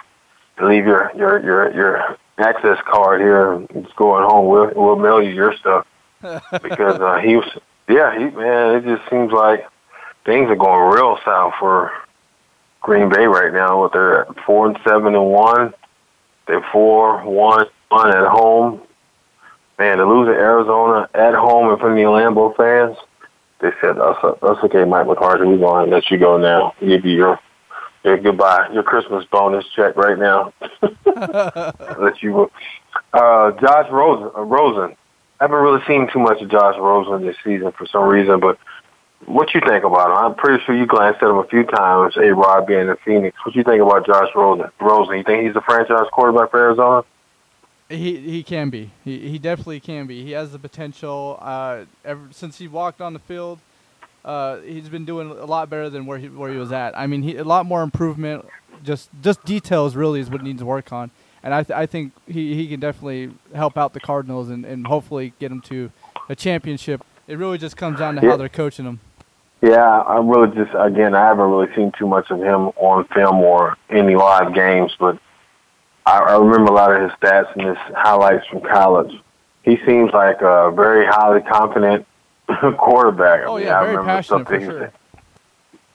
leave 0.62 0.86
your 0.86 1.10
your 1.16 1.42
your 1.42 1.74
your 1.74 2.16
access 2.38 2.78
card 2.86 3.20
here, 3.20 3.54
and 3.54 3.68
just 3.82 3.96
go 3.96 4.12
going 4.12 4.30
home. 4.30 4.46
We'll 4.46 4.70
we'll 4.76 4.96
mail 4.96 5.20
you 5.20 5.30
your 5.30 5.56
stuff." 5.56 5.88
because 6.62 7.00
uh, 7.00 7.18
he 7.18 7.34
was, 7.34 7.48
yeah, 7.88 8.16
he 8.16 8.26
man, 8.26 8.76
it 8.76 8.84
just 8.84 9.10
seems 9.10 9.32
like 9.32 9.66
things 10.24 10.48
are 10.50 10.54
going 10.54 10.94
real 10.94 11.18
south 11.24 11.54
for 11.58 11.90
Green 12.80 13.08
Bay 13.08 13.26
right 13.26 13.52
now. 13.52 13.82
With 13.82 13.92
they're 13.92 14.22
at 14.22 14.38
four 14.46 14.68
and 14.68 14.78
seven 14.86 15.16
and 15.16 15.26
one, 15.32 15.74
they're 16.46 16.64
four 16.70 17.24
one 17.24 17.66
one 17.88 18.16
at 18.16 18.28
home. 18.28 18.82
Man, 19.82 19.98
to 19.98 20.06
lose 20.06 20.28
to 20.28 20.32
Arizona 20.32 21.08
at 21.12 21.34
home 21.34 21.72
in 21.72 21.76
front 21.76 21.98
of 21.98 22.04
the 22.04 22.08
Lambeau 22.08 22.54
fans, 22.54 22.96
they 23.60 23.70
said, 23.80 23.96
"That's 23.96 24.38
that's 24.40 24.62
okay, 24.62 24.84
Mike 24.84 25.08
McCarthy. 25.08 25.44
We're 25.44 25.58
going 25.58 25.90
to 25.90 25.96
let 25.96 26.08
you 26.08 26.18
go 26.18 26.38
now. 26.38 26.72
Give 26.78 27.04
you 27.04 27.16
your 27.16 27.40
your 28.04 28.16
goodbye, 28.18 28.68
your 28.72 28.84
Christmas 28.84 29.24
bonus 29.24 29.64
check 29.74 29.96
right 29.96 30.16
now. 30.16 30.52
let 31.98 32.22
you 32.22 32.30
go." 32.30 32.50
Uh, 33.12 33.50
Josh 33.60 33.90
Rosen, 33.90 34.30
uh, 34.36 34.42
Rosen. 34.42 34.96
I 35.40 35.44
haven't 35.44 35.58
really 35.58 35.82
seen 35.88 36.08
too 36.12 36.20
much 36.20 36.40
of 36.40 36.48
Josh 36.48 36.76
Rosen 36.78 37.26
this 37.26 37.34
season 37.42 37.72
for 37.72 37.84
some 37.88 38.04
reason, 38.04 38.38
but 38.38 38.60
what 39.26 39.52
you 39.52 39.60
think 39.66 39.82
about 39.82 40.12
him? 40.12 40.16
I'm 40.16 40.34
pretty 40.36 40.62
sure 40.64 40.76
you 40.76 40.86
glanced 40.86 41.24
at 41.24 41.28
him 41.28 41.38
a 41.38 41.46
few 41.48 41.64
times. 41.64 42.16
A 42.18 42.32
Rod 42.32 42.68
being 42.68 42.86
in 42.86 42.96
Phoenix. 43.04 43.36
What 43.44 43.56
you 43.56 43.64
think 43.64 43.82
about 43.82 44.06
Josh 44.06 44.28
Rosen? 44.36 44.70
Rosen, 44.80 45.16
you 45.16 45.24
think 45.24 45.44
he's 45.44 45.56
a 45.56 45.60
franchise 45.60 46.06
quarterback 46.12 46.52
for 46.52 46.60
Arizona? 46.60 47.02
He 47.92 48.16
he 48.16 48.42
can 48.42 48.70
be. 48.70 48.90
He 49.04 49.28
he 49.30 49.38
definitely 49.38 49.80
can 49.80 50.06
be. 50.06 50.24
He 50.24 50.32
has 50.32 50.52
the 50.52 50.58
potential. 50.58 51.38
Uh, 51.40 51.84
ever 52.04 52.22
since 52.30 52.58
he 52.58 52.66
walked 52.68 53.00
on 53.00 53.12
the 53.12 53.18
field, 53.18 53.58
uh, 54.24 54.58
he's 54.58 54.88
been 54.88 55.04
doing 55.04 55.30
a 55.30 55.44
lot 55.44 55.68
better 55.68 55.90
than 55.90 56.06
where 56.06 56.18
he 56.18 56.28
where 56.28 56.50
he 56.50 56.56
was 56.56 56.72
at. 56.72 56.96
I 56.96 57.06
mean, 57.06 57.22
he 57.22 57.36
a 57.36 57.44
lot 57.44 57.66
more 57.66 57.82
improvement. 57.82 58.46
Just 58.82 59.10
just 59.22 59.44
details 59.44 59.94
really 59.94 60.20
is 60.20 60.30
what 60.30 60.40
he 60.40 60.46
needs 60.48 60.60
to 60.60 60.66
work 60.66 60.92
on. 60.92 61.10
And 61.42 61.52
I 61.52 61.62
th- 61.64 61.76
I 61.76 61.86
think 61.86 62.12
he, 62.26 62.54
he 62.54 62.68
can 62.68 62.80
definitely 62.80 63.30
help 63.54 63.76
out 63.76 63.92
the 63.94 64.00
Cardinals 64.00 64.48
and, 64.48 64.64
and 64.64 64.86
hopefully 64.86 65.32
get 65.38 65.48
them 65.50 65.60
to 65.62 65.90
a 66.28 66.34
championship. 66.36 67.02
It 67.26 67.36
really 67.36 67.58
just 67.58 67.76
comes 67.76 67.98
down 67.98 68.14
to 68.16 68.22
Yeah. 68.22 68.30
how 68.30 68.36
they're 68.36 68.48
coaching 68.48 68.84
them. 68.84 69.00
Yeah, 69.60 70.02
I'm 70.02 70.28
really 70.28 70.54
just 70.56 70.70
again. 70.78 71.14
I 71.14 71.26
haven't 71.26 71.50
really 71.50 71.72
seen 71.76 71.92
too 71.98 72.06
much 72.06 72.30
of 72.30 72.38
him 72.40 72.68
on 72.76 73.04
film 73.14 73.36
or 73.40 73.76
any 73.90 74.16
live 74.16 74.54
games, 74.54 74.96
but 74.98 75.18
I, 76.06 76.18
I 76.18 76.36
remember 76.38 76.72
a 76.72 76.74
lot 76.74 76.92
of 76.94 77.02
his 77.02 77.12
stats 77.18 77.52
and 77.54 77.62
his 77.68 77.76
highlights 77.96 78.46
from 78.46 78.60
college. 78.60 79.12
He 79.64 79.76
seems 79.86 80.12
like 80.12 80.40
a 80.40 80.72
very 80.74 81.06
highly 81.06 81.40
confident 81.42 82.06
quarterback. 82.78 83.40
I 83.42 83.44
Oh 83.44 83.56
mean, 83.56 83.66
yeah, 83.66 83.78
I 83.78 83.84
very 83.84 83.96
remember 83.96 84.16
passionate 84.16 84.46
for 84.48 84.60
something 84.60 84.68
sure. 84.68 84.92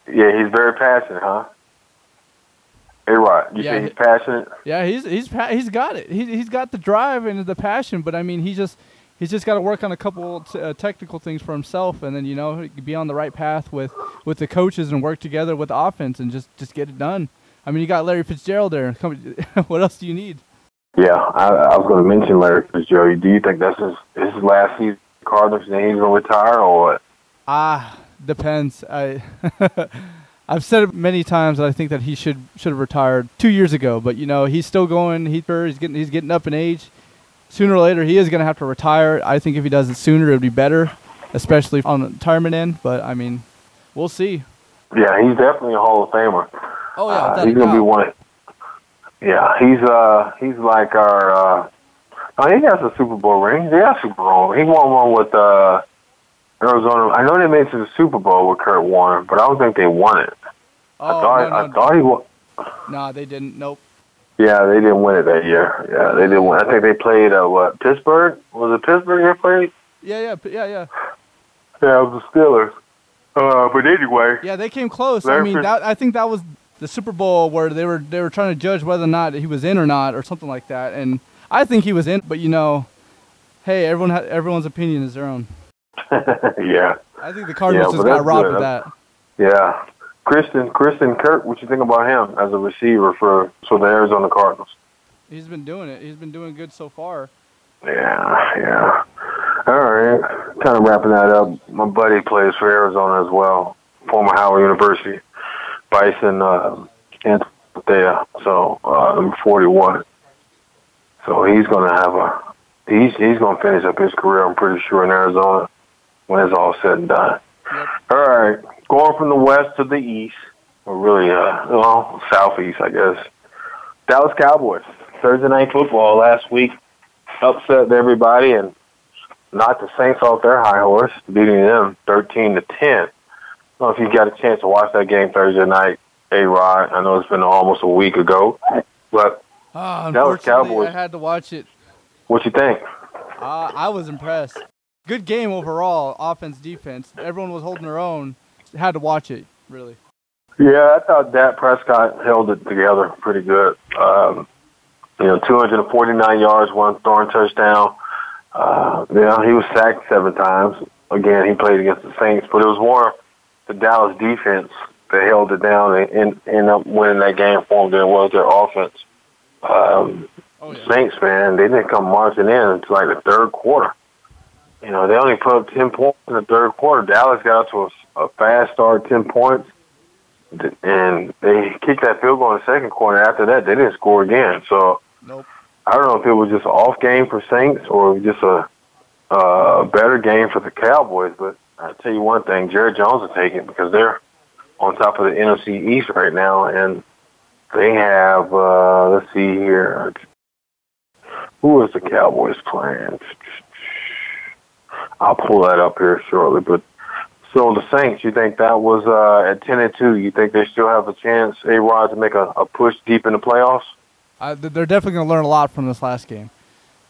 Yeah, 0.07 0.41
he's 0.43 0.51
very 0.55 0.73
passionate, 0.73 1.21
huh? 1.21 1.45
Hey, 3.05 3.13
Rod, 3.13 3.55
you 3.57 3.63
Yeah, 3.63 3.71
say 3.71 3.81
he's 3.83 3.93
passionate? 3.93 4.47
Yeah, 4.65 4.85
he's 4.85 5.05
he's 5.05 5.27
he's 5.49 5.69
got 5.69 5.95
it. 5.95 6.09
He 6.09 6.25
he's 6.25 6.49
got 6.49 6.71
the 6.71 6.77
drive 6.77 7.25
and 7.25 7.45
the 7.45 7.55
passion, 7.55 8.01
but 8.01 8.15
I 8.15 8.23
mean, 8.23 8.41
he 8.41 8.53
just 8.53 8.77
he's 9.19 9.29
just 9.31 9.45
got 9.45 9.55
to 9.55 9.61
work 9.61 9.83
on 9.83 9.91
a 9.91 9.97
couple 9.97 10.41
t- 10.41 10.59
uh, 10.59 10.73
technical 10.73 11.19
things 11.19 11.41
for 11.41 11.51
himself, 11.53 12.03
and 12.03 12.15
then 12.15 12.25
you 12.25 12.35
know 12.35 12.69
be 12.83 12.95
on 12.95 13.07
the 13.07 13.15
right 13.15 13.33
path 13.33 13.71
with 13.73 13.93
with 14.25 14.37
the 14.39 14.47
coaches 14.47 14.91
and 14.91 15.01
work 15.03 15.19
together 15.19 15.55
with 15.55 15.69
the 15.69 15.75
offense 15.75 16.19
and 16.19 16.31
just 16.31 16.55
just 16.57 16.73
get 16.73 16.89
it 16.89 16.97
done. 16.97 17.29
I 17.67 17.71
mean, 17.71 17.81
you 17.81 17.87
got 17.87 18.05
Larry 18.05 18.23
Fitzgerald 18.23 18.71
there. 18.71 18.93
what 19.67 19.81
else 19.81 19.97
do 19.97 20.07
you 20.07 20.13
need? 20.13 20.37
Yeah, 20.97 21.13
I, 21.13 21.49
I 21.49 21.77
was 21.77 21.85
going 21.85 22.01
to 22.01 22.07
mention 22.07 22.39
Larry 22.39 22.65
Fitzgerald. 22.65 23.19
Do 23.19 23.27
you 23.27 23.41
think 23.41 23.59
that's 23.59 23.77
his, 23.77 23.93
his 24.15 24.41
last 24.41 24.79
season 24.79 24.97
Cardinals 25.25 25.67
and 25.67 25.75
he's 25.75 25.99
going 25.99 26.21
to 26.23 26.27
retire 26.27 26.59
or 26.59 26.81
what? 26.85 27.01
Ah, 27.45 27.99
depends. 28.25 28.85
I 28.89 29.21
I've 30.49 30.63
said 30.63 30.83
it 30.83 30.93
many 30.93 31.25
times 31.25 31.57
that 31.57 31.67
I 31.67 31.73
think 31.73 31.89
that 31.89 32.03
he 32.03 32.15
should 32.15 32.37
should 32.55 32.69
have 32.69 32.79
retired 32.79 33.27
two 33.37 33.49
years 33.49 33.73
ago, 33.73 33.99
but 33.99 34.15
you 34.15 34.25
know 34.25 34.45
he's 34.45 34.65
still 34.65 34.87
going. 34.87 35.25
He's 35.25 35.43
getting 35.43 35.95
he's 35.95 36.09
getting 36.09 36.31
up 36.31 36.47
in 36.47 36.53
age. 36.53 36.89
Sooner 37.49 37.75
or 37.75 37.79
later, 37.79 38.05
he 38.05 38.17
is 38.17 38.29
going 38.29 38.39
to 38.39 38.45
have 38.45 38.57
to 38.59 38.65
retire. 38.65 39.21
I 39.25 39.39
think 39.39 39.57
if 39.57 39.63
he 39.63 39.69
does 39.69 39.89
it 39.89 39.95
sooner, 39.95 40.29
it 40.29 40.31
would 40.31 40.41
be 40.41 40.49
better, 40.49 40.91
especially 41.33 41.81
on 41.83 42.01
the 42.01 42.07
retirement 42.07 42.55
end. 42.55 42.79
But 42.81 43.03
I 43.03 43.13
mean, 43.13 43.43
we'll 43.93 44.07
see. 44.07 44.43
Yeah, 44.95 45.21
he's 45.21 45.37
definitely 45.37 45.73
a 45.73 45.79
Hall 45.79 46.03
of 46.03 46.09
Famer. 46.11 46.49
Oh 46.97 47.09
yeah, 47.09 47.17
uh, 47.17 47.45
he's 47.45 47.55
going 47.55 47.67
to 47.67 47.73
be 47.73 47.79
one. 47.79 48.11
Yeah, 49.21 49.57
he's 49.59 49.79
uh 49.87 50.31
he's 50.39 50.57
like 50.57 50.95
our. 50.95 51.31
uh 51.31 51.69
Oh, 52.39 52.55
he 52.55 52.61
has 52.65 52.73
a 52.73 52.93
Super 52.97 53.15
Bowl 53.15 53.41
ring. 53.41 53.63
He 53.63 53.75
has 53.75 53.95
Super 53.99 54.13
Bowl. 54.15 54.51
He 54.51 54.63
won 54.63 54.91
one 54.91 55.11
with 55.13 55.33
uh 55.33 55.81
Arizona. 56.61 57.13
I 57.13 57.23
know 57.23 57.37
they 57.37 57.47
made 57.47 57.67
it 57.67 57.71
to 57.71 57.79
the 57.79 57.89
Super 57.97 58.19
Bowl 58.19 58.49
with 58.49 58.59
Kurt 58.59 58.83
Warner, 58.83 59.23
but 59.23 59.39
I 59.39 59.47
don't 59.47 59.57
think 59.57 59.75
they 59.75 59.87
won 59.87 60.19
it. 60.21 60.33
Oh, 60.99 61.05
I 61.05 61.21
thought 61.21 61.41
no, 61.41 61.49
no, 61.49 61.55
I 61.55 61.71
thought 61.71 61.95
he 61.95 62.01
won. 62.01 62.23
Nah, 62.89 63.11
they 63.11 63.25
didn't. 63.25 63.57
Nope. 63.57 63.79
Yeah, 64.37 64.65
they 64.65 64.75
didn't 64.75 65.01
win 65.01 65.15
it 65.15 65.23
that 65.23 65.45
year. 65.45 65.87
Yeah, 65.91 66.13
they 66.13 66.27
didn't 66.27 66.45
win. 66.45 66.61
I 66.61 66.69
think 66.69 66.83
they 66.83 66.93
played 66.93 67.33
uh, 67.33 67.47
what 67.47 67.79
Pittsburgh 67.79 68.39
was 68.53 68.79
it 68.79 68.85
Pittsburgh 68.85 69.23
they 69.35 69.41
played? 69.41 69.71
Yeah, 70.03 70.21
yeah, 70.21 70.35
yeah, 70.45 70.65
yeah. 70.65 70.85
Yeah, 71.81 72.01
it 72.01 72.03
was 72.03 72.23
the 72.33 72.39
Steelers. 72.39 72.73
Uh, 73.35 73.69
but 73.73 73.85
anyway. 73.85 74.37
Yeah, 74.43 74.55
they 74.55 74.69
came 74.69 74.89
close. 74.89 75.25
I 75.27 75.41
mean, 75.41 75.61
that, 75.61 75.83
I 75.83 75.93
think 75.95 76.13
that 76.13 76.29
was 76.29 76.41
the 76.79 76.87
Super 76.87 77.11
Bowl 77.11 77.49
where 77.49 77.69
they 77.69 77.85
were 77.85 77.99
they 77.99 78.21
were 78.21 78.29
trying 78.29 78.53
to 78.53 78.59
judge 78.59 78.83
whether 78.83 79.03
or 79.03 79.07
not 79.07 79.33
he 79.33 79.47
was 79.47 79.63
in 79.63 79.77
or 79.77 79.85
not 79.85 80.15
or 80.15 80.23
something 80.23 80.47
like 80.47 80.67
that. 80.67 80.93
And 80.93 81.19
I 81.49 81.65
think 81.65 81.83
he 81.83 81.93
was 81.93 82.07
in, 82.07 82.21
but 82.27 82.39
you 82.39 82.49
know, 82.49 82.85
hey, 83.65 83.85
everyone 83.85 84.09
ha- 84.09 84.27
everyone's 84.27 84.65
opinion 84.65 85.03
is 85.03 85.13
their 85.13 85.25
own. 85.25 85.47
yeah. 86.11 86.95
I 87.21 87.33
think 87.33 87.47
the 87.47 87.53
Cardinals 87.53 87.93
yeah, 87.93 87.97
just 87.97 88.07
got 88.07 88.25
robbed 88.25 88.45
good. 88.45 88.53
with 88.53 88.61
that. 88.61 88.91
Yeah. 89.37 89.85
Christian 90.25 90.69
Christian 90.71 91.15
Kirk, 91.15 91.45
what 91.45 91.61
you 91.61 91.67
think 91.67 91.81
about 91.81 92.07
him 92.09 92.37
as 92.37 92.51
a 92.51 92.57
receiver 92.57 93.13
for 93.13 93.51
for 93.67 93.79
the 93.79 93.85
Arizona 93.85 94.29
Cardinals? 94.29 94.69
He's 95.29 95.47
been 95.47 95.65
doing 95.65 95.89
it. 95.89 96.01
He's 96.01 96.15
been 96.15 96.31
doing 96.31 96.53
good 96.53 96.73
so 96.73 96.89
far. 96.89 97.29
Yeah, 97.83 98.53
yeah. 98.57 99.03
All 99.67 99.91
right. 99.91 100.21
Kind 100.63 100.77
of 100.77 100.83
wrapping 100.83 101.11
that 101.11 101.29
up. 101.29 101.69
My 101.69 101.85
buddy 101.85 102.21
plays 102.21 102.53
for 102.57 102.69
Arizona 102.69 103.25
as 103.25 103.31
well, 103.31 103.77
former 104.09 104.33
Howard 104.35 104.61
University, 104.61 105.19
Bison 105.97 106.41
uh, 106.43 106.85
there, 107.87 108.19
So 108.43 108.79
uh, 108.83 109.15
I'm 109.17 109.33
41. 109.43 110.03
So 111.25 111.43
he's 111.43 111.65
gonna 111.67 111.93
have 111.93 112.13
a 112.13 112.53
he's 112.87 113.15
he's 113.17 113.39
gonna 113.39 113.59
finish 113.61 113.83
up 113.83 113.99
his 113.99 114.13
career. 114.13 114.45
I'm 114.45 114.55
pretty 114.55 114.81
sure 114.87 115.03
in 115.03 115.09
Arizona 115.09 115.67
when 116.27 116.45
it's 116.45 116.55
all 116.55 116.75
said 116.81 116.99
and 116.99 117.07
done. 117.09 117.39
Yep. 117.73 117.87
All 118.11 118.17
right, 118.17 118.59
going 118.87 119.17
from 119.17 119.29
the 119.29 119.35
west 119.35 119.75
to 119.77 119.83
the 119.83 119.95
east, 119.95 120.35
or 120.85 120.97
really 120.97 121.29
uh 121.29 121.67
well 121.69 122.21
southeast, 122.31 122.79
I 122.79 122.89
guess. 122.89 123.27
Dallas 124.07 124.33
Cowboys 124.37 124.83
Thursday 125.21 125.49
night 125.49 125.71
football 125.73 126.17
last 126.17 126.49
week 126.51 126.71
upset 127.41 127.91
everybody 127.91 128.53
and 128.53 128.73
knocked 129.51 129.81
the 129.81 129.89
Saints 129.97 130.21
off 130.21 130.43
their 130.43 130.61
high 130.61 130.79
horse, 130.79 131.11
beating 131.27 131.61
them 131.61 131.97
13 132.05 132.55
to 132.55 132.61
10 132.79 133.09
know 133.79 133.89
if 133.89 133.99
you 133.99 134.11
got 134.11 134.27
a 134.27 134.41
chance 134.41 134.61
to 134.61 134.67
watch 134.67 134.91
that 134.93 135.07
game 135.07 135.31
Thursday 135.31 135.65
night, 135.65 135.99
A 136.31 136.43
Rod. 136.47 136.91
I 136.91 137.01
know 137.03 137.19
it's 137.19 137.29
been 137.29 137.43
almost 137.43 137.81
a 137.83 137.87
week 137.87 138.15
ago, 138.15 138.59
but 139.11 139.43
Dallas 139.73 140.07
unfortunately, 140.07 140.69
Cowboys. 140.69 140.87
I 140.89 140.91
had 140.91 141.11
to 141.11 141.17
watch 141.17 141.53
it. 141.53 141.65
what 142.27 142.45
you 142.45 142.51
think? 142.51 142.79
Uh, 143.39 143.71
I 143.75 143.89
was 143.89 144.09
impressed. 144.09 144.57
Good 145.07 145.25
game 145.25 145.51
overall, 145.51 146.15
offense, 146.19 146.57
defense. 146.57 147.13
Everyone 147.17 147.51
was 147.51 147.63
holding 147.63 147.83
their 147.83 147.97
own. 147.97 148.35
Had 148.75 148.93
to 148.93 148.99
watch 148.99 149.31
it, 149.31 149.45
really. 149.69 149.95
Yeah, 150.59 150.97
I 150.97 151.05
thought 151.05 151.31
Dak 151.31 151.57
Prescott 151.57 152.25
held 152.25 152.49
it 152.49 152.67
together 152.67 153.13
pretty 153.21 153.41
good. 153.41 153.77
Um, 153.97 154.47
you 155.19 155.27
know, 155.27 155.39
249 155.39 156.39
yards, 156.39 156.71
one 156.71 156.99
throwing 157.01 157.29
touchdown. 157.29 157.95
Uh, 158.53 159.05
yeah, 159.13 159.45
he 159.45 159.53
was 159.53 159.65
sacked 159.75 160.09
seven 160.09 160.33
times. 160.33 160.75
Again, 161.11 161.47
he 161.47 161.53
played 161.53 161.79
against 161.79 162.01
the 162.01 162.13
Saints, 162.19 162.47
but 162.51 162.61
it 162.61 162.67
was 162.67 162.79
more 162.79 163.13
the 163.67 163.73
Dallas 163.73 164.17
defense 164.17 164.71
that 165.11 165.23
held 165.23 165.51
it 165.51 165.61
down 165.61 165.95
and, 165.95 166.09
and 166.11 166.41
ended 166.47 166.69
up 166.69 166.85
winning 166.85 167.19
that 167.19 167.37
game 167.37 167.61
for 167.67 167.85
them 167.85 167.91
than 167.91 168.01
it 168.01 168.11
was 168.11 168.31
their 168.31 168.47
offense. 168.47 168.93
Um, 169.63 170.29
Saints, 170.89 171.15
man, 171.21 171.55
they 171.55 171.63
didn't 171.63 171.89
come 171.89 172.05
marching 172.05 172.45
in 172.45 172.51
until 172.51 172.95
like 172.95 173.07
the 173.07 173.21
third 173.21 173.51
quarter. 173.51 173.93
You 174.81 174.91
know, 174.91 175.07
they 175.07 175.15
only 175.15 175.35
put 175.35 175.53
up 175.53 175.69
10 175.69 175.91
points 175.91 176.19
in 176.27 176.35
the 176.35 176.41
third 176.41 176.71
quarter. 176.71 177.05
Dallas 177.05 177.41
got 177.43 177.69
to 177.71 177.89
a, 178.15 178.23
a 178.23 178.29
fast 178.29 178.73
start, 178.73 179.07
10 179.07 179.25
points 179.25 179.69
and 180.51 181.33
they 181.41 181.75
kicked 181.81 182.01
that 182.01 182.21
field 182.21 182.39
goal 182.39 182.53
in 182.53 182.59
the 182.59 182.65
second 182.65 182.89
quarter. 182.89 183.21
After 183.21 183.45
that, 183.45 183.65
they 183.65 183.75
didn't 183.75 183.93
score 183.93 184.23
again. 184.23 184.63
So 184.69 185.01
Nope. 185.21 185.45
I 185.85 185.93
don't 185.93 186.07
know 186.07 186.19
if 186.19 186.25
it 186.25 186.33
was 186.33 186.49
just 186.49 186.65
an 186.65 186.71
off 186.71 186.99
game 186.99 187.27
for 187.27 187.43
Saints 187.49 187.85
or 187.89 188.19
just 188.19 188.41
a 188.43 188.67
uh, 189.31 189.83
better 189.85 190.17
game 190.17 190.49
for 190.49 190.59
the 190.59 190.71
Cowboys. 190.71 191.33
But 191.37 191.57
I 191.79 191.93
tell 191.93 192.11
you 192.11 192.21
one 192.21 192.43
thing, 192.43 192.69
Jerry 192.69 192.93
Jones 192.93 193.21
will 193.21 193.35
take 193.35 193.53
it 193.53 193.67
because 193.67 193.91
they're 193.91 194.19
on 194.79 194.95
top 194.95 195.19
of 195.19 195.25
the 195.25 195.31
NFC 195.31 195.97
East 195.97 196.09
right 196.09 196.33
now, 196.33 196.65
and 196.65 197.03
they 197.75 197.93
have. 197.93 198.53
Uh, 198.53 199.09
let's 199.09 199.27
see 199.33 199.39
here. 199.39 200.13
Who 201.61 201.83
is 201.83 201.91
the 201.93 202.01
Cowboys 202.01 202.55
playing? 202.65 203.19
I'll 205.19 205.35
pull 205.35 205.63
that 205.63 205.79
up 205.79 205.97
here 205.97 206.21
shortly, 206.29 206.61
but 206.61 206.81
so 207.53 207.73
the 207.73 207.97
Saints, 207.97 208.23
you 208.23 208.31
think 208.31 208.57
that 208.57 208.81
was 208.81 209.05
uh, 209.05 209.51
at 209.51 209.61
ten 209.63 209.79
and 209.79 209.93
two? 209.97 210.15
You 210.15 210.31
think 210.31 210.53
they 210.53 210.65
still 210.65 210.87
have 210.87 211.07
a 211.07 211.13
chance, 211.13 211.57
A 211.65 211.79
Rod, 211.79 212.07
to 212.07 212.15
make 212.15 212.33
a, 212.33 212.53
a 212.55 212.65
push 212.65 212.95
deep 213.05 213.25
in 213.25 213.33
the 213.33 213.39
playoffs? 213.39 213.83
Uh, 214.39 214.53
they're 214.55 214.85
definitely 214.85 215.13
going 215.13 215.27
to 215.27 215.33
learn 215.33 215.45
a 215.45 215.47
lot 215.47 215.71
from 215.71 215.87
this 215.87 216.01
last 216.01 216.27
game. 216.27 216.49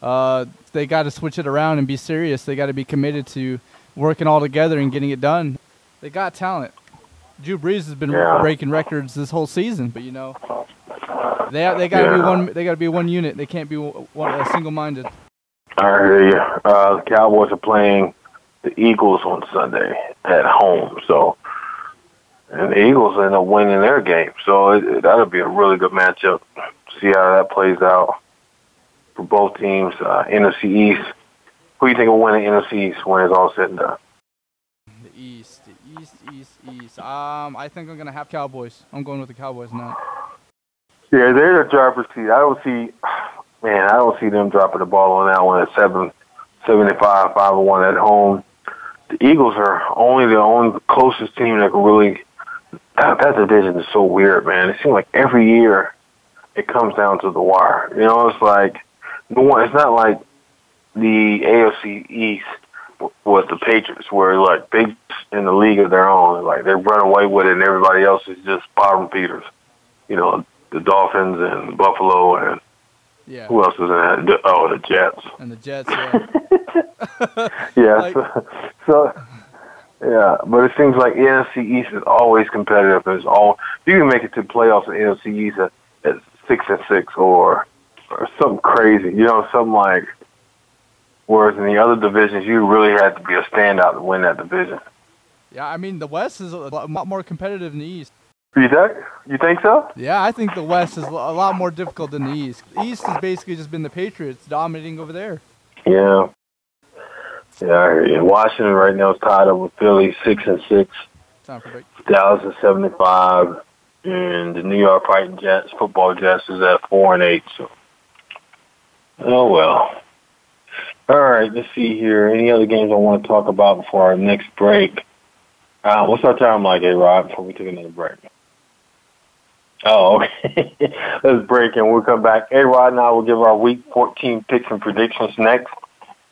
Uh, 0.00 0.46
they 0.72 0.86
got 0.86 1.02
to 1.02 1.10
switch 1.10 1.38
it 1.38 1.46
around 1.46 1.78
and 1.78 1.86
be 1.86 1.96
serious. 1.96 2.44
They 2.44 2.56
got 2.56 2.66
to 2.66 2.72
be 2.72 2.84
committed 2.84 3.26
to 3.28 3.60
working 3.98 4.26
all 4.26 4.40
together 4.40 4.78
and 4.78 4.90
getting 4.92 5.10
it 5.10 5.20
done. 5.20 5.58
They 6.00 6.08
got 6.10 6.34
talent. 6.34 6.72
Drew 7.42 7.58
Brees 7.58 7.86
has 7.86 7.94
been 7.94 8.10
Yeah. 8.10 8.38
breaking 8.40 8.70
records 8.70 9.14
this 9.14 9.30
whole 9.30 9.46
season, 9.46 9.88
but 9.88 10.02
you 10.02 10.12
know, 10.12 10.36
they 11.50 11.72
they 11.76 11.88
got 11.88 12.06
to 12.06 12.14
be 12.14 12.20
one. 12.20 12.46
They 12.52 12.64
got 12.64 12.72
to 12.72 12.76
be 12.76 12.88
one 12.88 13.08
unit. 13.08 13.36
They 13.36 13.46
can't 13.46 13.68
be 13.68 13.76
one, 13.76 14.06
one 14.12 14.32
uh, 14.32 14.44
single-minded. 14.52 15.06
I 15.76 15.82
hear 15.82 16.28
you. 16.28 16.36
Uh, 16.64 16.96
the 16.96 17.02
Cowboys 17.02 17.52
are 17.52 17.56
playing 17.56 18.14
the 18.62 18.78
Eagles 18.78 19.20
on 19.24 19.44
Sunday 19.52 19.94
at 20.24 20.44
home, 20.44 20.98
so 21.06 21.36
and 22.50 22.72
the 22.72 22.78
Eagles 22.88 23.18
end 23.20 23.34
up 23.34 23.44
winning 23.44 23.80
their 23.80 24.00
game, 24.00 24.32
so 24.44 24.70
it, 24.72 24.84
it, 24.84 25.02
that'll 25.02 25.26
be 25.26 25.38
a 25.40 25.46
really 25.46 25.76
good 25.76 25.92
matchup. 25.92 26.40
See 27.00 27.08
how 27.08 27.36
that 27.36 27.50
plays 27.50 27.80
out 27.82 28.20
for 29.14 29.22
both 29.24 29.56
teams. 29.58 29.94
Uh, 30.00 30.24
NFC 30.28 30.64
East. 30.64 31.12
Who 31.78 31.86
do 31.86 31.90
you 31.90 31.96
think 31.96 32.08
will 32.08 32.20
win 32.20 32.34
the 32.34 32.48
NFC 32.48 32.90
East 32.90 33.06
when 33.06 33.24
it's 33.24 33.34
all 33.34 33.52
said 33.54 33.70
and 33.70 33.78
done? 33.78 33.98
The 35.02 35.20
East, 35.20 35.62
the 35.64 36.00
East, 36.00 36.14
East, 36.32 36.50
East. 36.70 36.98
Um, 36.98 37.56
I 37.56 37.68
think 37.68 37.88
I'm 37.88 37.96
gonna 37.96 38.12
have 38.12 38.28
Cowboys. 38.28 38.82
I'm 38.92 39.04
going 39.04 39.20
with 39.20 39.28
the 39.28 39.34
Cowboys 39.34 39.72
now. 39.72 39.96
Yeah, 41.12 41.32
they're 41.32 41.64
the 41.64 41.70
driver's 41.70 42.06
seat. 42.14 42.30
I 42.30 42.40
don't 42.40 42.58
see, 42.64 42.92
man, 43.62 43.88
I 43.88 43.92
don't 43.92 44.18
see 44.18 44.28
them 44.28 44.48
dropping 44.48 44.80
the 44.80 44.86
ball 44.86 45.12
on 45.12 45.32
that 45.32 45.44
one 45.44 45.62
at 45.62 45.68
seven, 45.76 46.10
seventy-five, 46.66 47.34
five 47.34 47.52
and 47.52 47.64
one 47.64 47.84
at 47.84 47.96
home. 47.96 48.42
The 49.10 49.24
Eagles 49.24 49.54
are 49.56 49.82
only 49.96 50.26
the 50.26 50.40
only 50.40 50.78
closest 50.88 51.36
team 51.36 51.58
that 51.60 51.70
can 51.70 51.82
really. 51.82 52.22
That, 52.96 53.20
that 53.20 53.36
division 53.36 53.78
is 53.78 53.86
so 53.92 54.02
weird, 54.02 54.44
man. 54.44 54.68
It 54.70 54.78
seems 54.82 54.92
like 54.92 55.08
every 55.14 55.48
year 55.48 55.94
it 56.56 56.66
comes 56.66 56.96
down 56.96 57.20
to 57.20 57.30
the 57.30 57.40
wire. 57.40 57.88
You 57.94 58.02
know, 58.02 58.28
it's 58.28 58.42
like 58.42 58.76
no 59.30 59.42
one. 59.42 59.64
It's 59.64 59.72
not 59.72 59.92
like 59.92 60.20
the 60.94 61.40
AFC 61.44 62.10
East 62.10 62.44
w- 62.98 63.12
with 63.24 63.48
the 63.48 63.56
Patriots, 63.56 64.10
where 64.10 64.40
like 64.40 64.70
they 64.70 64.84
in 65.32 65.44
the 65.44 65.52
league 65.52 65.78
of 65.78 65.90
their 65.90 66.08
own. 66.08 66.44
Like 66.44 66.64
they 66.64 66.74
run 66.74 67.00
away 67.00 67.26
with 67.26 67.46
it, 67.46 67.52
and 67.52 67.62
everybody 67.62 68.02
else 68.04 68.22
is 68.26 68.38
just 68.44 68.64
bottom 68.76 69.08
feeders. 69.10 69.44
You 70.08 70.16
know, 70.16 70.44
the 70.72 70.80
Dolphins 70.80 71.38
and 71.40 71.76
Buffalo 71.76 72.36
and 72.36 72.60
Yeah. 73.26 73.46
who 73.46 73.62
else 73.62 73.74
is 73.74 73.80
in 73.80 73.88
that? 73.88 74.40
Oh, 74.44 74.68
the 74.68 74.78
Jets. 74.78 75.20
And 75.38 75.52
the 75.52 75.56
Jets. 75.56 75.90
Yeah. 75.90 77.48
Yeah. 77.76 77.96
Like- 77.96 78.14
so, 78.14 78.46
so 78.86 79.12
yeah, 80.00 80.36
but 80.46 80.64
it 80.64 80.72
seems 80.76 80.94
like 80.96 81.14
NFC 81.14 81.58
East 81.58 81.90
is 81.92 82.02
always 82.06 82.48
competitive. 82.50 83.02
It's 83.06 83.24
all 83.26 83.58
you 83.86 83.98
can 83.98 84.08
make 84.08 84.22
it 84.22 84.32
to 84.34 84.42
the 84.42 84.48
playoffs 84.48 84.86
in 84.86 84.94
NFC 84.94 85.48
East 85.48 85.58
at, 85.58 85.72
at 86.04 86.16
six 86.46 86.64
and 86.68 86.78
six 86.88 87.12
or 87.16 87.66
or 88.10 88.28
something 88.40 88.60
crazy. 88.60 89.08
You 89.08 89.24
know, 89.24 89.46
something 89.52 89.72
like. 89.72 90.04
Whereas 91.28 91.58
in 91.58 91.66
the 91.66 91.76
other 91.76 91.94
divisions, 91.94 92.46
you 92.46 92.66
really 92.66 92.90
had 92.90 93.10
to 93.10 93.22
be 93.22 93.34
a 93.34 93.42
standout 93.42 93.92
to 93.92 94.00
win 94.00 94.22
that 94.22 94.38
division. 94.38 94.80
yeah. 95.52 95.66
I 95.66 95.76
mean, 95.76 95.98
the 95.98 96.06
West 96.06 96.40
is 96.40 96.52
a 96.52 96.56
lot 96.56 97.06
more 97.06 97.22
competitive 97.22 97.72
than 97.72 97.80
the 97.80 97.86
East. 97.86 98.12
You 98.56 98.66
think? 98.68 98.92
You 99.26 99.36
think 99.36 99.60
so? 99.60 99.92
Yeah, 99.94 100.22
I 100.22 100.32
think 100.32 100.54
the 100.54 100.62
West 100.62 100.96
is 100.96 101.04
a 101.04 101.10
lot 101.10 101.54
more 101.54 101.70
difficult 101.70 102.12
than 102.12 102.24
the 102.24 102.32
East. 102.32 102.64
The 102.74 102.82
East 102.82 103.04
has 103.04 103.20
basically 103.20 103.56
just 103.56 103.70
been 103.70 103.82
the 103.82 103.90
Patriots 103.90 104.46
dominating 104.46 104.98
over 104.98 105.12
there. 105.12 105.42
Yeah. 105.86 106.28
Yeah, 107.60 107.78
I 107.78 107.92
hear 107.92 108.06
you. 108.06 108.24
Washington 108.24 108.72
right 108.72 108.94
now 108.96 109.12
is 109.12 109.20
tied 109.20 109.48
up 109.48 109.58
with 109.58 109.72
Philly, 109.78 110.16
six 110.24 110.42
and 110.46 110.62
six. 110.68 110.90
Time 111.44 111.60
for 111.60 111.70
break. 111.72 111.84
Dallas 112.06 112.42
is 112.44 112.54
seventy-five, 112.62 113.48
and 114.04 114.56
the 114.56 114.62
New 114.62 114.78
York 114.78 115.04
Fighting 115.06 115.38
Jets, 115.38 115.68
football 115.78 116.14
Jets, 116.14 116.44
is 116.48 116.62
at 116.62 116.88
four 116.88 117.14
and 117.14 117.22
eight. 117.22 117.42
So, 117.56 117.70
oh 119.18 119.46
well. 119.50 119.90
All 121.08 121.18
right, 121.18 121.50
let's 121.52 121.68
see 121.74 121.98
here. 121.98 122.28
Any 122.28 122.50
other 122.50 122.66
games 122.66 122.92
I 122.92 122.96
want 122.96 123.22
to 123.22 123.28
talk 123.28 123.48
about 123.48 123.82
before 123.82 124.02
our 124.02 124.16
next 124.16 124.46
break? 124.56 125.04
Uh, 125.82 126.04
what's 126.06 126.22
our 126.22 126.36
time 126.36 126.62
like, 126.62 126.82
A 126.82 126.94
Rod, 126.94 127.28
before 127.28 127.46
we 127.46 127.54
take 127.54 127.68
another 127.68 127.88
break? 127.88 128.18
Oh, 129.86 130.22
okay. 130.44 130.76
Let's 131.24 131.46
break 131.46 131.76
and 131.76 131.90
we'll 131.90 132.02
come 132.02 132.22
back. 132.22 132.48
A 132.52 132.66
Rod 132.66 132.92
and 132.92 133.00
I 133.00 133.10
will 133.10 133.22
give 133.22 133.38
our 133.38 133.56
week 133.56 133.82
14 133.94 134.44
picks 134.48 134.66
and 134.70 134.82
predictions 134.82 135.32
next 135.38 135.72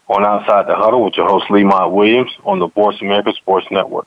on 0.08 0.24
Outside 0.24 0.66
the 0.68 0.74
Huddle 0.74 1.04
with 1.04 1.14
your 1.16 1.28
host, 1.28 1.46
Lemont 1.48 1.92
Williams, 1.92 2.30
on 2.44 2.58
the 2.58 2.68
Voice 2.68 3.00
America 3.00 3.32
Sports 3.32 3.66
Network. 3.70 4.06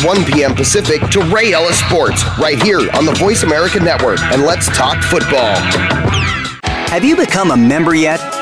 1 0.00 0.24
p.m. 0.24 0.54
Pacific 0.54 1.02
to 1.10 1.20
Ray 1.20 1.52
Ellis 1.52 1.78
Sports 1.78 2.24
right 2.38 2.60
here 2.62 2.80
on 2.94 3.04
the 3.04 3.12
Voice 3.12 3.42
America 3.42 3.78
Network. 3.78 4.20
And 4.20 4.42
let's 4.42 4.66
talk 4.76 5.02
football. 5.02 5.56
Have 6.88 7.04
you 7.04 7.16
become 7.16 7.50
a 7.50 7.56
member 7.56 7.94
yet? 7.94 8.41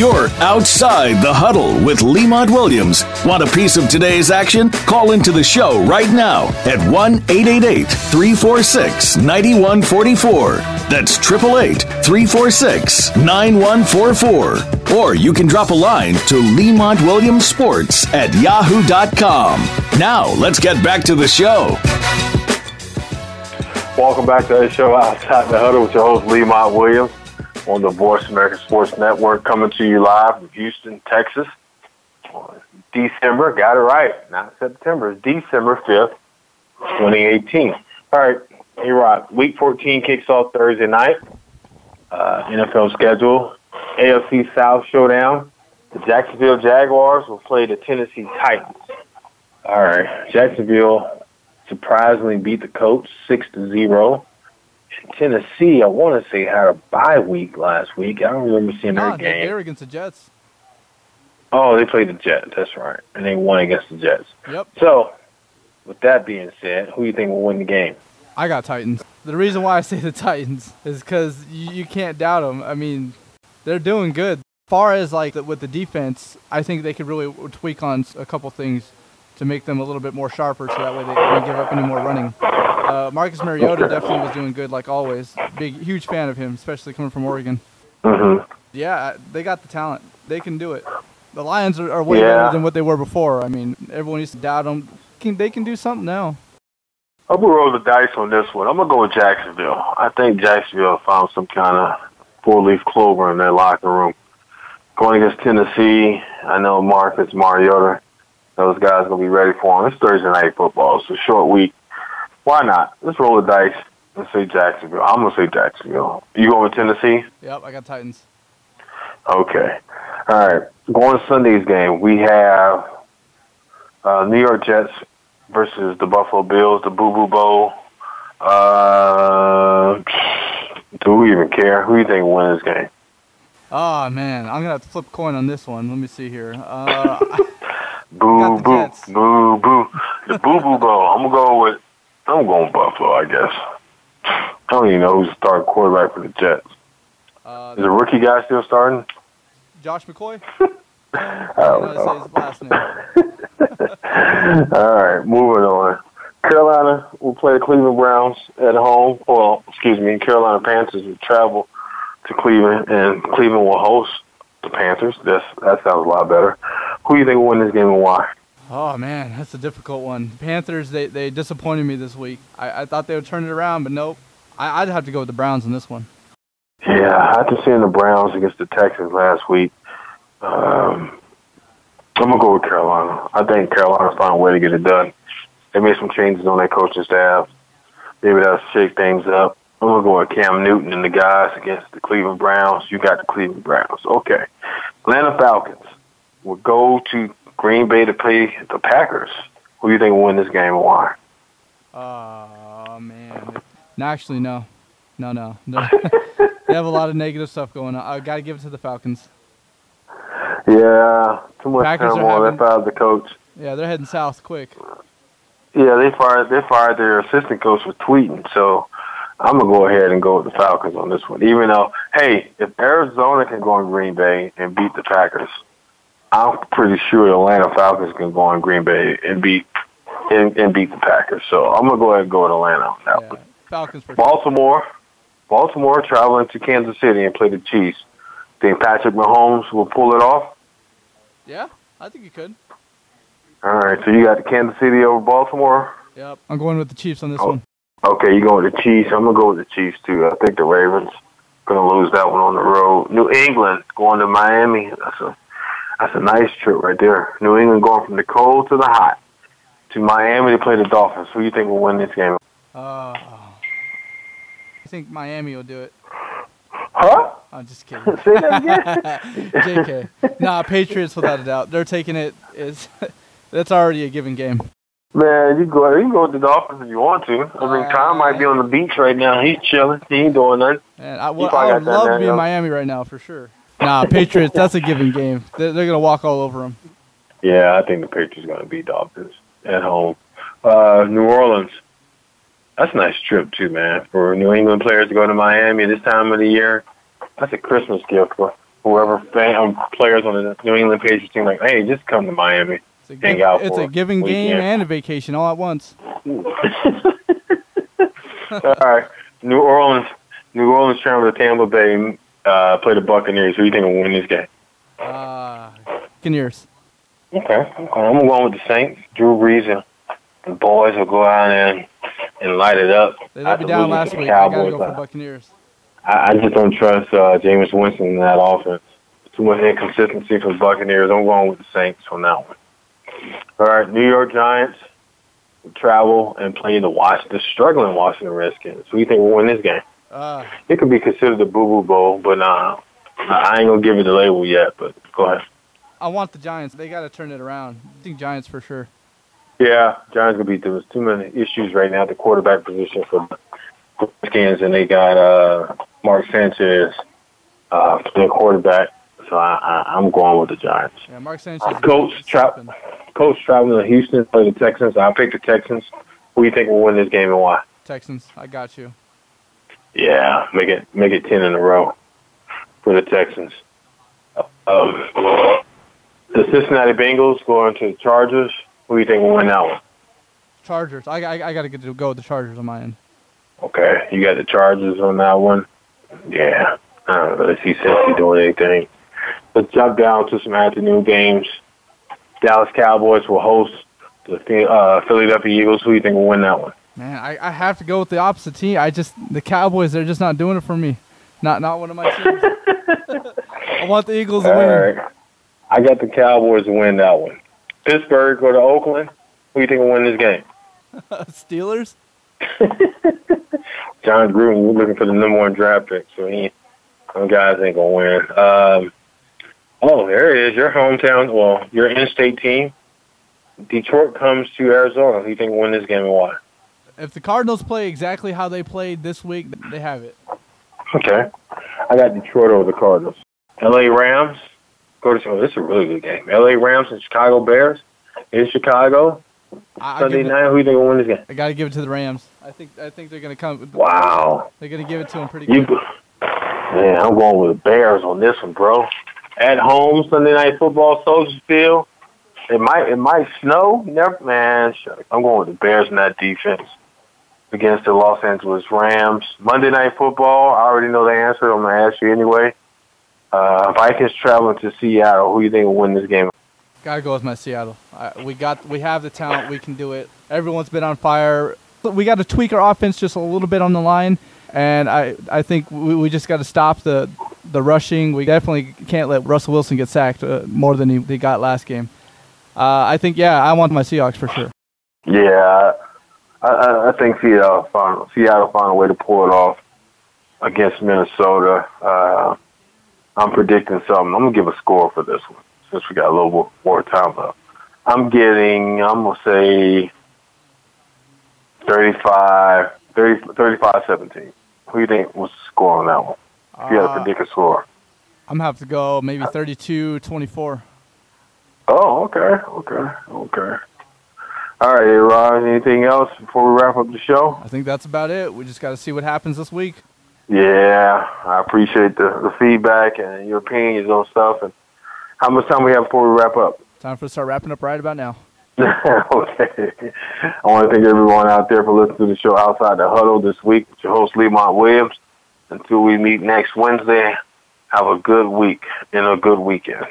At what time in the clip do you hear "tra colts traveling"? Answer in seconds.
362.26-363.80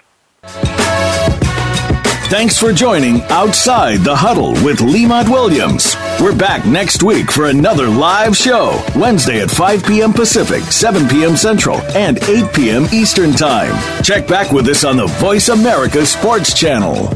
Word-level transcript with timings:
Thanks 2.30 2.59
for 2.59 2.71
joining 2.71 3.23
Outside 3.23 4.01
the 4.01 4.15
Huddle 4.15 4.51
with 4.63 4.82
Lemont 4.82 5.30
Williams. 5.30 5.95
We're 6.21 6.38
back 6.38 6.63
next 6.63 7.01
week 7.01 7.32
for 7.32 7.45
another 7.45 7.88
live 7.88 8.38
show, 8.38 8.80
Wednesday 8.95 9.41
at 9.41 9.49
5 9.49 9.84
p.m. 9.84 10.13
Pacific, 10.13 10.61
7 10.65 11.07
p.m. 11.07 11.36
Central, 11.36 11.77
and 11.97 12.21
8 12.25 12.53
p.m. 12.53 12.86
Eastern 12.93 13.32
Time. 13.32 13.73
Check 14.03 14.27
back 14.27 14.51
with 14.51 14.67
us 14.67 14.84
on 14.84 14.95
the 14.97 15.07
Voice 15.07 15.49
America 15.49 16.05
Sports 16.05 16.53
Channel. 16.53 17.09